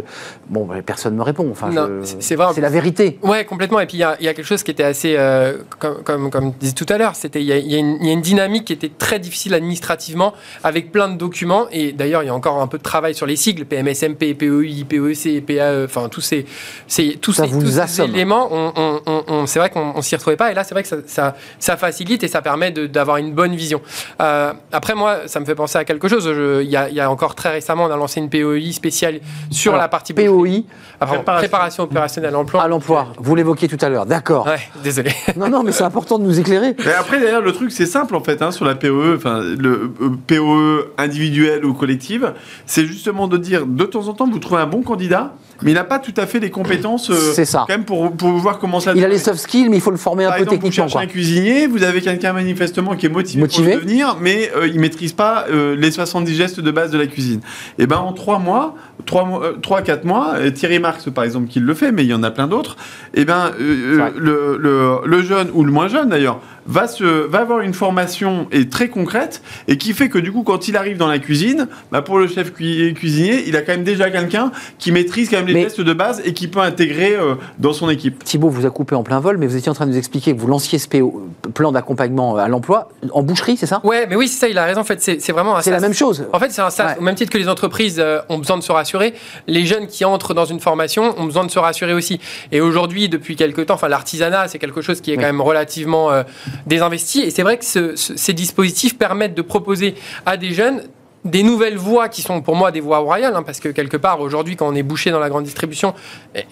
bon, 0.49 0.65
bah, 0.65 0.77
personne 0.85 1.13
ne 1.15 1.19
me 1.19 1.23
répond. 1.23 1.49
Enfin, 1.51 1.69
Non, 1.71 1.87
je- 2.01 2.07
c'est- 2.07 2.17
c'est 2.23 2.35
vrai. 2.37 2.47
C'est 2.55 2.61
la 2.61 2.69
vérité. 2.71 3.19
Ouais, 3.23 3.45
complètement. 3.45 3.81
Et 3.81 3.87
puis 3.87 3.97
il 3.99 4.01
y 4.01 4.05
a, 4.05 4.17
il 4.21 4.25
y 4.27 4.29
a 4.29 4.35
quelque 4.35 4.47
chose 4.47 4.63
qui 4.63 4.71
était 4.71 4.83
assez, 4.85 5.15
euh, 5.17 5.59
comme, 5.79 6.03
comme, 6.03 6.31
comme 6.31 6.53
je 6.55 6.59
disais 6.61 6.73
tout 6.75 6.87
à 6.89 6.99
l'heure, 6.99 7.15
c'était 7.15 7.41
il 7.41 7.47
y, 7.47 7.53
a, 7.53 7.59
y 7.59 7.77
une- 7.77 7.97
il 8.01 8.07
y 8.07 8.11
a 8.11 8.13
une 8.13 8.21
dynamique 8.23 8.65
qui 8.67 8.73
était 8.73 8.91
très 8.97 9.19
difficile 9.19 9.55
administrativement, 9.55 10.33
avec 10.65 10.93
plein 10.93 11.09
de 11.09 11.17
documents. 11.17 11.67
Et 11.73 11.93
d'ailleurs, 11.93 12.23
il 12.23 12.27
y 12.27 12.31
a 12.31 12.35
encore 12.35 12.61
un 12.61 12.67
peu 12.67 12.79
de 12.79 12.83
travail 12.83 13.15
sur 13.15 13.27
les 13.27 13.37
sigles 13.37 13.65
PMSMP, 13.65 14.35
PEI, 14.35 14.85
PEC, 14.89 15.45
PAE, 15.47 15.85
enfin 15.85 16.09
tous 16.09 16.21
ces, 16.21 16.47
ces- 16.87 17.17
tous 17.21 17.33
Ça 17.33 17.45
ces, 17.45 17.51
vous 17.51 17.63
tous 17.63 17.71
ces 17.87 18.03
éléments. 18.03 18.49
On, 18.51 18.73
on- 18.77 19.01
on- 19.07 19.23
on- 19.29 19.47
c'est 19.47 19.59
vrai 19.59 19.71
qu'on 19.73 19.93
on 19.97 20.03
s'y 20.03 20.15
retrouvait 20.15 20.37
pas. 20.37 20.53
Et 20.53 20.55
là, 20.55 20.63
c'est 20.65 20.75
vrai 20.75 20.83
que 20.83 20.89
ça, 20.89 20.97
ça, 21.07 21.35
ça 21.59 21.77
facilite 21.77 22.23
et 22.23 22.29
ça 22.29 22.43
permet 22.43 22.71
de- 22.71 22.87
d'avoir 22.87 23.17
une 23.17 23.33
bonne 23.33 23.55
vision. 23.57 23.81
Euh, 24.21 24.53
après, 24.71 24.95
moi, 24.95 25.21
ça 25.27 25.41
me 25.41 25.45
fait 25.45 25.55
penser 25.57 25.79
à 25.79 25.85
quelque 25.85 26.07
chose. 26.09 26.31
Il 26.63 26.71
y, 26.71 26.77
a, 26.77 26.89
il 26.89 26.95
y 26.95 27.01
a 27.01 27.11
encore 27.11 27.35
très 27.35 27.51
récemment, 27.51 27.85
on 27.85 27.91
a 27.91 27.97
lancé 27.97 28.21
une 28.21 28.29
PEI 28.31 28.71
spéciale 28.73 29.21
sur 29.51 29.73
Alors, 29.73 29.83
la 29.83 29.89
partie 29.89 30.13
POI 30.13 30.63
Préparation. 31.01 31.25
préparation 31.39 31.83
opérationnelle 31.85 32.29
à 32.31 32.33
l'emploi. 32.33 32.63
à 32.63 32.69
l'emploi, 32.69 33.09
vous 33.19 33.35
l'évoquiez 33.35 33.67
tout 33.69 33.79
à 33.85 33.89
l'heure, 33.89 34.07
d'accord. 34.07 34.47
Ouais, 34.47 34.61
désolé. 34.85 35.11
Non, 35.37 35.49
non, 35.49 35.63
mais 35.65 35.73
c'est 35.73 35.83
important 35.85 36.19
de 36.19 36.25
nous 36.25 36.39
éclairer. 36.39 36.77
Mais 36.85 36.93
après, 36.93 37.19
d'ailleurs, 37.21 37.41
le 37.41 37.53
truc, 37.53 37.73
c'est 37.73 37.87
simple 37.87 38.15
en 38.15 38.23
fait, 38.23 38.41
hein, 38.43 38.51
sur 38.53 38.65
la 38.65 38.75
POE, 38.77 39.17
enfin, 39.17 39.41
le 39.41 39.93
euh, 40.01 40.11
POE 40.27 40.93
individuelle 40.99 41.65
ou 41.65 41.75
collective, 41.75 42.33
c'est 42.67 42.85
justement 42.87 43.27
de 43.29 43.37
dire, 43.39 43.67
de 43.67 43.85
temps 43.85 44.07
en 44.09 44.13
temps, 44.15 44.29
vous 44.29 44.39
trouvez 44.39 44.61
un 44.61 44.67
bon 44.67 44.83
candidat, 44.83 45.33
mais 45.63 45.71
il 45.73 45.75
n'a 45.75 45.85
pas 45.85 45.99
tout 45.99 46.15
à 46.17 46.27
fait 46.27 46.39
les 46.41 46.51
compétences, 46.51 47.11
euh, 47.11 47.15
C'est 47.35 47.45
ça. 47.45 47.65
quand 47.67 47.73
même, 47.75 47.85
pour, 47.85 48.13
pour 48.13 48.31
voir 48.33 48.59
comment 48.59 48.81
ça 48.81 48.93
Il 48.95 49.05
a 49.05 49.09
les 49.09 49.19
soft 49.19 49.39
skills, 49.41 49.69
mais 49.69 49.77
il 49.77 49.81
faut 49.83 49.91
le 49.91 49.97
former 49.97 50.25
un 50.25 50.29
Par 50.29 50.37
peu 50.39 50.43
exemple, 50.45 50.61
vous 50.61 50.69
techniquement. 50.69 50.89
cherchez 50.89 50.93
Quoi. 50.93 51.03
un 51.03 51.07
cuisinier, 51.07 51.67
vous 51.67 51.83
avez 51.83 52.01
quelqu'un 52.01 52.33
manifestement 52.33 52.97
qui 52.97 53.07
est 53.07 53.09
motivé, 53.09 53.41
Motivé. 53.43 53.71
pour 53.73 53.81
le 53.81 53.85
devenir, 53.87 54.17
mais 54.21 54.51
euh, 54.57 54.67
il 54.67 54.79
maîtrise 54.81 55.13
pas 55.13 55.47
euh, 55.51 55.75
les 55.77 55.91
70 55.91 56.35
gestes 56.35 56.61
de 56.61 56.71
base 56.71 56.91
de 56.91 56.99
la 56.99 57.07
cuisine. 57.07 57.41
Et 57.79 57.87
ben 57.87 57.97
en 57.99 58.13
3 58.13 58.39
mois, 58.39 58.75
3 59.07 59.25
mois, 59.25 59.43
3 59.63 59.83
4 59.83 60.05
mois, 60.05 60.35
euh, 60.37 60.51
Thierry 60.51 60.79
Marx 60.79 61.09
par 61.11 61.25
exemple 61.25 61.49
qui 61.49 61.61
le 61.61 61.75
fait, 61.75 61.93
mais 61.93 62.03
il 62.05 62.09
y 62.09 62.15
en 62.15 62.23
a 62.23 62.31
plein 62.31 62.47
d'autres. 62.47 62.77
Et 63.15 63.25
ben 63.25 63.51
euh, 63.61 63.99
euh, 64.01 64.11
le, 64.17 64.57
le, 64.59 64.97
le 65.05 65.23
jeune 65.23 65.49
ou 65.55 65.65
le 65.65 65.73
moins 65.73 65.89
jeune 65.89 66.09
d'ailleurs 66.09 66.41
va 66.67 66.87
se 66.87 67.05
va 67.05 67.41
avoir 67.41 67.61
une 67.61 67.75
formation 67.75 68.47
et 68.53 68.69
très 68.69 68.89
concrète 68.89 69.43
et 69.69 69.77
qui 69.79 69.93
fait 69.93 70.09
que 70.09 70.19
du 70.19 70.31
coup 70.33 70.43
quand 70.43 70.69
il 70.69 70.77
arrive 70.77 70.97
dans 70.97 71.09
la 71.09 71.19
cuisine, 71.19 71.69
bah, 71.91 72.03
pour 72.03 72.19
le 72.19 72.29
chef 72.29 72.53
cui- 72.53 72.95
cuisinier, 72.95 73.45
il 73.47 73.57
a 73.57 73.63
quand 73.63 73.73
même 73.73 73.85
déjà 73.85 74.11
quelqu'un 74.11 74.53
qui 74.79 74.93
maîtrise 74.93 75.29
quand 75.31 75.37
même 75.39 75.47
les 75.49 75.55
Mais- 75.55 75.63
gestes 75.65 75.81
de 75.81 75.93
base 75.93 76.23
et 76.25 76.33
qui 76.33 76.49
peut 76.49 76.61
intégrer 76.61 77.15
euh, 77.17 77.35
dans 77.59 77.73
son 77.73 77.91
équipe. 77.91 78.23
Thibault 78.25 78.49
vous 78.51 78.67
a 78.67 78.71
coupé 78.71 78.95
en 78.95 79.03
plein 79.03 79.21
vol, 79.21 79.39
mais 79.39 79.47
vous 79.47 79.57
étiez 79.57 79.71
en 79.71 79.75
train 79.75 79.87
de 79.87 79.91
nous 79.93 79.99
expliquer 79.99 80.35
que 80.35 80.41
vous 80.41 80.47
lanciez 80.47 80.79
ce 80.79 80.89
PO, 80.89 81.29
plan 81.55 81.73
d'accompagnement 81.73 82.37
à 82.37 82.49
l'emploi 82.49 82.89
en 83.13 83.23
boucherie, 83.23 83.57
c'est 83.57 83.67
ça? 83.67 83.81
Ouais, 83.85 84.07
mais 84.09 84.17
oui, 84.17 84.29
c'est 84.29 84.39
ça, 84.39 84.49
il 84.49 84.59
a 84.59 84.65
raison. 84.65 84.81
En 84.81 84.85
fait, 84.85 85.01
c'est 85.03 85.21
c'est 85.21 85.33
vraiment 85.33 85.57
un 85.57 85.63
C'est 85.63 85.71
la 85.71 85.81
même 85.81 85.95
chose. 85.95 86.27
En 86.33 86.39
fait, 86.39 86.51
c'est 86.51 86.63
un 86.63 86.71
sas. 86.71 86.93
Ouais. 86.93 86.99
Au 87.01 87.03
même 87.03 87.15
titre 87.15 87.31
que 87.33 87.39
les 87.39 87.49
entreprises 87.49 87.97
euh, 87.99 88.21
ont 88.29 88.39
besoin 88.39 88.57
de 88.57 88.63
se 88.63 88.73
rassurer, 88.73 89.15
les 89.47 89.67
jeunes 89.67 89.87
qui 89.87 90.05
entrent 90.05 90.35
dans 90.35 90.45
une 90.45 90.61
formation 90.61 91.15
ont 91.19 91.25
besoin 91.25 91.45
de 91.45 91.51
se 91.51 91.59
rassurer 91.59 91.93
aussi. 91.95 92.21
Et 92.53 92.61
aujourd'hui, 92.61 93.09
depuis 93.09 93.37
quelques 93.37 93.67
temps, 93.67 93.75
enfin, 93.75 93.89
l'artisanat, 93.89 94.49
c'est 94.49 94.59
quelque 94.59 94.81
chose 94.83 95.01
qui 95.01 95.13
est 95.13 95.17
quand 95.17 95.23
même 95.23 95.41
relativement 95.41 96.11
euh, 96.13 96.23
désinvesti. 96.67 97.21
Et 97.23 97.31
c'est 97.31 97.43
vrai 97.43 97.59
que 97.59 97.65
ce- 97.65 97.97
ce- 97.97 98.17
ces 98.17 98.33
dispositifs 98.33 98.97
permettent 98.99 99.35
de 99.35 99.43
proposer 99.43 99.95
à 100.27 100.37
des 100.37 100.53
jeunes 100.53 100.83
des 101.25 101.45
nouvelles 101.45 101.77
voies 101.77 102.09
qui 102.09 102.21
sont 102.21 102.41
pour 102.43 102.57
moi 102.57 102.73
des 102.73 102.81
voies 102.81 102.99
royales, 102.99 103.37
hein, 103.37 103.45
parce 103.45 103.61
que 103.61 103.69
quelque 103.69 103.97
part, 103.97 104.21
aujourd'hui, 104.21 104.57
quand 104.57 104.67
on 104.69 104.75
est 104.75 104.83
bouché 104.83 105.13
dans 105.13 105.21
la 105.21 105.29
grande 105.29 105.45
distribution, 105.45 105.95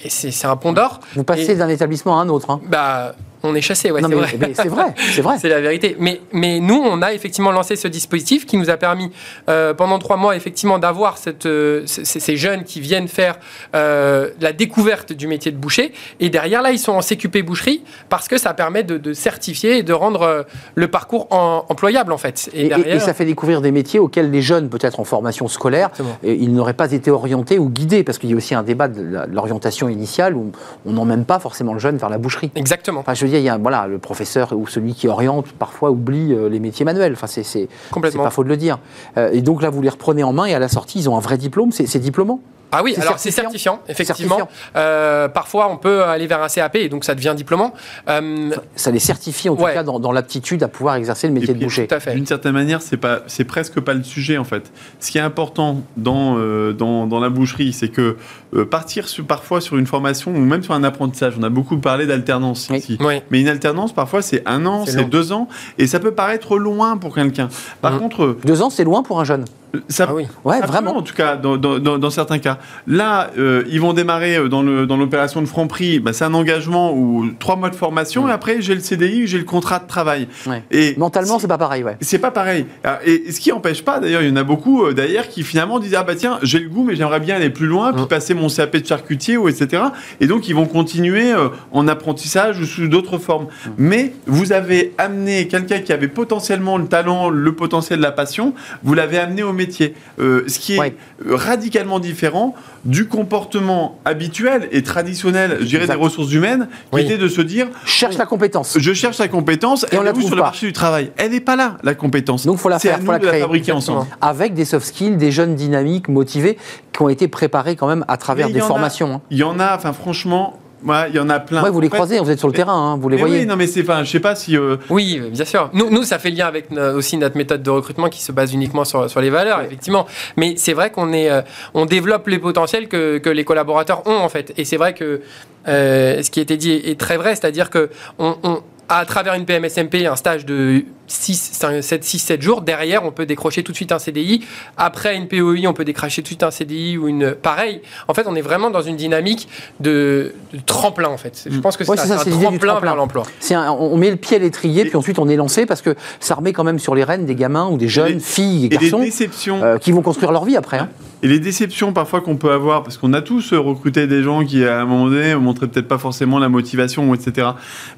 c'est 0.09 0.44
un 0.46 0.55
pont 0.57 0.72
d'or. 0.72 1.01
Vous 1.16 1.24
passez 1.24 1.57
d'un 1.57 1.68
établissement 1.68 2.20
à 2.20 2.22
un 2.22 2.28
autre. 2.28 2.51
hein. 2.51 2.61
Bah, 2.68 3.16
on 3.43 3.55
est 3.55 3.61
chassé, 3.61 3.91
ouais, 3.91 4.01
c'est 4.03 4.14
vrai. 4.14 4.28
c'est 4.55 4.68
vrai, 4.68 4.95
c'est 5.14 5.22
vrai. 5.22 5.36
C'est 5.38 5.49
la 5.49 5.61
vérité. 5.61 5.97
Mais, 5.99 6.20
mais 6.32 6.61
nous, 6.61 6.74
on 6.84 7.01
a 7.03 7.12
effectivement 7.12 7.53
lancé 7.53 7.76
ce 7.76 7.88
dispositif 7.88 8.45
qui 8.47 8.57
nous 8.57 8.70
a 8.70 8.76
permis, 8.76 9.11
euh, 9.49 9.72
pendant 9.74 9.99
trois 9.99 10.16
mois, 10.16 10.36
effectivement, 10.36 10.78
d'avoir 10.78 11.16
euh, 11.47 11.82
ces 11.86 12.36
jeunes 12.36 12.64
qui 12.64 12.80
viennent 12.80 13.09
faire 13.09 13.38
euh, 13.74 14.30
la 14.41 14.53
découverte 14.53 15.12
du 15.12 15.26
métier 15.26 15.53
de 15.53 15.57
boucher. 15.57 15.93
Et 16.20 16.28
derrière, 16.30 16.62
là, 16.62 16.70
ils 16.72 16.78
sont 16.78 16.93
en 16.93 17.01
CQP 17.01 17.38
boucherie 17.43 17.82
parce 18.09 18.28
que 18.28 18.36
ça 18.38 18.53
permet 18.55 18.82
de, 18.82 18.99
de 18.99 19.12
certifier 19.12 19.78
et 19.78 19.82
de 19.82 19.93
rendre 19.93 20.47
le 20.74 20.88
parcours 20.88 21.26
en- 21.30 21.64
employable, 21.68 22.12
en 22.12 22.18
fait. 22.18 22.51
Et, 22.53 22.66
et- 22.66 22.68
derrière- 22.68 22.97
et 22.97 23.01
ça 23.01 23.14
fait 23.14 23.24
découvrir 23.24 23.61
des 23.61 23.70
métiers 23.72 24.01
auxquels 24.01 24.30
les 24.30 24.43
jeunes, 24.43 24.68
peut-être 24.68 25.01
en 25.01 25.05
formation 25.05 25.49
scolaire, 25.49 25.88
Exactement. 25.88 26.18
ils 26.24 26.53
n'auraient 26.53 26.74
pas 26.74 26.93
été 26.93 27.11
orientés 27.11 27.59
ou 27.59 27.68
guidés, 27.70 28.05
parce 28.05 28.18
qu'il 28.18 28.30
y 28.30 28.32
a 28.32 28.36
aussi 28.36 28.55
un 28.55 28.62
débat 28.62 28.88
de 28.88 29.01
l'orientation 29.32 29.88
initiale 29.88 30.36
où 30.36 30.53
on 30.84 30.93
n'emmène 30.93 31.24
pas 31.24 31.38
forcément 31.38 31.72
le 31.72 31.78
jeune 31.80 31.97
vers 31.97 32.11
la 32.11 32.18
boucherie. 32.18 32.51
Exactement. 32.55 33.01
Enfin, 33.01 33.14
je 33.14 33.24
veux 33.24 33.30
dire, 33.31 33.39
il 33.39 33.45
y 33.45 33.49
a 33.49 33.57
voilà, 33.59 33.87
le 33.87 33.99
professeur 33.99 34.53
ou 34.53 34.66
celui 34.66 34.95
qui 34.95 35.09
oriente 35.09 35.47
parfois 35.53 35.91
oublie 35.91 36.33
euh, 36.35 36.49
les 36.49 36.61
métiers 36.61 36.85
manuels. 36.85 37.12
Enfin, 37.14 37.26
c'est 37.26 37.43
c'est- 37.43 37.68
c'est 37.70 37.91
Complètement. 37.91 38.24
pas 38.24 38.31
faux 38.31 38.45
de 38.45 38.49
le 38.49 38.57
dire. 38.57 38.78
Euh, 39.16 39.31
et 39.33 39.41
donc 39.43 39.62
là, 39.62 39.70
vous 39.70 39.83
les 39.83 39.89
reprenez 39.89 40.22
en 40.22 40.33
main 40.33 40.45
et 40.47 40.55
à 40.55 40.59
la 40.59 40.68
sortie, 40.68 40.99
ils 40.99 41.09
ont 41.09 41.16
un 41.16 41.20
vrai 41.20 41.39
diplôme. 41.39 41.72
C'est 41.72 41.87
c'est 41.87 41.99
diplômant. 41.99 42.41
Ah 42.72 42.83
oui, 42.85 42.93
C'est 42.95 43.03
alors 43.03 43.18
c'est 43.18 43.33
certifiant 43.33 43.81
effectivement. 43.89 44.37
Certifiant. 44.37 44.49
Euh, 44.76 45.26
parfois, 45.26 45.68
on 45.72 45.76
peut 45.76 46.05
aller 46.05 46.28
vers 46.28 46.41
un 46.41 46.47
CAP 46.47 46.76
et 46.76 46.89
donc 46.89 47.03
ça 47.05 47.16
devient 47.16 47.35
diplômant. 47.37 47.74
Euh, 48.09 48.51
Ça 48.76 48.93
les 48.93 49.01
certifie 49.01 49.49
en 49.49 49.57
tout 49.57 49.64
Ouais. 49.64 49.74
cas 49.74 49.83
dans, 49.83 49.99
dans 49.99 50.12
l'aptitude 50.12 50.62
à 50.62 50.68
pouvoir 50.68 50.95
exercer 50.95 51.26
le 51.26 51.33
métier 51.33 51.51
Et 51.51 51.55
de 51.55 51.59
boucher. 51.64 51.89
D'une 52.14 52.26
certaine 52.26 52.53
manière, 52.53 52.81
c'est 52.81 52.97
pas, 52.97 53.22
c'est 53.26 53.43
presque 53.45 53.81
pas 53.81 53.93
le 53.93 54.05
sujet 54.05 54.39
en 54.39 54.45
fait. 54.45 54.70
Ce 55.01 55.11
qui 55.11 55.18
est 55.18 55.20
important 55.20 55.83
dans 55.97 56.37
euh, 56.39 56.72
dans, 56.72 57.09
dans 57.09 57.18
la 57.18 57.28
boucherie, 57.28 57.72
c'est 57.72 57.89
que 57.89 58.16
euh, 58.55 58.64
partir 58.64 59.09
sur, 59.09 59.24
parfois 59.24 59.61
sur 59.61 59.76
une 59.76 59.86
formation 59.86 60.32
ou 60.32 60.38
même 60.40 60.62
sur 60.62 60.74
un 60.74 60.82
apprentissage. 60.84 61.34
On 61.38 61.42
a 61.42 61.48
beaucoup 61.51 61.78
parlé 61.78 62.07
d'alternance 62.07 62.68
Oui. 62.70 62.78
ici. 62.78 62.98
Oui. 63.01 63.20
Mais 63.30 63.40
une 63.40 63.48
alternance, 63.48 63.92
parfois, 63.92 64.22
c'est 64.22 64.42
un 64.46 64.66
an, 64.66 64.84
C'est 64.86 65.09
deux 65.09 65.32
ans, 65.32 65.48
et 65.78 65.86
ça 65.86 66.01
peut 66.01 66.12
paraître 66.12 66.59
loin 66.59 66.96
pour 66.96 67.14
quelqu'un. 67.14 67.48
Par 67.80 67.92
Mhm. 67.94 67.98
contre, 68.01 68.22
euh, 68.24 68.38
Deux 68.44 68.62
ans, 68.62 68.70
c'est 68.70 68.84
loin 68.84 69.03
pour 69.03 69.20
un 69.20 69.24
jeune. 69.24 69.44
ça, 69.88 70.07
Ah 70.09 70.14
oui. 70.14 70.26
Ouais, 70.44 70.61
vraiment. 70.62 70.96
en 70.96 71.03
tout 71.03 71.14
cas, 71.14 71.36
dans, 71.36 71.57
dans- 71.57 71.78
dans- 71.78 71.96
dans 71.96 72.11
certains 72.11 72.40
cas. 72.40 72.59
Là, 72.88 73.30
euh, 73.38 73.62
ils 73.70 73.80
vont 73.80 73.92
démarrer 73.92 74.34
euh, 74.36 74.48
dans 74.48 74.62
l'opération 74.96 75.40
de 75.40 75.46
Franprix. 75.46 76.01
Bah, 76.01 76.12
c'est 76.12 76.24
un 76.24 76.34
engagement 76.34 76.92
ou 76.92 77.30
trois 77.38 77.55
mois 77.55 77.70
de 77.70 77.76
formation, 77.76 78.28
et 78.28 78.32
après, 78.32 78.61
j'ai 78.62 78.74
le 78.74 78.80
CDI, 78.80 79.28
j'ai 79.28 79.38
le 79.38 79.44
contrat 79.44 79.78
de 79.78 79.86
travail. 79.86 80.26
Ouais. 80.48 80.64
Et 80.72 80.96
Mentalement, 80.98 81.38
c'est 81.38 81.46
pas 81.46 81.57
pareil, 81.57 81.84
ouais. 81.84 81.96
c'est 82.01 82.18
pas 82.18 82.32
pareil. 82.32 82.66
Alors, 82.82 82.98
Et 83.07 83.30
ce 83.30 83.38
qui 83.38 83.53
empêche 83.53 83.84
pas, 83.84 84.01
d'ailleurs, 84.01 84.22
il 84.22 84.28
y 84.30 84.32
en 84.32 84.36
a 84.36 84.42
beaucoup 84.42 84.86
euh, 84.86 84.92
d'ailleurs 84.92 85.28
qui 85.28 85.44
finalement 85.44 85.78
disent 85.78 85.94
ah 85.94 86.03
bah 86.03 86.16
tiens, 86.16 86.40
j'ai 86.42 86.59
le 86.59 86.68
goût, 86.68 86.82
mais 86.82 86.96
j'aimerais 86.96 87.20
bien 87.20 87.36
aller 87.36 87.51
plus 87.51 87.66
loin, 87.66 87.92
puis 87.92 88.03
Mm. 88.03 88.09
passer 88.09 88.34
mon 88.34 88.39
CAP 88.49 88.76
de 88.76 88.86
charcutier 88.86 89.36
ou 89.36 89.49
etc. 89.49 89.82
Et 90.20 90.26
donc 90.26 90.49
ils 90.49 90.55
vont 90.55 90.66
continuer 90.66 91.32
euh, 91.32 91.49
en 91.72 91.86
apprentissage 91.88 92.61
ou 92.61 92.64
sous 92.66 92.88
d'autres 92.88 93.18
formes. 93.18 93.47
Mais 93.78 94.12
vous 94.26 94.53
avez 94.53 94.95
amené 94.99 95.49
quelqu'un 95.49 95.80
qui 95.80 95.93
avait 95.93 96.09
potentiellement 96.09 96.78
le 96.78 96.86
talent, 96.86 97.28
le 97.30 97.53
potentiel, 97.55 98.01
la 98.01 98.12
passion, 98.12 98.55
vous 98.82 98.95
l'avez 98.95 99.18
amené 99.18 99.43
au 99.43 99.53
métier. 99.53 99.95
Euh, 100.18 100.45
ce 100.47 100.59
qui 100.59 100.74
est 100.74 100.78
Ouais. 100.80 100.95
radicalement 101.28 101.99
différent 102.01 102.55
du 102.84 103.07
comportement 103.07 103.99
habituel 104.05 104.68
et 104.72 104.82
traditionnel, 104.82 105.59
je 105.61 105.66
dirais, 105.66 105.86
des 105.86 105.93
ressources 105.95 106.32
humaines, 106.32 106.68
qui 106.91 106.97
Oui. 106.97 107.03
était 107.03 107.18
de 107.18 107.28
se 107.28 107.41
dire 107.43 107.66
Cherche 107.84 108.16
la 108.16 108.24
compétence. 108.26 108.76
je 108.78 108.93
cherche 108.95 109.18
la 109.18 109.28
compétence, 109.28 109.84
Et 109.84 109.88
elle 109.93 109.99
on 109.99 110.03
la 110.03 110.12
trouve 110.12 110.24
sur 110.24 110.34
le 110.34 110.41
pas. 110.41 110.47
marché 110.49 110.66
du 110.66 110.72
travail? 110.72 111.11
Elle 111.16 111.32
n'est 111.32 111.41
pas 111.41 111.57
là, 111.57 111.76
la 111.82 111.95
compétence. 111.95 112.47
Donc, 112.47 112.59
faut 112.59 112.68
la 112.70 112.78
faire, 112.78 112.97
à 112.97 112.99
faut 113.01 113.12
la 113.12 113.18
de 113.18 113.24
la 113.24 113.30
créer. 113.30 113.43
fabriquer 113.43 113.72
Exactement. 113.72 113.99
ensemble. 114.01 114.16
Avec 114.20 114.55
des 114.55 114.64
soft 114.64 114.86
skills, 114.86 115.16
des 115.16 115.30
jeunes 115.30 115.55
dynamiques, 115.55 116.09
motivés, 116.09 116.57
qui 116.93 117.03
ont 117.03 117.09
été 117.09 117.28
préparés 117.28 117.76
quand 117.76 117.86
même 117.86 118.05
à 118.09 118.16
travers 118.35 118.49
des 118.49 118.59
y 118.59 118.62
en 118.62 118.64
a- 118.64 118.68
formations. 118.68 119.12
hein. 119.14 119.20
Il 119.31 119.39
y 119.39 119.43
en 119.45 119.59
a, 119.61 119.74
enfin 119.76 119.93
franchement, 119.93 120.59
ouais, 120.85 121.09
il 121.11 121.16
y 121.16 121.18
en 121.18 121.28
a 121.28 121.41
plein. 121.41 121.62
Ouais, 121.62 121.70
vous 121.70 121.81
les 121.81 121.89
En 121.89 121.91
fait, 121.91 121.97
croisez, 121.97 122.18
vous 122.20 122.31
êtes 122.31 122.39
sur 122.39 122.49
le 122.49 122.55
terrain, 122.55 122.72
hein, 122.93 122.97
vous 123.01 123.09
les 123.09 123.16
voyez. 123.16 123.41
Oui, 123.41 123.47
non, 123.47 123.57
mais 123.57 123.66
c'est, 123.66 123.83
enfin, 123.83 124.03
je 124.05 124.11
sais 124.11 124.20
pas 124.20 124.35
si. 124.35 124.57
euh, 124.57 124.76
Oui, 124.89 125.20
bien 125.31 125.45
sûr. 125.45 125.70
Nous, 125.72 125.91
nous, 125.91 126.03
ça 126.05 126.18
fait 126.18 126.31
lien 126.31 126.47
avec 126.47 126.66
euh, 126.72 126.95
aussi 126.97 127.16
notre 127.16 127.37
méthode 127.37 127.62
de 127.62 127.70
recrutement 127.70 128.09
qui 128.09 128.22
se 128.22 128.33
base 128.33 128.53
uniquement 128.55 128.85
sur, 128.85 129.09
sur 129.11 129.20
les 129.20 129.31
valeurs, 129.31 129.61
effectivement. 129.62 130.07
Mais 130.37 130.55
c'est 130.57 130.72
vrai 130.72 130.91
qu'on 130.91 131.12
est, 131.12 131.31
euh, 131.31 131.43
on 131.74 131.85
développe 131.87 132.26
les 132.28 132.39
potentiels 132.39 132.89
que, 132.89 133.18
que 133.18 133.31
les 133.31 133.45
collaborateurs 133.45 134.03
ont 134.07 134.16
en 134.18 134.28
fait. 134.28 134.53
Et 134.57 134.64
c'est 134.64 134.76
vrai 134.78 134.95
que 134.95 135.20
euh, 135.68 136.22
ce 136.22 136.31
qui 136.31 136.41
a 136.41 136.43
été 136.43 136.57
dit 136.57 136.70
est, 136.72 136.91
est 136.91 136.99
très 137.01 137.16
vrai, 137.16 137.31
c'est-à-dire 137.35 137.68
que 137.70 137.91
on, 138.18 138.37
on- 138.43 138.61
à 138.93 139.05
travers 139.05 139.35
une 139.35 139.45
PMSMP, 139.45 140.07
un 140.07 140.16
stage 140.16 140.45
de 140.45 140.85
6, 141.11 141.58
7, 141.82 142.04
6, 142.04 142.18
7 142.18 142.42
jours, 142.42 142.62
derrière, 142.62 143.04
on 143.04 143.11
peut 143.11 143.26
décrocher 143.26 143.62
tout 143.62 143.72
de 143.72 143.76
suite 143.76 143.92
un 143.92 143.98
CDI. 143.98 144.44
Après 144.76 145.16
une 145.16 145.26
POI, 145.28 145.66
on 145.66 145.72
peut 145.72 145.84
décrocher 145.84 146.22
tout 146.22 146.26
de 146.26 146.28
suite 146.28 146.42
un 146.42 146.50
CDI 146.50 146.96
ou 146.98 147.08
une. 147.08 147.32
Pareil. 147.34 147.82
En 148.08 148.14
fait, 148.14 148.26
on 148.26 148.34
est 148.36 148.40
vraiment 148.42 148.70
dans 148.70 148.82
une 148.82 148.96
dynamique 148.96 149.48
de, 149.80 150.34
de 150.52 150.58
tremplin, 150.64 151.08
en 151.08 151.16
fait. 151.16 151.46
Je 151.50 151.58
pense 151.58 151.76
que 151.76 151.84
c'est 151.84 151.90
Ouais, 151.90 151.98
un 152.00 152.04
du 152.24 152.30
tremplin, 152.30 152.50
tremplin. 152.58 152.80
vers 152.80 152.96
l'emploi. 152.96 153.24
C'est 153.40 153.54
un- 153.54 153.70
on 153.72 153.96
met 153.96 154.11
le 154.11 154.16
pied 154.16 154.36
à 154.36 154.40
l'étrier, 154.40 154.84
puis 154.84 154.96
ensuite 154.96 155.18
on 155.18 155.28
est 155.28 155.36
lancé 155.36 155.66
parce 155.66 155.82
que 155.82 155.94
ça 156.20 156.34
remet 156.34 156.52
quand 156.52 156.64
même 156.64 156.78
sur 156.78 156.94
les 156.94 157.04
rênes 157.04 157.26
des 157.26 157.34
gamins 157.34 157.68
ou 157.68 157.76
des 157.76 157.88
jeunes, 157.88 158.14
les- 158.14 158.20
filles 158.20 158.64
et 158.64 158.66
et 158.66 158.68
garçons, 158.68 159.00
déceptions. 159.00 159.62
euh, 159.62 159.78
qui 159.78 159.92
vont 159.92 160.02
construire 160.02 160.32
leur 160.32 160.44
vie 160.44 160.56
après. 160.56 160.78
hein. 160.78 160.88
Et 161.22 161.28
les 161.28 161.38
déceptions 161.38 161.92
parfois 161.92 162.22
qu'on 162.22 162.36
peut 162.36 162.50
avoir, 162.50 162.82
parce 162.82 162.96
qu'on 162.96 163.12
a 163.12 163.20
tous 163.20 163.52
euh, 163.52 163.58
recruté 163.58 164.06
des 164.06 164.22
gens 164.22 164.42
qui 164.42 164.64
à 164.64 164.80
un 164.80 164.86
moment 164.86 165.04
donné 165.11 165.34
montraient 165.34 165.66
peut-être 165.68 165.86
pas 165.88 165.98
forcément 165.98 166.38
la 166.38 166.48
motivation, 166.48 167.14
etc. 167.14 167.48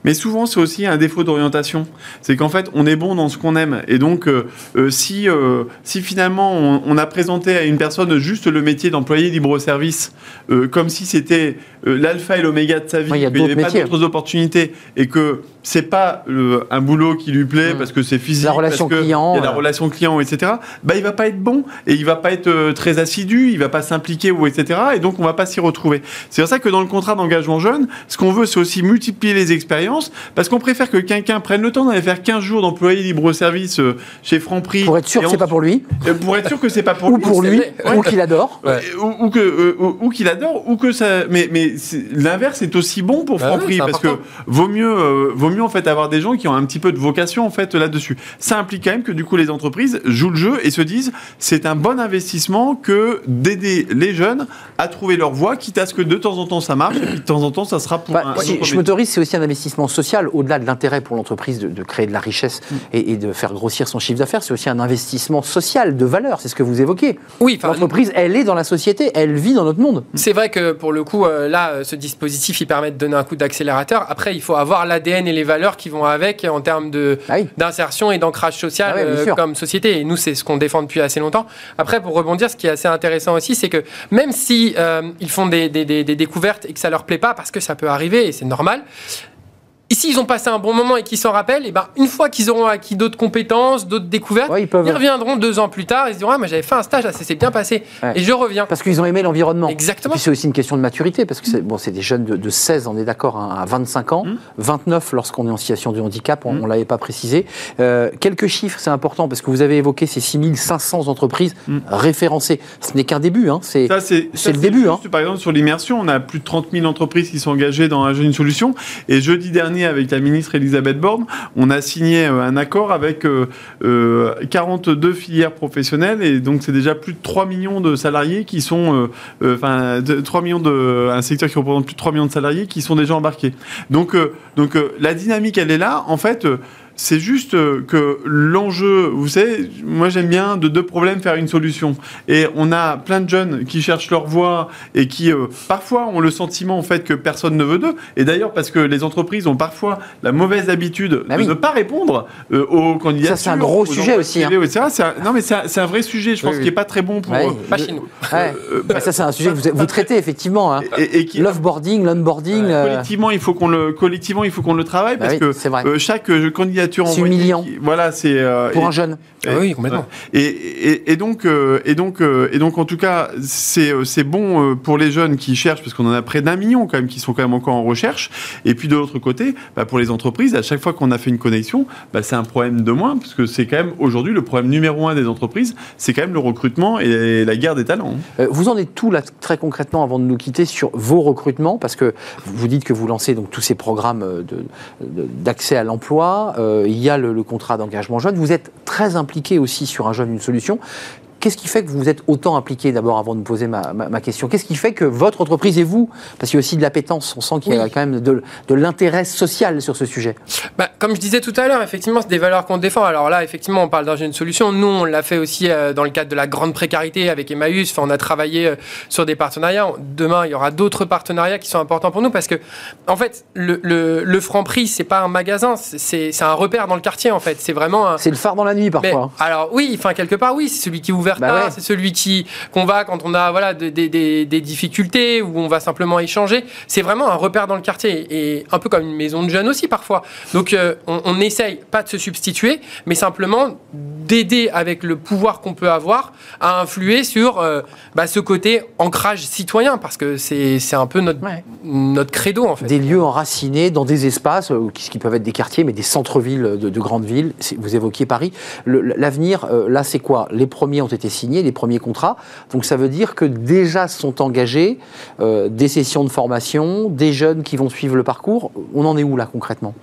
Mais 0.02 0.12
souvent 0.12 0.44
c'est 0.46 0.58
aussi 0.58 0.86
un 0.86 0.96
défaut 0.96 1.22
d'orientation. 1.22 1.86
C'est 2.20 2.34
qu'en 2.36 2.48
fait 2.48 2.68
on 2.74 2.84
est 2.86 2.96
bon 3.02 3.14
dans 3.14 3.28
ce 3.28 3.36
qu'on 3.36 3.56
aime. 3.56 3.82
Et 3.88 3.98
donc 3.98 4.26
euh, 4.28 4.46
euh, 4.76 4.90
si, 4.90 5.28
euh, 5.28 5.64
si 5.82 6.00
finalement 6.00 6.52
on, 6.54 6.82
on 6.86 6.96
a 6.96 7.06
présenté 7.06 7.56
à 7.56 7.64
une 7.64 7.76
personne 7.76 8.16
juste 8.18 8.46
le 8.46 8.62
métier 8.62 8.90
d'employé 8.90 9.28
libre-service, 9.30 10.12
euh, 10.50 10.68
comme 10.68 10.88
si 10.88 11.04
c'était 11.06 11.56
l'alpha 11.84 12.38
et 12.38 12.42
l'oméga 12.42 12.78
de 12.80 12.88
sa 12.88 13.00
vie, 13.02 13.10
Ouais, 13.10 13.18
il 13.18 13.22
y 13.22 13.26
a 13.26 13.30
qu'il 13.30 13.44
n'y 13.44 13.52
avait 13.52 13.62
pas 13.62 13.70
d'autres 13.70 14.02
opportunités, 14.04 14.72
et 14.96 15.08
que 15.08 15.42
c'est 15.64 15.82
pas 15.90 16.24
un 16.70 16.80
boulot 16.80 17.16
qui 17.16 17.32
lui 17.32 17.44
plaît 17.44 17.74
Mm. 17.74 17.78
parce 17.78 17.92
que 17.92 18.02
c'est 18.02 18.18
physique, 18.18 18.44
La 18.44 18.52
relation 18.52 18.88
parce 18.88 19.00
que 19.00 19.04
client, 19.04 19.34
y 19.34 19.38
a 19.38 19.42
la 19.42 19.50
relation 19.50 19.88
client, 19.88 20.20
etc. 20.20 20.52
Bah 20.84 20.94
il 20.96 21.02
va 21.02 21.12
pas 21.12 21.26
être 21.26 21.40
bon 21.40 21.64
et 21.86 21.94
il 21.94 22.04
va 22.04 22.16
pas 22.16 22.32
être 22.32 22.72
très 22.72 22.98
assidu, 22.98 23.50
il 23.50 23.58
va 23.58 23.68
pas 23.68 23.82
s'impliquer 23.82 24.30
ou 24.30 24.46
etc. 24.46 24.78
Et 24.96 24.98
donc 25.00 25.18
on 25.18 25.24
va 25.24 25.32
pas 25.34 25.46
s'y 25.46 25.60
retrouver. 25.60 26.02
C'est 26.30 26.42
pour 26.42 26.48
ça 26.48 26.58
que 26.58 26.68
dans 26.68 26.80
le 26.80 26.86
contrat 26.86 27.14
d'engagement 27.16 27.58
jeune, 27.58 27.88
ce 28.08 28.16
qu'on 28.16 28.32
veut 28.32 28.46
c'est 28.46 28.60
aussi 28.60 28.82
multiplier 28.82 29.34
les 29.34 29.52
expériences 29.52 30.12
parce 30.34 30.48
qu'on 30.48 30.58
préfère 30.60 30.90
que 30.90 30.98
quelqu'un 30.98 31.40
prenne 31.40 31.62
le 31.62 31.72
temps 31.72 31.84
d'aller 31.84 32.02
faire 32.02 32.22
15 32.22 32.42
jours 32.42 32.62
d'employé 32.62 32.91
libre 32.96 33.32
service 33.32 33.80
euh, 33.80 33.96
chez 34.22 34.40
Franprix 34.40 34.84
Pour 34.84 34.98
être 34.98 35.08
sûr 35.08 35.22
que 35.22 35.28
c'est 35.28 35.36
en- 35.36 35.38
pas 35.38 35.46
pour 35.46 35.60
lui, 35.60 35.84
euh, 36.06 36.14
pour 36.14 36.36
être 36.36 36.48
sûr 36.48 36.60
que 36.60 36.68
c'est 36.68 36.82
pas 36.82 36.94
pour 36.94 37.10
ou 37.10 37.16
lui. 37.16 37.22
pour 37.22 37.42
c'est 37.42 37.50
lui, 37.50 37.62
ou 37.96 38.02
qu'il 38.02 38.20
adore. 38.20 38.60
Ouais. 38.64 38.72
Euh, 38.72 38.98
Ou, 39.00 39.26
ou 39.26 39.30
que 39.30 39.76
ou, 39.78 39.96
ou 40.00 40.10
qu'il 40.10 40.28
adore 40.28 40.68
ou 40.68 40.76
que 40.76 40.92
ça 40.92 41.24
mais 41.30 41.48
mais 41.52 41.76
c'est- 41.76 42.04
l'inverse 42.12 42.62
est 42.62 42.74
aussi 42.76 43.02
bon 43.02 43.24
pour 43.24 43.38
Bah 43.38 43.46
Franprix 43.48 43.66
oui, 43.66 43.72
c'est 43.74 43.90
parce 43.90 44.02
que 44.02 44.08
important. 44.08 44.24
vaut 44.46 44.68
mieux 44.68 44.92
euh, 44.92 45.30
vaut 45.34 45.50
mieux 45.50 45.62
en 45.62 45.68
fait 45.68 45.86
avoir 45.86 46.08
des 46.08 46.20
gens 46.20 46.36
qui 46.36 46.48
ont 46.48 46.54
un 46.54 46.64
petit 46.64 46.78
peu 46.78 46.92
de 46.92 46.98
vocation 46.98 47.46
en 47.46 47.50
fait 47.50 47.74
là-dessus. 47.74 48.16
Ça 48.38 48.58
implique 48.58 48.84
quand 48.84 48.90
même 48.90 49.02
que 49.02 49.12
du 49.12 49.24
coup 49.24 49.36
les 49.36 49.50
entreprises 49.50 50.00
jouent 50.04 50.30
le 50.30 50.36
jeu 50.36 50.58
et 50.62 50.70
se 50.70 50.82
disent 50.82 51.12
c'est 51.38 51.66
un 51.66 51.74
bon 51.76 51.98
investissement 52.00 52.74
que 52.74 53.22
d'aider 53.26 53.86
les 53.94 54.14
jeunes 54.14 54.46
à 54.78 54.88
trouver 54.88 55.16
leur 55.16 55.32
voie 55.32 55.56
quitte 55.56 55.78
à 55.78 55.86
ce 55.86 55.94
que 55.94 56.02
de 56.02 56.16
temps 56.16 56.38
en 56.38 56.46
temps 56.46 56.60
ça 56.60 56.76
marche 56.76 56.96
et 56.96 57.00
puis 57.06 57.14
de 57.16 57.20
temps 57.24 57.42
en 57.42 57.50
temps 57.50 57.64
ça 57.64 57.78
sera 57.78 57.98
pour 57.98 58.14
Bah, 58.14 58.34
un, 58.36 58.40
si 58.40 58.58
je 58.62 58.74
m'autorise, 58.74 59.08
c'est 59.08 59.20
aussi 59.20 59.36
un 59.36 59.42
investissement 59.42 59.88
social, 59.88 60.28
au-delà 60.32 60.58
de 60.58 60.66
l'intérêt 60.66 61.00
pour 61.00 61.16
l'entreprise 61.16 61.58
de, 61.58 61.68
de 61.68 61.82
créer 61.82 62.06
de 62.06 62.12
la 62.12 62.20
richesse. 62.20 62.60
Et, 62.92 63.12
et 63.12 63.16
de 63.16 63.32
faire 63.32 63.52
grossir 63.52 63.88
son 63.88 63.98
chiffre 63.98 64.18
d'affaires, 64.18 64.42
c'est 64.42 64.52
aussi 64.52 64.68
un 64.68 64.78
investissement 64.80 65.42
social, 65.42 65.96
de 65.96 66.04
valeur, 66.04 66.40
c'est 66.40 66.48
ce 66.48 66.54
que 66.54 66.62
vous 66.62 66.80
évoquez. 66.80 67.18
Oui, 67.40 67.58
L'entreprise, 67.62 68.12
elle 68.14 68.36
est 68.36 68.44
dans 68.44 68.54
la 68.54 68.64
société, 68.64 69.10
elle 69.14 69.34
vit 69.34 69.54
dans 69.54 69.64
notre 69.64 69.80
monde. 69.80 70.04
C'est 70.14 70.32
vrai 70.32 70.50
que 70.50 70.72
pour 70.72 70.92
le 70.92 71.04
coup, 71.04 71.24
euh, 71.24 71.48
là, 71.48 71.70
euh, 71.70 71.84
ce 71.84 71.96
dispositif, 71.96 72.60
il 72.60 72.66
permet 72.66 72.90
de 72.90 72.96
donner 72.96 73.16
un 73.16 73.24
coup 73.24 73.36
d'accélérateur. 73.36 74.06
Après, 74.08 74.34
il 74.34 74.42
faut 74.42 74.54
avoir 74.56 74.86
l'ADN 74.86 75.26
et 75.26 75.32
les 75.32 75.44
valeurs 75.44 75.76
qui 75.76 75.88
vont 75.88 76.04
avec 76.04 76.44
en 76.44 76.60
termes 76.60 76.90
Ah 77.28 77.34
oui. 77.36 77.48
d'insertion 77.56 78.12
et 78.12 78.18
d'ancrage 78.18 78.56
social 78.58 78.94
Ah 78.96 79.00
euh, 79.00 79.34
comme 79.34 79.54
société. 79.54 79.98
Et 80.00 80.04
nous, 80.04 80.16
c'est 80.16 80.34
ce 80.34 80.44
qu'on 80.44 80.56
défend 80.56 80.82
depuis 80.82 81.00
assez 81.00 81.20
longtemps. 81.20 81.46
Après, 81.78 82.00
pour 82.00 82.14
rebondir, 82.14 82.50
ce 82.50 82.56
qui 82.56 82.66
est 82.66 82.70
assez 82.70 82.88
intéressant 82.88 83.34
aussi, 83.34 83.54
c'est 83.54 83.68
que 83.68 83.82
même 84.10 84.32
si 84.32 84.74
euh, 84.78 85.02
ils 85.20 85.30
font 85.30 85.46
des, 85.46 85.68
des- 85.68 85.84
des- 85.84 86.04
des 86.04 86.16
découvertes 86.16 86.66
et 86.68 86.72
que 86.72 86.80
ça 86.80 86.90
leur 86.90 87.04
plaît 87.04 87.18
pas, 87.18 87.34
parce 87.34 87.50
que 87.50 87.60
ça 87.60 87.74
peut 87.74 87.88
arriver 87.88 88.26
et 88.28 88.32
c'est 88.32 88.44
normal. 88.44 88.82
Ici, 89.92 90.08
ils 90.10 90.18
ont 90.18 90.24
passé 90.24 90.48
un 90.48 90.58
bon 90.58 90.72
moment 90.72 90.96
et 90.96 91.02
qu'ils 91.02 91.18
s'en 91.18 91.32
rappellent, 91.32 91.66
et 91.66 91.70
ben, 91.70 91.84
une 91.98 92.06
fois 92.06 92.30
qu'ils 92.30 92.48
auront 92.48 92.64
acquis 92.64 92.96
d'autres 92.96 93.18
compétences, 93.18 93.86
d'autres 93.86 94.06
découvertes, 94.06 94.48
Ouais, 94.48 94.62
ils 94.62 94.66
peuvent. 94.66 94.86
reviendront 94.88 95.36
deux 95.36 95.58
ans 95.58 95.68
plus 95.68 95.84
tard 95.84 96.08
et 96.08 96.14
se 96.14 96.18
diront 96.18 96.30
Ah, 96.30 96.38
moi 96.38 96.46
j'avais 96.46 96.62
fait 96.62 96.74
un 96.76 96.82
stage, 96.82 97.04
là, 97.04 97.12
ça 97.12 97.24
s'est 97.24 97.34
bien 97.34 97.50
passé, 97.50 97.82
Ouais. 98.02 98.12
et 98.14 98.20
je 98.20 98.32
reviens. 98.32 98.64
Parce 98.64 98.82
qu'ils 98.82 99.02
ont 99.02 99.04
aimé 99.04 99.20
l'environnement. 99.20 99.68
Exactement. 99.68 100.14
Et 100.14 100.16
puis 100.16 100.22
c'est 100.22 100.30
aussi 100.30 100.46
une 100.46 100.54
question 100.54 100.76
de 100.78 100.80
maturité, 100.80 101.26
parce 101.26 101.42
que 101.42 101.46
c'est 101.46 101.60
bon, 101.60 101.76
c'est 101.76 101.90
des 101.90 102.00
jeunes 102.00 102.24
de, 102.24 102.36
de 102.36 102.48
16, 102.48 102.86
on 102.86 102.96
est 102.96 103.04
d'accord, 103.04 103.36
hein, 103.36 103.54
à 103.60 103.66
25 103.66 104.12
ans, 104.12 104.24
Mm. 104.24 104.36
29 104.56 105.12
lorsqu'on 105.12 105.46
est 105.46 105.50
en 105.50 105.58
situation 105.58 105.92
de 105.92 106.00
handicap, 106.00 106.46
on 106.46 106.54
Mm. 106.54 106.60
ne 106.62 106.66
l'avait 106.68 106.84
pas 106.86 106.96
précisé. 106.96 107.44
Euh, 107.78 108.08
quelques 108.18 108.46
chiffres, 108.46 108.78
c'est 108.80 108.88
important, 108.88 109.28
parce 109.28 109.42
que 109.42 109.50
vous 109.50 109.60
avez 109.60 109.76
évoqué 109.76 110.06
ces 110.06 110.20
6500 110.20 111.08
entreprises 111.08 111.54
Mm. 111.68 111.80
référencées. 111.88 112.60
Ce 112.80 112.94
n'est 112.96 113.04
qu'un 113.04 113.20
début, 113.20 113.50
hein, 113.50 113.58
c'est 113.60 113.88
le 113.88 114.52
début, 114.56 114.88
hein. 114.88 114.98
Par 115.10 115.20
exemple, 115.20 115.38
sur 115.38 115.52
l'immersion, 115.52 116.00
on 116.00 116.08
a 116.08 116.18
plus 116.18 116.38
de 116.38 116.44
30 116.44 116.68
000 116.72 116.86
entreprises 116.86 117.30
qui 117.30 117.38
sont 117.38 117.50
engagées 117.50 117.88
dans 117.88 118.02
un 118.04 118.14
jeune 118.14 118.22
une 118.24 118.32
solution. 118.32 118.74
Et 119.10 119.20
jeudi 119.20 119.50
dernier, 119.50 119.81
avec 119.84 120.10
la 120.10 120.20
ministre 120.20 120.54
Elisabeth 120.54 120.98
Borne, 121.00 121.26
on 121.56 121.70
a 121.70 121.80
signé 121.80 122.26
euh, 122.26 122.40
un 122.42 122.56
accord 122.56 122.92
avec 122.92 123.24
euh, 123.24 123.46
euh, 123.84 124.34
42 124.50 125.12
filières 125.12 125.52
professionnelles. 125.52 126.22
Et 126.22 126.40
donc, 126.40 126.62
c'est 126.62 126.72
déjà 126.72 126.94
plus 126.94 127.12
de 127.12 127.18
3 127.22 127.46
millions 127.46 127.80
de 127.80 127.96
salariés 127.96 128.44
qui 128.44 128.60
sont, 128.60 128.94
euh, 128.94 129.06
euh, 129.42 129.54
enfin, 129.56 130.00
de- 130.00 130.20
3 130.20 130.42
millions 130.42 130.60
de, 130.60 131.08
un 131.10 131.22
secteur 131.22 131.48
qui 131.48 131.58
représente 131.58 131.84
plus 131.86 131.94
de 131.94 131.98
3 131.98 132.12
millions 132.12 132.26
de 132.26 132.32
salariés 132.32 132.66
qui 132.66 132.82
sont 132.82 132.96
déjà 132.96 133.14
embarqués. 133.14 133.52
Donc, 133.90 134.14
euh, 134.14 134.32
donc 134.56 134.76
euh, 134.76 134.92
la 135.00 135.14
dynamique, 135.14 135.58
elle 135.58 135.70
est 135.70 135.78
là. 135.78 136.04
En 136.06 136.16
fait, 136.16 136.44
euh, 136.44 136.58
c'est 136.96 137.18
juste 137.20 137.54
euh, 137.54 137.82
que 137.86 138.18
l'enjeu, 138.24 139.06
vous 139.12 139.28
savez, 139.28 139.70
moi 139.84 140.08
j'aime 140.08 140.28
bien 140.28 140.56
de 140.56 140.68
deux 140.68 140.84
problèmes 140.84 141.20
faire 141.20 141.34
une 141.36 141.48
solution. 141.48 141.96
Et 142.28 142.46
on 142.54 142.70
a 142.72 142.96
plein 142.96 143.20
de 143.20 143.28
jeunes 143.28 143.64
qui 143.64 143.82
cherchent 143.82 144.10
leur 144.10 144.26
voie 144.26 144.68
et 144.94 145.08
qui 145.08 145.32
euh, 145.32 145.46
parfois 145.68 146.06
ont 146.08 146.20
le 146.20 146.30
sentiment 146.30 146.78
en 146.78 146.82
fait 146.82 147.04
que 147.04 147.14
personne 147.14 147.56
ne 147.56 147.64
veut 147.64 147.78
d'eux. 147.78 147.94
Et 148.16 148.24
d'ailleurs 148.24 148.52
parce 148.52 148.70
que 148.70 148.78
les 148.78 149.02
entreprises 149.04 149.46
ont 149.46 149.56
parfois 149.56 149.98
la 150.22 150.32
mauvaise 150.32 150.68
habitude 150.70 151.24
Bah 151.28 151.36
de 151.36 151.42
oui. 151.42 151.46
ne 151.48 151.54
pas 151.54 151.70
répondre 151.70 152.26
euh, 152.52 152.64
aux 152.66 152.96
candidatures. 152.98 153.36
Ça, 153.36 153.44
c'est 153.44 153.50
un 153.50 153.56
gros 153.56 153.86
sujet 153.86 154.16
aussi. 154.16 154.42
C'est 154.90 155.02
un- 155.02 155.14
non 155.24 155.32
mais 155.32 155.40
c'est 155.40 155.78
un, 155.80 155.86
vrai 155.86 156.02
sujet, 156.02 156.36
je 156.36 156.42
pense, 156.42 156.52
Oui, 156.52 156.56
oui. 156.58 156.62
qui 156.62 156.68
est 156.68 156.72
pas 156.72 156.84
très 156.84 157.02
bon 157.02 157.20
pour. 157.20 157.32
Ouais. 157.32 157.46
euh, 157.46 157.68
Pas 157.70 157.78
chez 157.78 157.92
nous. 157.92 158.06
Ouais. 158.32 158.54
Bah, 158.84 159.00
ça, 159.00 159.12
c'est 159.12 159.22
un 159.22 159.32
sujet 159.32 159.50
que 159.50 159.54
vous, 159.56 159.70
vous 159.78 159.86
traitez 159.86 160.16
effectivement. 160.16 160.74
Hein. 160.74 160.82
et, 160.98 161.20
et 161.20 161.24
qui 161.24 161.38
L'offboarding, 161.38 162.04
l'onboarding. 162.04 162.66
collectivement 162.66 163.30
il 163.30 163.40
faut 163.40 163.54
qu'on 163.54 163.68
le 163.68 163.92
collectivement 163.92 164.44
il 164.44 164.50
faut 164.50 164.62
qu'on 164.62 164.74
le 164.74 164.84
travaille 164.84 165.16
bah 165.16 165.26
parce 165.26 165.38
que 165.38 165.52
c'est 165.52 165.68
vrai. 165.68 165.82
C'est 167.06 167.20
humiliant. 167.20 167.62
qui- 167.62 167.78
voilà 167.80 168.12
c'est 168.12 168.38
euh, 168.38 168.70
Pour 168.70 168.82
et- 168.82 168.86
un 168.86 168.90
jeune. 168.90 169.18
Ah 169.46 169.58
oui, 169.58 169.72
complètement. 169.72 170.06
et, 170.32 170.40
et, 170.44 171.12
et 171.12 171.16
donc, 171.16 171.44
euh, 171.44 171.80
et 171.84 171.94
donc, 171.94 172.20
euh, 172.20 172.48
et 172.52 172.58
donc, 172.58 172.78
en 172.78 172.84
tout 172.84 172.96
cas, 172.96 173.30
c'est 173.42 173.92
euh, 173.92 174.04
c'est 174.04 174.24
bon 174.24 174.76
pour 174.76 174.98
les 174.98 175.10
jeunes 175.10 175.36
qui 175.36 175.56
cherchent, 175.56 175.82
parce 175.82 175.94
qu'on 175.94 176.06
en 176.06 176.12
a 176.12 176.22
près 176.22 176.42
d'un 176.42 176.56
million 176.56 176.86
quand 176.86 176.98
même 176.98 177.08
qui 177.08 177.18
sont 177.18 177.32
quand 177.32 177.42
même 177.42 177.54
encore 177.54 177.74
en 177.74 177.82
recherche. 177.82 178.30
Et 178.64 178.74
puis 178.74 178.86
de 178.86 178.94
l'autre 178.94 179.18
côté, 179.18 179.54
bah, 179.74 179.84
pour 179.84 179.98
les 179.98 180.10
entreprises, 180.10 180.54
à 180.54 180.62
chaque 180.62 180.80
fois 180.80 180.92
qu'on 180.92 181.10
a 181.10 181.18
fait 181.18 181.30
une 181.30 181.38
connexion, 181.38 181.86
bah, 182.12 182.22
c'est 182.22 182.36
un 182.36 182.44
problème 182.44 182.82
de 182.82 182.92
moins, 182.92 183.16
parce 183.16 183.34
que 183.34 183.46
c'est 183.46 183.66
quand 183.66 183.78
même 183.78 183.92
aujourd'hui 183.98 184.32
le 184.32 184.42
problème 184.42 184.70
numéro 184.70 185.08
un 185.08 185.14
des 185.16 185.26
entreprises, 185.26 185.74
c'est 185.96 186.12
quand 186.12 186.22
même 186.22 186.34
le 186.34 186.38
recrutement 186.38 187.00
et 187.00 187.44
la 187.44 187.56
guerre 187.56 187.74
des 187.74 187.84
talents. 187.84 188.14
Euh, 188.38 188.46
Vous 188.50 188.68
en 188.68 188.76
êtes 188.76 188.94
tout 188.94 189.10
là 189.10 189.22
très 189.40 189.58
concrètement 189.58 190.04
avant 190.04 190.18
de 190.20 190.24
nous 190.24 190.36
quitter 190.36 190.66
sur 190.66 190.90
vos 190.92 191.20
recrutements 191.20 191.78
parce 191.78 191.96
que 191.96 192.14
vous 192.46 192.68
dites 192.68 192.84
que 192.84 192.92
vous 192.92 193.06
lancez 193.08 193.34
donc 193.34 193.50
tous 193.50 193.60
ces 193.60 193.74
programmes 193.74 194.44
d'accès 195.00 195.76
à 195.76 195.84
l'emploi. 195.84 196.54
Euh, 196.58 196.84
il 196.86 196.98
y 196.98 197.10
a 197.10 197.18
le, 197.18 197.32
le 197.32 197.42
contrat 197.42 197.76
d'engagement 197.76 198.18
jeune. 198.18 198.36
Vous 198.36 198.52
êtes 198.52 198.70
très 198.84 199.16
impliqué 199.16 199.31
aussi 199.58 199.86
sur 199.86 200.08
un 200.08 200.12
jeune 200.12 200.32
une 200.32 200.40
solution. 200.40 200.78
Qu'est-ce 201.42 201.56
qui 201.56 201.66
fait 201.66 201.84
que 201.84 201.90
vous 201.90 202.08
êtes 202.08 202.22
autant 202.28 202.56
impliqué 202.56 202.92
d'abord 202.92 203.18
avant 203.18 203.34
de 203.34 203.40
me 203.40 203.44
poser 203.44 203.66
ma, 203.66 203.92
ma- 203.92 204.08
ma 204.08 204.20
question? 204.20 204.46
Qu'est-ce 204.46 204.64
qui 204.64 204.76
fait 204.76 204.92
que 204.92 205.04
votre 205.04 205.40
entreprise 205.40 205.76
et 205.76 205.82
vous, 205.82 206.08
parce 206.38 206.50
qu'il 206.50 206.56
y 206.56 206.58
a 206.58 206.60
aussi 206.60 206.76
de 206.76 206.82
l'appétence, 206.82 207.34
on 207.36 207.40
sent 207.40 207.56
qu'il 207.60 207.74
y 207.74 207.76
a 207.76 207.82
Oui. 207.82 207.90
quand 207.92 207.98
même 207.98 208.20
de, 208.20 208.44
de 208.68 208.74
l'intérêt 208.76 209.24
social 209.24 209.82
sur 209.82 209.96
ce 209.96 210.06
sujet. 210.06 210.36
Bah, 210.78 210.88
comme 211.00 211.16
je 211.16 211.20
disais 211.20 211.40
tout 211.40 211.52
à 211.56 211.66
l'heure, 211.66 211.82
effectivement, 211.82 212.20
c'est 212.22 212.28
des 212.30 212.38
valeurs 212.38 212.64
qu'on 212.64 212.78
défend. 212.78 213.02
Alors 213.02 213.28
là, 213.28 213.42
effectivement, 213.42 213.82
on 213.82 213.88
parle 213.88 214.04
d'un 214.06 214.14
jeune 214.14 214.32
solution. 214.32 214.70
Nous, 214.70 214.86
on 214.86 215.04
l'a 215.04 215.24
fait 215.24 215.38
aussi 215.38 215.68
euh, 215.68 215.92
dans 215.92 216.04
le 216.04 216.10
cadre 216.10 216.30
de 216.30 216.36
la 216.36 216.46
grande 216.46 216.74
précarité 216.74 217.28
avec 217.28 217.50
Emmaüs. 217.50 217.90
Enfin, 217.90 218.02
on 218.06 218.10
a 218.10 218.18
travaillé 218.18 218.68
euh, 218.68 218.76
sur 219.08 219.26
des 219.26 219.34
partenariats. 219.34 219.88
Demain, 220.16 220.46
il 220.46 220.52
y 220.52 220.54
aura 220.54 220.70
d'autres 220.70 221.04
partenariats 221.04 221.58
qui 221.58 221.68
sont 221.68 221.80
importants 221.80 222.12
pour 222.12 222.22
nous 222.22 222.30
parce 222.30 222.46
que, 222.46 222.54
en 223.08 223.16
fait, 223.16 223.44
le, 223.54 223.80
le, 223.82 224.22
le 224.22 224.40
Franprix, 224.40 224.86
c'est 224.86 225.02
pas 225.02 225.22
un 225.22 225.28
magasin, 225.28 225.74
c'est 225.76 226.30
un 226.40 226.52
repère 226.52 226.86
dans 226.86 226.94
le 226.94 227.00
quartier, 227.00 227.32
en 227.32 227.40
fait. 227.40 227.56
C'est 227.60 227.72
vraiment 227.72 228.06
un. 228.06 228.18
C'est 228.18 228.30
le 228.30 228.36
phare 228.36 228.54
dans 228.54 228.62
la 228.64 228.74
nuit 228.74 228.84
Mais, 228.84 228.90
parfois. 229.10 229.32
alors 229.40 229.70
oui, 229.72 229.92
enfin 229.98 230.14
quelque 230.14 230.36
part 230.36 230.54
oui, 230.54 230.68
c'est 230.68 230.84
celui 230.84 231.00
qui 231.00 231.10
est 231.10 231.14
ouvert 231.14 231.31
Bah 231.40 231.54
ouais. 231.54 231.70
c'est 231.70 231.80
celui 231.80 232.12
qui 232.12 232.46
qu'on 232.72 232.84
va 232.84 233.04
quand 233.04 233.18
on 233.24 233.34
a 233.34 233.50
voilà 233.50 233.74
des, 233.74 233.90
des- 233.90 234.08
des- 234.08 234.44
des 234.46 234.60
difficultés 234.60 235.42
où 235.42 235.58
on 235.58 235.68
va 235.68 235.80
simplement 235.80 236.18
échanger. 236.18 236.64
C'est 236.86 237.02
vraiment 237.02 237.28
un 237.30 237.34
repère 237.36 237.66
dans 237.66 237.76
le 237.76 237.82
quartier 237.82 238.26
et 238.30 238.64
un 238.72 238.78
peu 238.78 238.88
comme 238.88 239.02
une 239.04 239.16
maison 239.16 239.42
de 239.42 239.48
jeunes 239.50 239.68
aussi 239.68 239.88
parfois. 239.88 240.22
Donc 240.54 240.72
euh, 240.72 240.94
on, 241.06 241.20
on 241.24 241.40
essaye 241.40 241.80
pas 241.90 242.02
de 242.02 242.08
se 242.08 242.18
substituer, 242.18 242.80
mais 243.06 243.14
simplement 243.14 243.76
d'aider 243.92 244.70
avec 244.72 245.02
le 245.02 245.16
pouvoir 245.16 245.60
qu'on 245.60 245.74
peut 245.74 245.90
avoir 245.90 246.32
à 246.60 246.80
influer 246.80 247.24
sur 247.24 247.58
euh, 247.58 247.82
bah, 248.14 248.26
ce 248.26 248.40
côté 248.40 248.82
ancrage 248.98 249.44
citoyen 249.46 249.98
parce 249.98 250.16
que 250.16 250.36
c'est 250.36 250.78
c'est 250.78 250.96
un 250.96 251.06
peu 251.06 251.20
notre 251.20 251.40
Ouais. 251.42 251.64
notre 251.84 252.30
credo 252.30 252.66
en 252.66 252.76
fait. 252.76 252.86
Des 252.86 252.98
lieux 252.98 253.22
enracinés 253.22 253.90
dans 253.90 254.04
des 254.04 254.26
espaces 254.26 254.70
euh, 254.70 254.88
qui, 254.94 255.10
qui 255.10 255.18
peuvent 255.18 255.34
être 255.34 255.42
des 255.42 255.52
quartiers, 255.52 255.82
mais 255.84 255.92
des 255.92 256.02
centres-villes 256.02 256.78
de, 256.78 256.88
de 256.88 257.00
grandes 257.00 257.24
villes. 257.24 257.52
Vous 257.78 257.96
évoquiez 257.96 258.26
Paris. 258.26 258.52
L'avenir, 258.86 259.66
euh, 259.70 259.88
là, 259.88 260.04
c'est 260.04 260.18
quoi? 260.18 260.46
Les 260.50 260.66
premiers 260.66 261.02
ont 261.02 261.08
été 261.08 261.21
signés, 261.28 261.62
les 261.62 261.72
premiers 261.72 261.98
contrats. 261.98 262.36
Donc 262.72 262.84
ça 262.84 262.96
veut 262.96 263.08
dire 263.08 263.34
que 263.34 263.44
déjà 263.44 264.08
sont 264.08 264.42
engagés 264.42 264.98
euh, 265.40 265.68
des 265.68 265.88
sessions 265.88 266.24
de 266.24 266.30
formation, 266.30 267.08
des 267.08 267.32
jeunes 267.32 267.62
qui 267.62 267.76
vont 267.76 267.88
suivre 267.88 268.16
le 268.16 268.22
parcours. 268.22 268.70
On 268.94 269.04
en 269.04 269.16
est 269.16 269.22
où 269.24 269.36
là 269.36 269.46
concrètement? 269.50 269.94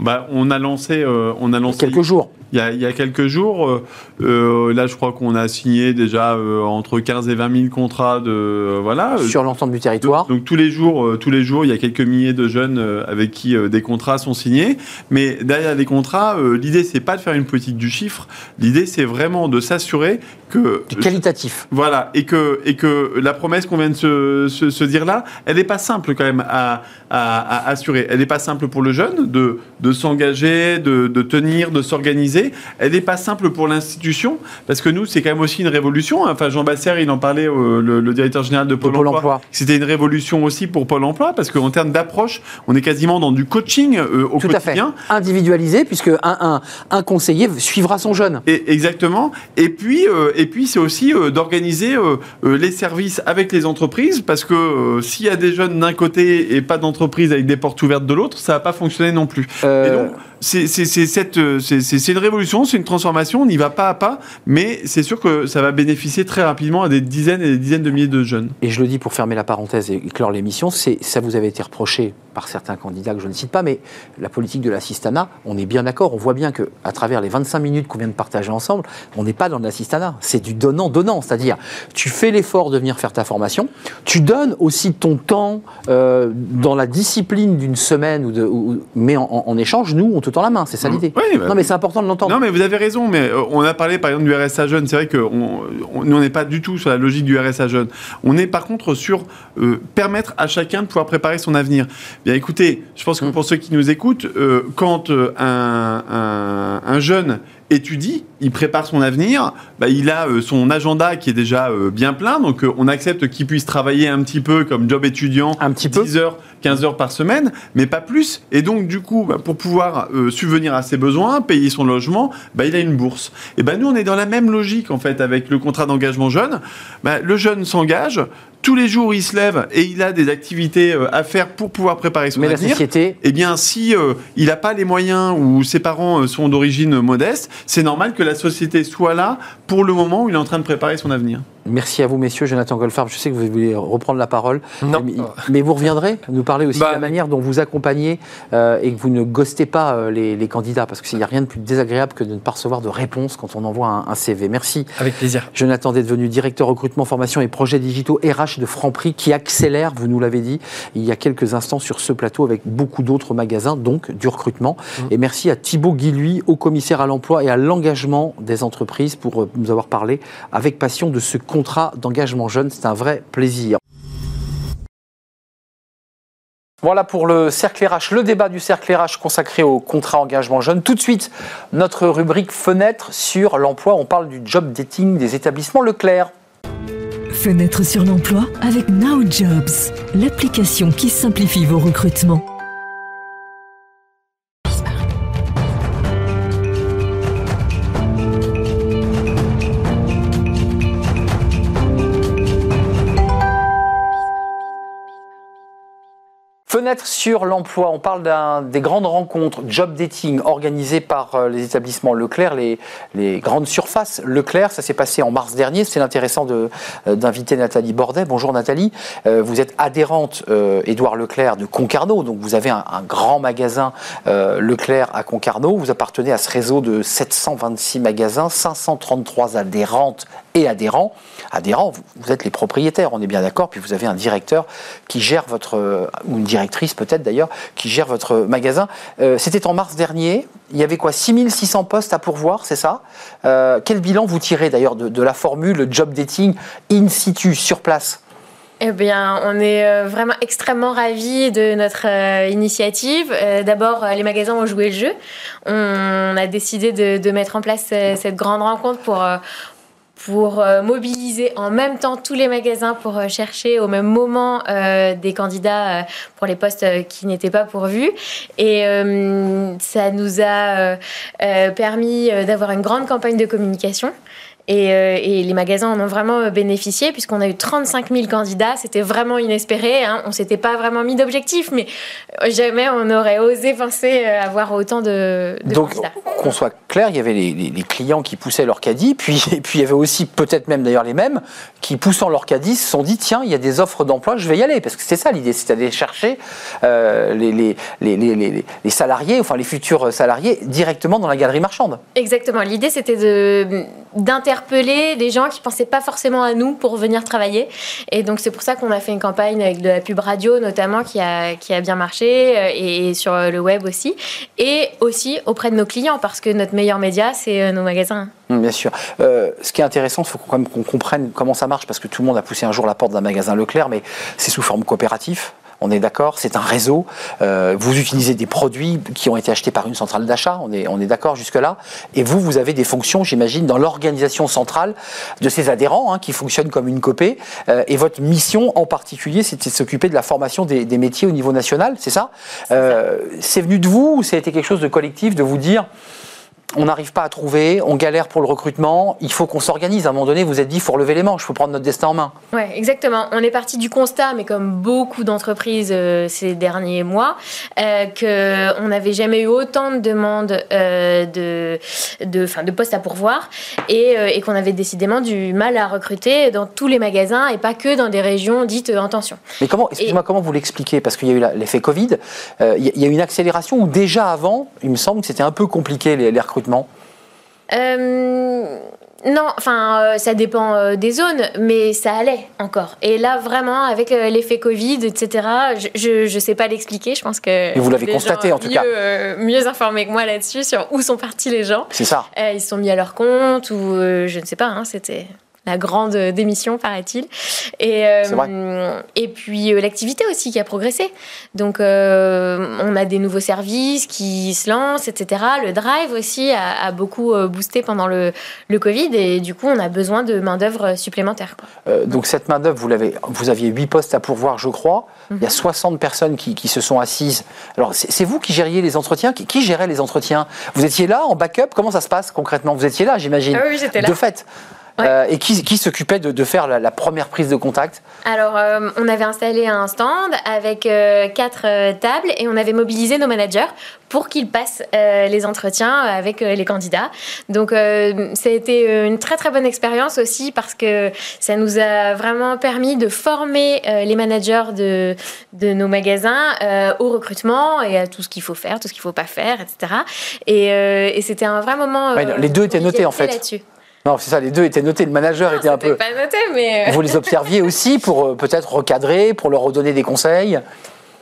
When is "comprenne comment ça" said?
320.82-321.66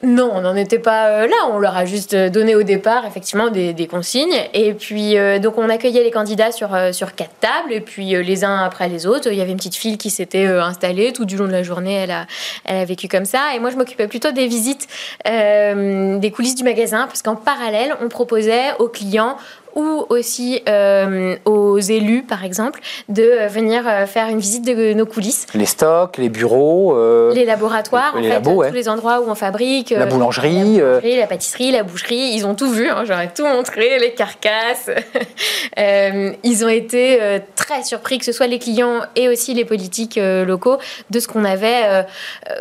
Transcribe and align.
Non, 0.03 0.33
on 0.35 0.41
n'en 0.41 0.57
était 0.57 0.81
pas 0.81 1.07
euh, 1.11 1.29
là. 1.29 1.37
On 1.53 1.61
leur 1.61 1.77
a 1.77 1.85
juste 1.85 2.13
donné 2.13 2.57
au 2.57 2.65
départ, 2.65 3.07
effectivement, 3.07 3.51
des, 3.51 3.87
consignes. 3.89 4.35
Et 4.53 4.75
puis, 4.75 5.15
donc, 5.41 5.59
on 5.59 5.69
accueillait 5.69 6.03
les 6.03 6.11
candidats 6.11 6.51
sur, 6.51 6.77
sur 6.93 7.15
quatre 7.15 7.37
tables, 7.39 7.73
et 7.73 7.81
puis 7.81 8.21
les 8.21 8.43
uns 8.43 8.65
après 8.65 8.89
les 8.89 9.07
autres. 9.07 9.31
Il 9.31 9.39
y 9.39 9.41
avait 9.41 9.53
une 9.53 9.59
petite 9.59 9.77
file 9.77 9.97
qui 9.97 10.11
s'était 10.11 10.47
installée 10.47 11.13
tout 11.13 11.25
du 11.25 11.37
long 11.37 11.47
de 11.47 11.53
la 11.53 11.63
journée. 11.63 11.95
Elle 11.95 12.11
a, 12.11 12.27
elle 12.65 12.79
a 12.79 12.85
vécu 12.85 13.07
comme 13.07 13.27
ça. 13.27 13.55
Et 13.55 13.61
moi, 13.61 13.71
je 13.71 13.77
m'occupais 13.77 14.09
plutôt 14.09 14.33
des 14.33 14.49
visites, 14.49 14.89
des 15.25 16.33
coulisses 16.35 16.57
du 16.57 16.65
magasin, 16.65 17.07
parce 17.07 17.23
qu'en 17.23 17.37
parallèle, 17.37 17.95
on 18.03 18.09
proposait 18.09 18.73
aux 18.81 18.89
clients 18.89 19.37
ou 19.75 20.07
aussi 20.09 20.63
euh, 20.69 21.37
aux 21.45 21.79
élus, 21.79 22.23
par 22.23 22.45
exemple, 22.45 22.81
de 23.09 23.49
venir 23.49 23.85
euh, 23.87 24.07
faire 24.07 24.29
une 24.29 24.39
visite 24.39 24.65
de 24.65 24.93
nos 24.93 25.07
coulisses. 25.07 25.47
Les 25.55 25.67
stocks, 25.67 26.19
les 26.19 26.29
bureaux, 26.29 26.97
euh, 26.97 27.33
les 27.35 27.45
laboratoires, 27.45 28.15
en 28.17 28.23
fait, 28.23 28.43
tous 28.43 28.75
les 28.75 28.89
endroits 28.89 29.21
où 29.21 29.31
on 29.31 29.35
fabrique. 29.35 29.91
La 29.91 30.07
boulangerie, 30.07 30.81
la, 31.03 31.27
pâtisserie, 31.27 31.73
la 31.73 31.83
boucherie, 31.83 32.33
ils 32.35 32.47
ont 32.47 32.55
tout 32.55 32.71
vu. 32.71 32.89
Hein, 32.89 33.05
J'aurais 33.07 33.33
tout 33.35 33.47
montré, 33.47 33.99
les 33.99 34.13
carcasses. 34.13 34.91
ils 36.45 36.65
ont 36.65 36.69
été 36.69 37.41
très 37.57 37.83
surpris, 37.83 38.19
que 38.19 38.25
ce 38.25 38.33
soit 38.33 38.47
les 38.47 38.59
clients 38.59 39.01
et 39.17 39.29
aussi 39.29 39.55
les 39.55 39.65
politiques 39.65 40.21
locaux, 40.47 40.79
de 41.11 41.21
ce 41.21 41.29
qu'on 41.29 41.45
avait 41.45 42.07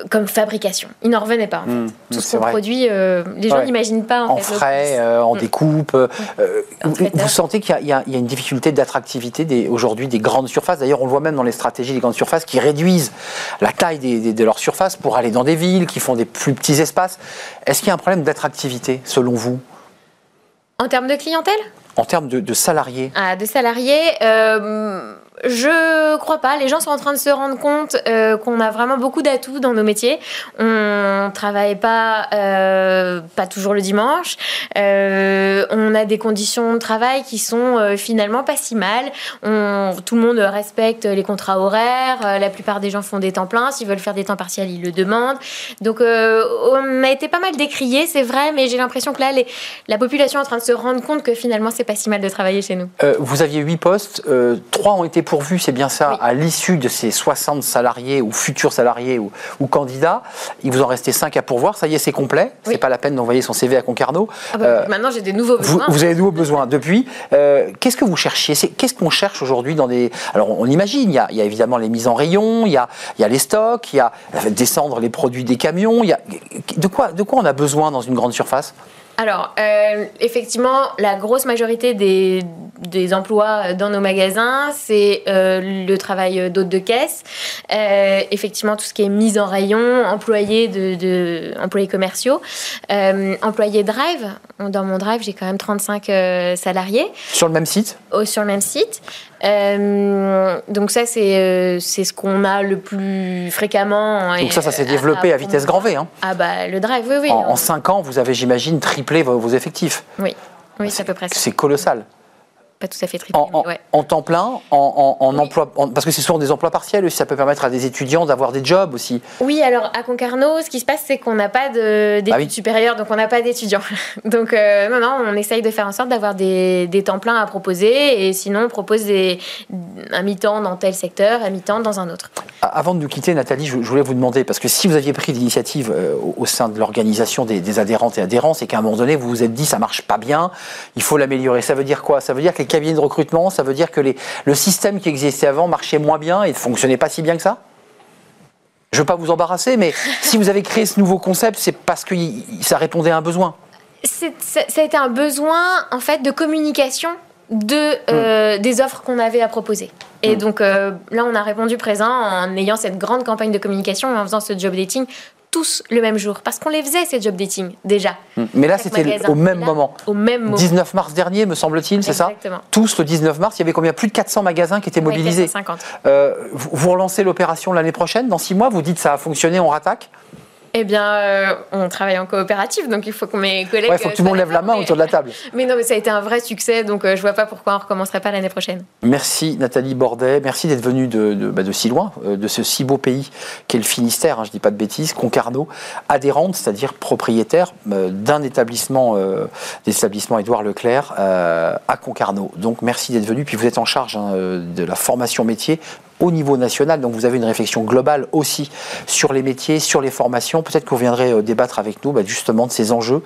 comme 0.10 0.28
fabrication. 0.28 0.90
Ils 1.04 1.10
n'en 1.10 1.20
revenaient 1.20 1.48
pas. 1.48 1.64
En 1.64 1.66
fait. 1.66 1.72
Mmh, 1.72 1.92
tout 2.12 2.22
ce 2.22 2.38
qu'on 2.38 2.46
produit, 2.46 2.88
les 2.88 3.50
gens 3.50 3.64
n'imaginent 3.64 4.06
pas. 4.06 4.26
En, 4.26 4.38
frais, 4.38 5.00
en 5.00 5.36
mmh. 5.36 5.40
découpe 5.40 5.98
vous 7.14 7.28
sentez 7.28 7.60
qu'il 7.60 7.76
y, 7.86 7.92
a 7.92 8.04
une 8.08 8.26
difficulté 8.26 8.72
d'attractivité 8.72 9.68
aujourd'hui 9.68 10.08
des 10.08 10.20
grandes 10.20 10.48
surfaces. 10.48 10.80
D'ailleurs, 10.80 11.02
on 11.02 11.06
le 11.06 11.12
voit 11.12 11.20
même 11.20 11.36
dans 11.36 11.44
les 11.44 11.52
stratégies 11.52 11.94
des 11.94 12.00
grandes 12.00 12.14
surfaces 12.14 12.46
qui 12.46 12.60
réduisent 12.60 13.12
la 13.62 13.72
taille 13.72 14.00
de 14.00 14.44
leurs 14.44 14.60
surfaces 14.60 14.96
pour 14.96 15.18
aller 15.18 15.32
dans 15.32 15.44
des 15.44 15.56
villes, 15.56 15.86
qui 15.86 16.00
font 16.00 16.16
des 16.16 16.26
plus 16.26 16.54
petits 16.54 16.80
espaces. 16.82 17.20
Est-ce 17.66 17.80
qu'il 17.80 17.88
y 17.88 17.92
a 17.92 17.94
un 17.94 17.98
problème 17.98 18.24
d'attractivité, 18.24 19.02
selon 19.06 19.34
vous? 19.34 19.60
En 20.80 20.88
termes 20.88 21.08
de 21.08 21.16
clientèle? 21.16 21.60
En 21.96 22.06
termes 22.06 22.28
de, 22.28 22.54
salariés 22.54 23.12
ah, 23.16 23.36
De 23.36 23.46
salariés, 23.46 24.02
euh, 24.22 25.16
je 25.44 26.18
crois 26.18 26.40
pas. 26.40 26.58
Les 26.58 26.68
gens 26.68 26.80
sont 26.80 26.92
en 26.92 26.98
train 26.98 27.14
de 27.14 27.18
se 27.18 27.30
rendre 27.30 27.58
compte 27.58 27.96
euh, 28.08 28.38
qu'on 28.38 28.60
a 28.60 28.70
vraiment 28.72 28.98
beaucoup 28.98 29.22
d'atouts 29.22 29.60
dans 29.60 29.74
nos 29.74 29.84
métiers. 29.84 30.20
On 30.60 31.32
travaille 31.34 31.76
pas, 31.76 32.28
euh, 32.34 33.22
pas 33.36 33.48
toujours 33.48 33.74
le 33.74 33.82
dimanche. 33.82 34.38
Euh, 34.78 35.66
on 35.72 35.96
a 35.96 36.06
des 36.06 36.18
conditions 36.18 36.74
de 36.74 36.80
travail 36.80 37.24
qui 37.24 37.38
sont 37.38 37.96
finalement 37.98 38.44
pas 38.44 38.56
si 38.56 38.76
mal. 38.76 39.06
Tout 39.42 40.16
le 40.16 40.22
monde 40.22 40.40
respecte 40.40 41.06
les 41.06 41.24
contrats 41.24 41.60
horaires. 41.60 42.40
la 42.40 42.50
plupart 42.50 42.80
des 42.80 42.90
gens 42.90 43.02
font 43.02 43.20
des 43.20 43.32
temps 43.32 43.48
pleins. 43.48 43.72
S'ils 43.72 43.88
veulent 43.88 44.00
faire 44.00 44.14
des 44.14 44.26
temps 44.26 44.36
partiels, 44.36 44.70
ils 44.70 44.82
le 44.82 44.92
demandent. 44.92 45.38
Donc, 45.82 46.02
on 46.02 47.04
a 47.04 47.10
été 47.10 47.28
pas 47.28 47.40
mal 47.40 47.56
décrié, 47.56 48.06
c'est 48.06 48.24
vrai, 48.24 48.52
mais 48.54 48.68
j'ai 48.68 48.78
l'impression 48.78 49.14
que 49.14 49.20
là, 49.20 49.32
la 49.88 49.98
population 49.98 50.40
est 50.40 50.44
en 50.44 50.46
train 50.46 50.58
de 50.58 50.64
se 50.64 50.72
rendre 50.72 51.02
compte 51.02 51.24
que 51.24 51.34
finalement, 51.34 51.72
c'est 51.72 51.84
pas 51.84 51.96
si 51.96 52.10
mal 52.10 52.22
de 52.22 52.30
travailler 52.30 52.62
chez 52.62 52.76
nous. 52.76 52.90
vous 53.20 53.42
aviez 53.42 53.62
huit 53.62 53.78
postes, 53.78 54.24
trois 54.72 54.94
ont 54.94 55.04
été 55.04 55.22
pourvu, 55.32 55.60
c'est 55.60 55.72
bien 55.72 55.88
ça, 55.88 56.10
Oui. 56.12 56.18
à 56.20 56.34
l'issue 56.34 56.76
de 56.76 56.90
ces 56.90 57.10
60 57.10 57.64
salariés 57.64 58.22
ou 58.22 58.34
futurs 58.34 58.74
salariés 58.74 59.18
ou, 59.18 59.32
ou 59.62 59.68
candidats, 59.68 60.24
il 60.62 60.74
vous 60.74 60.82
en 60.82 60.88
restait 60.88 61.14
5 61.14 61.38
à 61.38 61.42
pourvoir, 61.42 61.78
ça 61.78 61.88
y 61.88 61.96
est, 61.96 62.00
c'est 62.00 62.12
complet, 62.12 62.52
Oui. 62.68 62.74
c'est 62.74 62.78
pas 62.78 62.90
la 62.90 62.98
peine 62.98 63.16
d'envoyer 63.16 63.42
son 63.42 63.54
CV 63.54 63.78
à 63.78 63.82
Concarneau. 63.82 64.28
Ah 64.54 64.58
bah, 64.58 64.66
Euh, 64.66 64.86
maintenant, 64.90 65.10
j'ai 65.10 65.22
des 65.22 65.32
nouveaux 65.32 65.56
Vous, 65.56 65.78
besoins. 65.78 65.86
vous 65.88 66.04
avez 66.04 66.16
de 66.16 66.20
nouveaux 66.20 66.34
besoins. 66.34 66.68
Depuis, 66.68 67.08
euh, 67.32 67.72
qu'est-ce 67.80 67.96
que 67.96 68.04
vous 68.04 68.18
cherchiez? 68.18 68.56
Qu'est-ce 68.56 68.94
qu'on 68.94 69.10
cherche 69.10 69.42
aujourd'hui 69.42 69.74
dans 69.74 69.88
des... 69.88 70.12
Alors, 70.34 70.60
on 70.60 70.66
imagine, 70.66 71.10
il 71.10 71.14
y, 71.16 71.18
a, 71.18 71.28
il 71.32 71.38
y 71.38 71.42
a 71.42 71.46
évidemment 71.46 71.78
les 71.78 71.88
mises 71.88 72.10
en 72.10 72.14
rayon, 72.14 72.66
il 72.66 72.74
y 72.74 72.78
a, 72.78 72.90
il 73.18 73.22
y 73.22 73.24
a 73.26 73.30
les 73.30 73.40
stocks, 73.40 73.94
il 73.94 73.98
y 73.98 74.00
a 74.02 74.12
euh, 74.36 74.50
descendre 74.50 75.00
les 75.00 75.10
produits 75.10 75.46
des 75.46 75.56
camions. 75.56 76.04
Il 76.04 76.10
y 76.10 76.14
a... 76.14 76.20
de, 76.76 76.88
quoi, 76.88 77.14
de 77.14 77.24
quoi 77.24 77.40
on 77.42 77.46
a 77.46 77.54
besoin 77.54 77.90
dans 77.92 78.02
une 78.02 78.16
grande 78.16 78.34
surface? 78.34 78.74
Alors, 79.22 79.54
euh, 79.60 80.06
effectivement, 80.20 80.80
la 80.98 81.14
grosse 81.14 81.46
majorité 81.46 81.94
des, 81.94 82.42
des 82.80 83.14
emplois 83.14 83.74
dans 83.74 83.90
nos 83.92 84.00
magasins, 84.00 84.72
c'est 84.74 85.22
euh, 85.28 85.86
le 85.86 85.96
travail 86.00 86.50
d'hôte 86.50 86.70
de 86.70 86.80
caisse. 86.80 87.22
Euh, 87.72 88.22
effectivement, 88.32 88.76
tout 88.76 88.84
ce 88.84 88.96
qui 88.96 89.04
est 89.04 89.10
mise 89.10 89.38
en 89.38 89.46
rayon, 89.46 90.06
employés, 90.08 90.68
de, 90.70 90.96
de- 90.96 91.54
employés 91.62 91.88
commerciaux, 91.88 92.42
employés 93.44 93.84
drive. 93.84 94.28
Dans 94.60 94.84
mon 94.84 94.98
drive, 94.98 95.22
j'ai 95.22 95.34
quand 95.34 95.46
même 95.46 95.58
35 95.60 96.10
euh, 96.10 96.56
salariés 96.56 97.06
Sur 97.32 97.48
le 97.48 97.54
même 97.54 97.66
site? 97.68 98.00
Sur 98.26 98.42
le 98.42 98.48
même 98.48 98.62
site. 98.62 99.02
Donc 100.68 100.92
ça, 100.92 101.06
c'est 101.06 101.78
c'est 101.80 102.04
ce 102.04 102.14
qu'on 102.14 102.44
a 102.44 102.62
le 102.62 102.78
plus 102.78 103.50
fréquemment. 103.52 104.36
Donc 104.38 104.54
ça, 104.54 104.62
ça 104.62 104.72
s'est 104.72 104.86
développé 104.86 105.34
à 105.34 105.38
vitesse 105.38 105.66
grand 105.66 105.80
V. 105.80 105.96
hein. 105.96 106.08
Ah 106.22 106.34
bah, 106.36 106.68
le 106.68 106.80
drive, 106.80 107.06
oui, 107.10 107.16
oui. 107.22 107.32
En, 107.32 107.56
5 107.56 107.90
ans, 107.90 108.02
vous 108.02 108.20
avez, 108.20 108.34
j'imagine, 108.36 108.80
triplé 108.80 109.11
vos, 109.22 109.38
vos 109.38 109.50
effectifs. 109.50 110.04
Oui, 110.20 110.36
oui 110.80 110.90
c'est 110.90 111.04
à 111.04 111.06
peu 111.06 111.14
près 111.14 111.28
ça. 111.28 111.36
C'est 111.38 111.52
colossal. 111.52 112.06
Pas 112.82 112.88
tout 112.88 112.98
à 113.02 113.08
fait 113.08 113.20
triplé, 113.20 113.40
En, 113.40 113.48
en- 113.54 113.62
mais 113.62 113.68
ouais. 113.74 113.80
en 113.94 114.04
temps 114.04 114.24
plein, 114.24 114.42
en, 114.42 114.60
en- 114.72 115.18
en 115.24 115.34
Oui. 115.36 115.40
emploi, 115.40 115.72
parce 115.94 116.04
que 116.04 116.10
c'est 116.12 116.22
souvent 116.24 116.40
des 116.40 116.52
emplois 116.52 116.72
partiels 116.72 117.06
aussi, 117.06 117.16
ça 117.16 117.28
peut 117.28 117.36
permettre 117.36 117.64
à 117.64 117.70
des 117.70 117.86
étudiants 117.86 118.26
d'avoir 118.26 118.52
des 118.52 118.66
jobs 118.66 118.94
aussi. 118.96 119.22
Oui, 119.40 119.62
alors 119.62 119.92
à 119.98 120.02
Concarneau, 120.02 120.62
ce 120.64 120.70
qui 120.72 120.80
se 120.80 120.86
passe, 120.86 121.04
c'est 121.06 121.20
qu'on 121.20 121.36
n'a 121.36 121.48
pas 121.48 121.70
de- 121.70 122.22
d'études 122.22 122.34
Ah 122.34 122.38
oui. 122.40 122.50
supérieures, 122.50 122.96
donc 122.96 123.08
on 123.12 123.16
n'a 123.16 123.28
pas 123.28 123.42
d'étudiants. 123.44 123.82
Donc 124.26 124.54
euh, 124.54 124.90
non, 124.90 125.00
non, 125.00 125.18
on 125.28 125.36
essaye 125.36 125.62
de 125.62 125.70
faire 125.70 125.88
en 125.88 125.92
sorte 125.92 126.10
d'avoir 126.10 126.34
des, 126.36 126.88
des 126.88 127.04
temps 127.04 127.20
pleins 127.20 127.36
à 127.36 127.46
proposer, 127.46 128.28
et 128.28 128.34
sinon 128.34 128.62
on 128.66 128.70
propose 128.70 129.06
des, 129.06 129.38
un 130.12 130.24
mi-temps 130.24 130.62
dans 130.62 130.76
tel 130.76 130.94
secteur, 130.96 131.42
un 131.44 131.50
mi-temps 131.52 131.82
dans 131.82 132.00
un 132.00 132.10
autre. 132.10 132.32
Avant 132.64 132.94
de 132.96 133.00
nous 133.00 133.08
quitter, 133.08 133.34
Nathalie, 133.34 133.66
je, 133.68 133.82
je 133.82 133.88
voulais 133.90 134.02
vous 134.02 134.14
demander, 134.14 134.44
parce 134.44 134.60
que 134.60 134.68
si 134.68 134.88
vous 134.88 134.96
aviez 134.96 135.14
pris 135.14 135.32
l'initiative 135.34 135.92
euh, 135.96 136.16
au, 136.16 136.34
au 136.38 136.46
sein 136.46 136.70
de 136.70 136.78
l'organisation 136.80 137.46
des, 137.46 137.60
des 137.60 137.80
adhérentes 137.80 138.18
et 138.18 138.22
adhérents, 138.22 138.54
c'est 138.54 138.66
qu'à 138.68 138.78
un 138.80 138.82
moment 138.82 138.98
donné, 138.98 139.16
vous 139.16 139.30
vous 139.30 139.44
êtes 139.44 139.54
dit, 139.54 139.66
ça 139.66 139.78
marche 139.80 140.02
pas 140.04 140.18
bien, 140.18 140.52
il 140.96 141.02
faut 141.04 141.18
l'améliorer. 141.18 141.62
Ça 141.62 141.74
veut 141.76 141.84
dire 141.84 142.02
quoi? 142.02 142.22
Ça 142.22 142.34
veut 142.34 142.42
dire 142.42 142.54
que 142.54 142.64
les 142.72 142.80
cabinets 142.80 142.94
de 142.94 143.00
recrutement, 143.00 143.50
ça 143.50 143.64
veut 143.64 143.74
dire 143.74 143.92
que 143.92 144.02
les, 144.02 144.16
le 144.46 144.56
système 144.56 145.00
qui 145.00 145.10
existait 145.10 145.48
avant 145.48 145.68
marchait 145.68 146.00
moins 146.00 146.18
bien 146.18 146.44
et 146.44 146.50
ne 146.50 146.54
fonctionnait 146.54 146.98
pas 146.98 147.10
si 147.10 147.22
bien 147.22 147.36
que 147.36 147.42
ça? 147.42 147.58
Je 148.92 148.98
ne 148.98 149.02
veux 149.02 149.06
pas 149.06 149.16
vous 149.16 149.32
embarrasser, 149.32 149.78
mais 149.78 149.94
si 150.22 150.38
vous 150.38 150.50
avez 150.50 150.64
créé 150.64 150.86
ce 150.86 151.00
nouveau 151.00 151.20
concept, 151.20 151.58
c'est 151.60 151.72
parce 151.72 152.06
que 152.06 152.16
ça 152.62 152.78
répondait 152.78 153.12
à 153.12 153.18
un 153.18 153.22
besoin. 153.22 153.56
Ça, 154.04 154.28
ça 154.68 154.82
a 154.82 154.84
été 154.84 154.98
un 154.98 155.10
besoin 155.10 155.86
en 155.92 156.00
fait 156.00 156.24
de 156.24 156.32
communication 156.32 157.10
de, 157.52 157.98
euh, 158.10 158.58
des 158.58 158.82
offres 158.82 159.02
qu'on 159.02 159.20
avait 159.20 159.42
à 159.42 159.48
proposer. 159.48 159.92
Et 160.24 160.36
donc 160.36 160.62
euh, 160.62 160.92
là, 161.12 161.26
on 161.26 161.36
a 161.36 161.44
répondu 161.44 161.78
présent 161.78 162.10
en 162.10 162.56
ayant 162.56 162.78
cette 162.78 162.98
grande 162.98 163.24
campagne 163.24 163.52
de 163.52 163.58
communication 163.58 164.14
et 164.16 164.18
en 164.18 164.24
faisant 164.24 164.40
ce 164.40 164.58
job 164.58 164.76
dating 164.76 165.06
tous 165.52 165.84
le 165.92 166.02
même 166.02 166.18
jour. 166.18 166.42
Parce 166.44 166.58
qu'on 166.60 166.70
les 166.70 166.82
faisait, 166.82 167.06
ces 167.06 167.22
job 167.22 167.36
dating, 167.36 167.74
déjà. 167.84 168.16
Mais 168.54 168.68
là, 168.68 168.78
c'était 168.78 169.20
au 169.28 169.36
même 169.36 169.60
Là, 169.60 169.66
moment. 169.66 169.94
Au 170.08 170.14
même 170.14 170.46
moment. 170.46 170.56
19 170.56 170.94
mars 170.94 171.14
dernier, 171.14 171.46
me 171.46 171.56
semble-t-il, 171.56 172.04
c'est 172.04 172.14
ça. 172.14 172.32
Tous 172.72 172.98
le 172.98 173.04
19 173.04 173.38
mars, 173.40 173.58
il 173.58 173.60
y 173.60 173.64
avait 173.64 173.74
combien? 173.74 173.94
Plus 173.94 174.08
de 174.08 174.14
400 174.14 174.44
magasins 174.44 174.80
qui 174.80 174.90
étaient 174.90 175.02
Ouais, 175.02 175.08
mobilisés. 175.08 175.44
450. 175.44 175.80
Euh, 176.06 176.34
vous, 176.54 176.90
relancez 176.90 177.24
l'opération 177.24 177.74
l'année 177.74 177.92
prochaine, 177.92 178.30
dans 178.30 178.38
six 178.38 178.56
mois, 178.56 178.70
vous 178.70 178.82
dites 178.82 178.98
ça 178.98 179.14
a 179.14 179.18
fonctionné, 179.18 179.60
on 179.60 179.68
rattaque? 179.68 180.10
Eh 180.74 180.84
bien, 180.84 181.04
euh, 181.04 181.56
on 181.72 181.90
travaille 181.90 182.18
en 182.18 182.26
coopérative, 182.26 182.88
donc 182.88 183.06
il 183.06 183.14
faut 183.14 183.28
que 183.28 183.36
mes 183.36 183.66
collègues. 183.66 183.90
Ouais, 183.90 183.98
il 183.98 184.02
faut 184.02 184.10
que 184.10 184.16
tout 184.16 184.24
le 184.24 184.30
monde 184.30 184.38
lève 184.38 184.52
la 184.52 184.62
main 184.62 184.76
autour 184.76 184.96
de 184.96 185.02
la 185.02 185.08
table. 185.08 185.32
Mais, 185.54 185.66
non, 185.66 185.76
mais 185.76 185.84
ça 185.84 185.94
a 185.94 185.98
été 185.98 186.10
un 186.10 186.22
vrai 186.22 186.40
succès, 186.40 186.84
donc 186.84 187.04
euh, 187.04 187.16
je 187.16 187.22
vois 187.22 187.34
pas 187.34 187.46
pourquoi 187.46 187.76
on 187.76 187.78
recommencerait 187.80 188.22
pas 188.22 188.32
l'année 188.32 188.50
prochaine. 188.50 188.84
Merci 189.04 189.58
Nathalie 189.58 189.96
Bordet, 189.96 190.40
merci 190.40 190.68
d'être 190.68 190.82
venue 190.82 191.08
de, 191.08 191.34
de, 191.34 191.50
bah, 191.50 191.64
de 191.64 191.72
si 191.72 191.90
loin, 191.90 192.12
euh, 192.26 192.38
de 192.38 192.48
ce 192.48 192.64
si 192.64 192.84
beau 192.84 192.98
pays 192.98 193.30
qu'est 193.68 193.78
le 193.78 193.84
Finistère, 193.84 194.40
hein, 194.40 194.44
je 194.46 194.52
dis 194.52 194.60
pas 194.60 194.72
de 194.72 194.78
bêtises, 194.78 195.14
Concarneau, 195.14 195.68
adhérente, 196.10 196.56
c'est-à-dire 196.56 196.94
propriétaire 196.94 197.74
euh, 197.92 198.10
d'un 198.10 198.42
établissement, 198.42 199.16
euh, 199.18 199.48
des 199.86 199.96
établissements 199.96 200.40
Édouard 200.40 200.64
Leclerc 200.64 201.14
euh, 201.20 201.76
à 201.88 201.98
Concarneau. 201.98 202.52
Donc 202.56 202.82
merci 202.82 203.12
d'être 203.12 203.26
venue, 203.26 203.44
puis 203.44 203.58
vous 203.58 203.66
êtes 203.66 203.78
en 203.78 203.86
charge 203.86 204.16
hein, 204.16 204.32
euh, 204.34 204.64
de 204.76 204.84
la 204.84 204.96
formation 204.96 205.44
métier 205.44 205.80
au 206.22 206.32
niveau 206.32 206.56
national, 206.56 207.02
donc 207.02 207.14
vous 207.14 207.26
avez 207.26 207.38
une 207.38 207.46
réflexion 207.46 207.84
globale 207.84 208.28
aussi 208.32 208.72
sur 209.08 209.34
les 209.34 209.44
métiers, 209.44 209.80
sur 209.80 210.02
les 210.02 210.12
formations. 210.12 210.62
Peut-être 210.62 210.86
que 210.86 210.92
vous 210.92 210.98
viendrez 210.98 211.32
euh, 211.32 211.42
débattre 211.42 211.80
avec 211.80 212.06
nous 212.06 212.12
bah, 212.12 212.22
justement 212.26 212.68
de 212.68 212.72
ces 212.72 212.92
enjeux, 212.92 213.22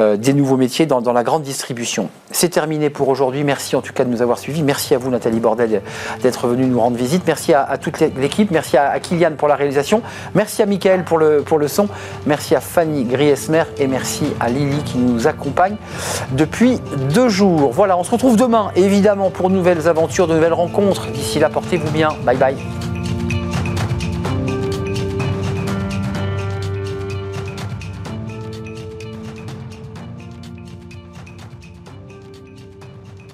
euh, 0.00 0.16
des 0.16 0.34
nouveaux 0.34 0.56
métiers 0.56 0.86
dans, 0.86 1.00
la 1.12 1.22
grande 1.24 1.42
distribution. 1.42 2.08
C'est 2.30 2.50
terminé 2.50 2.90
pour 2.90 3.08
aujourd'hui. 3.08 3.42
Merci 3.42 3.74
en 3.74 3.80
tout 3.80 3.92
cas 3.92 4.04
de 4.04 4.10
nous 4.10 4.22
avoir 4.22 4.38
suivis. 4.38 4.62
Merci 4.62 4.94
à 4.94 4.98
vous 4.98 5.10
Nathalie 5.10 5.40
Bordel 5.40 5.82
d'être 6.22 6.46
venue 6.46 6.66
nous 6.66 6.80
rendre 6.80 6.96
visite. 6.96 7.22
Merci 7.26 7.52
à, 7.54 7.78
toute 7.78 8.00
l'équipe. 8.00 8.50
Merci 8.50 8.76
à, 8.76 8.90
à 8.90 9.00
Kylian 9.00 9.32
pour 9.36 9.48
la 9.48 9.56
réalisation. 9.56 10.02
Merci 10.34 10.62
à 10.62 10.66
Mickaël 10.66 11.04
pour 11.04 11.18
le, 11.18 11.42
pour 11.42 11.58
le 11.58 11.68
son. 11.68 11.88
Merci 12.26 12.54
à 12.54 12.60
Fanny 12.60 13.04
Griesmer 13.04 13.64
et 13.78 13.86
merci 13.86 14.24
à 14.40 14.48
Lily 14.48 14.82
qui 14.84 14.98
nous 14.98 15.26
accompagne 15.26 15.76
depuis 16.32 16.80
deux 17.12 17.28
jours. 17.28 17.72
Voilà, 17.72 17.96
on 17.96 18.04
se 18.04 18.10
retrouve 18.10 18.36
demain 18.36 18.70
évidemment 18.76 19.30
pour 19.30 19.50
nouvelles 19.50 19.88
aventures, 19.88 20.26
de 20.26 20.34
nouvelles 20.34 20.52
rencontres. 20.52 21.08
D'ici 21.08 21.38
là, 21.38 21.48
portez-vous 21.48 21.90
bien. 21.90 22.10
Bye 22.24 22.39
拜。 22.40 22.89